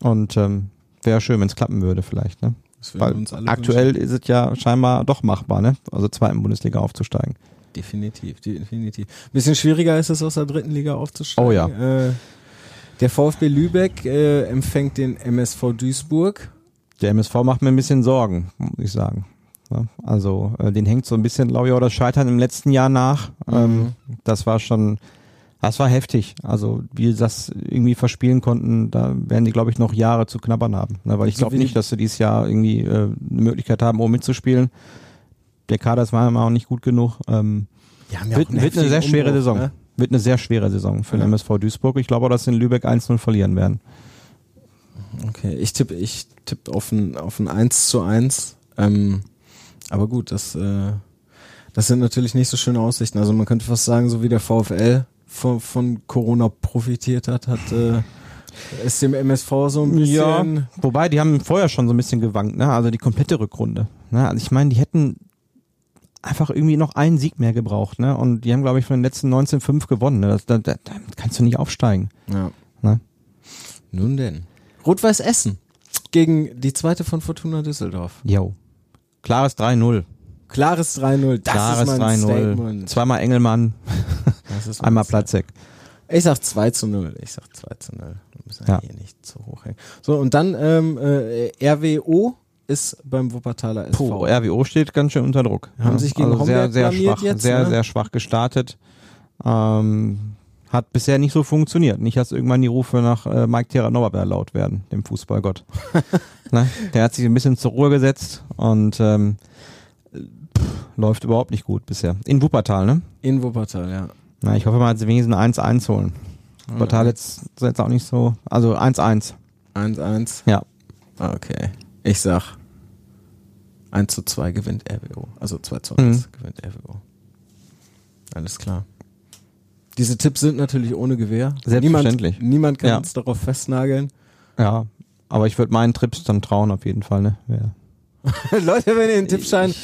Und 0.01 0.37
ähm, 0.37 0.71
wäre 1.03 1.21
schön, 1.21 1.41
wenn 1.41 1.49
es 1.49 1.57
klappen 1.57 1.83
würde 1.83 2.03
vielleicht. 2.03 2.43
Ne? 2.43 2.55
Weil 2.95 3.15
aktuell 3.47 3.97
ist 3.97 4.11
es 4.11 4.21
ja 4.27 4.55
scheinbar 4.57 5.05
doch 5.05 5.23
machbar, 5.23 5.61
ne? 5.61 5.77
Also 5.91 6.09
zweiten 6.09 6.43
Bundesliga 6.43 6.81
aufzusteigen. 6.81 7.35
wünschen. 7.35 7.55
Definitiv, 7.77 8.41
definitiv. 8.41 9.07
Bisschen 9.33 9.55
schwieriger 9.55 9.99
ist 9.99 10.11
es 10.11 10.23
aus 10.23 10.35
der 10.35 10.47
dritten 10.47 10.71
Liga 10.71 10.95
aufzusteigen. 10.95 11.49
Oh 11.49 11.53
ja. 11.53 11.67
Äh, 11.69 12.13
Der 13.01 13.11
VfB 13.11 13.49
Lübeck 13.49 14.05
äh, 14.05 14.45
empfängt 14.45 14.99
den 14.99 15.17
MSV 15.17 15.73
Duisburg. 15.77 16.51
Der 17.03 17.11
MSV 17.11 17.35
macht 17.43 17.63
mir 17.63 17.69
ein 17.69 17.77
bisschen 17.77 18.03
Sorgen, 18.05 18.53
muss 18.59 18.71
ich 18.79 18.93
sagen. 18.93 19.27
Ja, 19.71 19.85
also 20.05 20.53
äh, 20.59 20.71
den 20.71 20.87
hängt 20.87 21.05
so 21.07 21.15
ein 21.17 21.23
bisschen, 21.23 21.49
glaube 21.49 21.67
ich, 21.69 21.73
auch 21.73 21.81
das 21.81 21.93
Scheitern 21.93 22.29
im 22.29 22.39
letzten 22.39 22.71
Jahr 22.71 22.89
nach. 22.89 23.31
Ähm, 23.51 23.93
das 24.23 24.47
war 24.47 24.61
schon, 24.61 24.99
das 25.67 25.79
war 25.79 25.89
heftig. 25.89 26.35
Also 26.43 26.83
wie 26.93 27.13
sie 27.13 27.19
das 27.19 27.49
irgendwie 27.49 27.95
verspielen 27.95 28.41
konnten, 28.41 28.91
da 28.91 29.15
werden 29.17 29.45
die, 29.45 29.53
glaube 29.53 29.71
ich, 29.71 29.79
noch 29.79 29.93
Jahre 29.93 30.27
zu 30.27 30.39
knabbern 30.39 30.75
haben. 30.77 30.97
Ne? 31.05 31.19
Weil 31.19 31.29
ich 31.29 31.37
glaube 31.37 31.57
nicht, 31.57 31.75
dass 31.77 31.89
sie 31.89 31.97
dieses 31.97 32.19
Jahr 32.19 32.47
irgendwie 32.49 32.81
äh, 32.81 32.89
eine 32.89 33.13
Möglichkeit 33.31 33.83
haben, 33.83 34.01
oben 34.01 34.13
mitzuspielen. 34.13 34.71
Der 35.69 35.79
Kader 35.79 36.03
ist 36.03 36.13
meiner 36.13 36.31
Meinung 36.31 36.49
nach 36.49 36.53
nicht 36.53 36.69
gut 36.69 36.83
genug. 36.83 37.19
Ähm, 37.29 37.67
ja 38.11 38.21
wird, 38.37 38.49
auch 38.49 38.53
wird 38.53 38.79
eine 38.79 38.89
sehr 38.89 39.03
schwere 39.03 39.29
Umbruch, 39.29 39.39
Saison. 39.39 39.59
ne? 39.59 39.73
Wird 39.97 40.11
eine 40.11 40.19
sehr 40.19 40.39
schwere 40.39 40.71
Saison 40.71 41.05
für 41.05 41.17
den 41.17 41.21
Ja. 41.21 41.27
MSV 41.27 41.59
Duisburg. 41.59 41.99
Ich 41.99 42.07
glaube 42.07 42.27
auch, 42.27 42.31
dass 42.31 42.45
sie 42.45 42.51
in 42.51 42.57
Lübeck 42.57 42.85
1-0 42.85 43.17
verlieren 43.19 43.55
werden. 43.57 43.81
Okay, 45.29 45.55
ich 45.55 45.73
tippe 45.73 45.95
ich 45.95 46.27
tipp 46.45 46.69
auf 46.69 46.91
ein, 46.93 47.17
auf 47.17 47.39
ein 47.39 47.49
1 47.49 47.87
zu 47.89 48.03
1. 48.03 48.57
Ähm, 48.77 49.21
aber 49.91 50.09
gut, 50.09 50.33
das, 50.33 50.55
äh, 50.55 50.93
das 51.73 51.87
sind 51.87 52.01
natürlich 52.01 52.35
nicht 52.35 52.49
so 52.49 52.57
schöne 52.57 52.81
Aussichten. 52.81 53.19
Also 53.19 53.33
man 53.33 53.47
könnte 53.47 53.65
fast 53.65 53.85
sagen, 53.85 54.09
so 54.11 54.23
wie 54.23 54.29
der 54.29 54.41
VfL 54.41 55.07
von, 55.35 55.61
von 55.61 56.07
Corona 56.07 56.49
profitiert 56.49 57.29
hat, 57.29 57.49
hat 57.49 57.73
äh, 57.73 58.03
ist 58.85 59.03
dem 59.03 59.15
MSV 59.15 59.51
so 59.69 59.83
ein 59.83 59.97
bisschen... 59.97 60.57
Ja, 60.57 60.63
wobei 60.77 61.09
die 61.09 61.19
haben 61.19 61.41
vorher 61.41 61.69
schon 61.69 61.89
so 61.89 61.95
ein 61.95 61.97
bisschen 61.97 62.21
gewankt, 62.21 62.57
ne? 62.57 62.71
Also 62.71 62.91
die 62.91 62.99
komplette 62.99 63.41
Rückrunde. 63.41 63.89
Ne? 64.11 64.29
Also 64.29 64.37
ich 64.37 64.53
meine, 64.53 64.71
die 64.71 64.77
hätten 64.77 65.17
einfach 66.23 66.51
irgendwie 66.51 66.77
noch 66.77 66.95
einen 66.95 67.19
Sieg 67.19 67.41
mehr 67.41 67.53
gebraucht, 67.53 67.99
ne? 67.99 68.17
Und 68.17 68.43
die 68.43 68.53
haben, 68.53 68.63
glaube 68.63 68.79
ich, 68.79 68.87
von 68.87 68.97
den 68.97 69.03
letzten 69.03 69.33
19-5 69.35 69.89
gewonnen. 69.89 70.21
Ne? 70.21 70.29
Das, 70.29 70.47
da, 70.47 70.59
da, 70.59 70.77
damit 70.85 71.17
kannst 71.17 71.39
du 71.39 71.43
nicht 71.45 71.59
aufsteigen. 71.59 72.11
Ja. 72.29 72.51
Ne? 72.83 73.01
Nun 73.91 74.17
denn. 74.17 74.45
Rot-Weiß 74.87 75.21
Essen 75.21 75.59
gegen 76.13 76.61
die 76.61 76.73
zweite 76.73 77.03
von 77.03 77.21
Fortuna 77.21 77.63
Düsseldorf. 77.63 78.21
Jo. 78.23 78.55
Klares 79.23 79.59
3-0. 79.59 80.05
Klares 80.47 81.01
3-0. 81.01 81.39
Das 81.39 81.53
Klares 81.53 81.89
ist 81.89 81.99
mein 81.99 82.21
3-0. 82.21 82.23
Statement. 82.23 82.89
Zweimal 82.89 83.21
Engelmann, 83.21 83.75
einmal. 84.81 85.05
Platzek. 85.05 85.47
Ich 86.09 86.25
sag 86.25 86.43
2 86.43 86.71
zu 86.71 86.87
0. 86.87 87.15
Ich 87.23 87.33
sag 87.33 87.45
2 87.57 87.75
zu 87.79 87.97
0. 87.97 88.07
Wir 88.07 88.41
müssen 88.47 88.65
ja. 88.67 88.81
Hier 88.81 88.95
nicht 88.95 89.25
zu 89.25 89.39
hoch 89.47 89.65
hängen. 89.65 89.77
So, 90.03 90.17
und 90.19 90.35
dann 90.35 90.55
ähm, 90.59 90.99
äh, 90.99 91.51
RWO 91.67 92.35
ist 92.67 92.97
beim 93.05 93.33
Wuppertaler 93.33 93.89
SV. 93.89 94.09
Puh, 94.09 94.27
RWO 94.27 94.65
steht 94.65 94.93
ganz 94.93 95.13
schön 95.13 95.25
unter 95.25 95.43
Druck. 95.43 95.71
Haben 95.79 95.93
Ja, 95.93 95.99
sich 95.99 96.15
gegen 96.15 96.33
also 96.33 96.45
sehr, 96.45 96.57
Homberg 96.57 96.73
sehr 96.73 96.89
blamiert 96.91 97.19
schwach, 97.19 97.23
jetzt, 97.23 97.43
sehr, 97.43 97.59
ne? 97.61 97.67
sehr 97.71 97.85
schwach 97.85 98.11
gestartet. 98.11 98.79
Ähm, 99.45 100.35
hat 100.71 100.93
bisher 100.93 101.19
nicht 101.19 101.33
so 101.33 101.43
funktioniert. 101.43 102.01
Nicht, 102.01 102.17
dass 102.17 102.33
irgendwann 102.33 102.61
die 102.63 102.69
Rufe 102.69 102.99
nach 102.99 103.27
äh, 103.27 103.47
Mike 103.47 103.69
Terranova 103.69 104.23
laut 104.25 104.55
werden, 104.55 104.85
dem 104.93 105.05
Fußballgott. 105.05 105.65
ne? 106.51 106.69
Der 106.93 107.05
hat 107.05 107.15
sich 107.15 107.25
ein 107.25 107.35
bisschen 107.35 107.57
zur 107.57 107.71
Ruhe 107.73 107.91
gesetzt 107.91 108.43
und 108.57 108.99
ähm, 109.01 109.37
pff, 110.13 110.65
läuft 110.97 111.25
überhaupt 111.25 111.51
nicht 111.51 111.65
gut 111.65 111.87
bisher. 111.87 112.17
In 112.27 112.43
Wuppertal, 112.43 112.87
ne? 112.87 113.03
In 113.23 113.43
Wuppertal, 113.43 113.91
ja. 113.91 114.09
Na, 114.45 114.57
ich 114.57 114.67
hoffe 114.67 114.79
mal, 114.79 114.97
sie 114.97 115.07
wenigstens 115.07 115.35
ein 115.35 115.53
1-1 115.53 115.89
holen. 115.89 116.13
Wuppertal 116.69 117.07
jetzt, 117.07 117.43
ist 117.57 117.63
jetzt 117.63 117.81
auch 117.81 117.89
nicht 117.89 118.05
so. 118.07 118.35
Also 118.45 118.77
1-1. 118.77 119.35
1-1. 119.75 120.43
Ja. 120.47 120.63
Okay. 121.19 121.71
Ich 122.03 122.21
sag 122.21 122.57
1 123.91 124.15
zu 124.15 124.23
2 124.23 124.53
gewinnt 124.53 124.85
RWO. 124.91 125.29
Also 125.41 125.59
2 125.59 125.79
zu 125.81 125.97
1 125.97 126.27
Mhm. 126.29 126.33
gewinnt 126.33 126.63
RWO. 126.65 126.97
Alles 128.35 128.59
klar. 128.59 128.85
Diese 129.97 130.19
Tipps 130.19 130.41
sind 130.41 130.57
natürlich 130.57 130.95
ohne 130.95 131.17
Gewehr. 131.17 131.55
Selbstverständlich. 131.65 132.37
Niemand, 132.39 132.51
niemand 132.51 132.79
kann 132.81 132.89
Ja. 132.91 132.97
uns 132.97 133.13
darauf 133.13 133.39
festnageln. 133.39 134.11
Ja. 134.59 134.87
Aber 135.29 135.47
ich 135.47 135.57
würde 135.59 135.73
meinen 135.73 135.95
Trips 135.95 136.25
dann 136.25 136.43
trauen 136.43 136.71
auf 136.71 136.85
jeden 136.85 137.03
Fall, 137.03 137.23
ne? 137.23 137.37
Ja. 137.49 137.71
Leute, 138.65 138.97
wenn 138.97 139.11
ihr 139.11 139.19
einen 139.19 139.29
Tippschein 139.29 139.75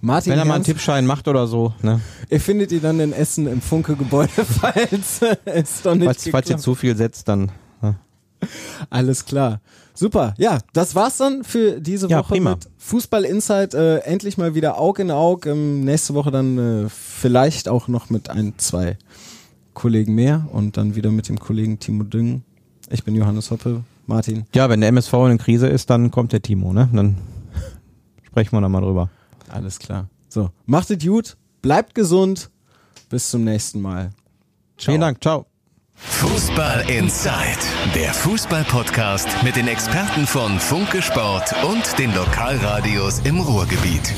Martin 0.00 0.32
Wenn 0.32 0.38
er 0.38 0.44
mal 0.44 0.54
einen 0.54 0.64
Tippschein 0.64 1.06
macht 1.06 1.26
oder 1.26 1.46
so, 1.48 1.72
ne? 1.82 2.00
Ihr 2.30 2.40
findet 2.40 2.70
ihn 2.70 2.82
dann 2.82 3.00
in 3.00 3.12
Essen 3.12 3.48
im 3.48 3.60
Funke-Gebäude, 3.60 4.30
falls 4.44 5.20
es 5.44 5.82
doch 5.82 5.94
nicht 5.94 6.04
Falls, 6.04 6.28
falls 6.30 6.50
ihr 6.50 6.58
zu 6.58 6.74
viel 6.76 6.96
setzt, 6.96 7.26
dann. 7.28 7.50
Ne? 7.82 7.96
Alles 8.90 9.24
klar. 9.24 9.60
Super. 9.94 10.34
Ja, 10.38 10.58
das 10.72 10.94
war's 10.94 11.16
dann 11.16 11.42
für 11.42 11.80
diese 11.80 12.08
Ja, 12.08 12.20
Woche 12.20 12.34
prima. 12.34 12.50
mit 12.50 12.68
Fußball 12.78 13.24
Insight. 13.24 13.74
Äh, 13.74 13.98
endlich 13.98 14.38
mal 14.38 14.54
wieder 14.54 14.78
Aug 14.78 15.00
in 15.00 15.10
Aug. 15.10 15.46
Ähm, 15.46 15.80
nächste 15.84 16.14
Woche 16.14 16.30
dann 16.30 16.84
äh, 16.84 16.88
vielleicht 16.88 17.68
auch 17.68 17.88
noch 17.88 18.08
mit 18.08 18.30
ein, 18.30 18.54
zwei 18.58 18.96
Kollegen 19.74 20.14
mehr 20.14 20.46
und 20.52 20.76
dann 20.76 20.94
wieder 20.94 21.10
mit 21.10 21.28
dem 21.28 21.40
Kollegen 21.40 21.80
Timo 21.80 22.04
Düng. 22.04 22.42
Ich 22.90 23.02
bin 23.02 23.16
Johannes 23.16 23.50
Hoppe. 23.50 23.82
Martin. 24.06 24.46
Ja, 24.54 24.70
wenn 24.70 24.80
der 24.80 24.88
MSV 24.90 25.12
in 25.30 25.38
Krise 25.38 25.66
ist, 25.66 25.90
dann 25.90 26.12
kommt 26.12 26.32
der 26.32 26.40
Timo, 26.40 26.72
ne? 26.72 26.88
Dann 26.92 27.16
sprechen 28.28 28.56
wir 28.56 28.60
da 28.60 28.68
mal 28.68 28.80
drüber. 28.80 29.10
Alles 29.48 29.78
klar. 29.78 30.08
So, 30.28 30.50
macht 30.66 30.90
es 30.90 31.04
gut, 31.04 31.36
bleibt 31.62 31.94
gesund. 31.94 32.50
Bis 33.08 33.30
zum 33.30 33.44
nächsten 33.44 33.80
Mal. 33.80 34.10
Vielen 34.76 35.00
Dank, 35.00 35.22
ciao. 35.22 35.46
Fußball 35.94 36.88
Inside, 36.88 37.58
der 37.94 38.14
Fußball-Podcast 38.14 39.42
mit 39.42 39.56
den 39.56 39.66
Experten 39.66 40.26
von 40.26 40.60
Funke 40.60 41.02
Sport 41.02 41.52
und 41.64 41.98
den 41.98 42.14
Lokalradios 42.14 43.20
im 43.20 43.40
Ruhrgebiet. 43.40 44.14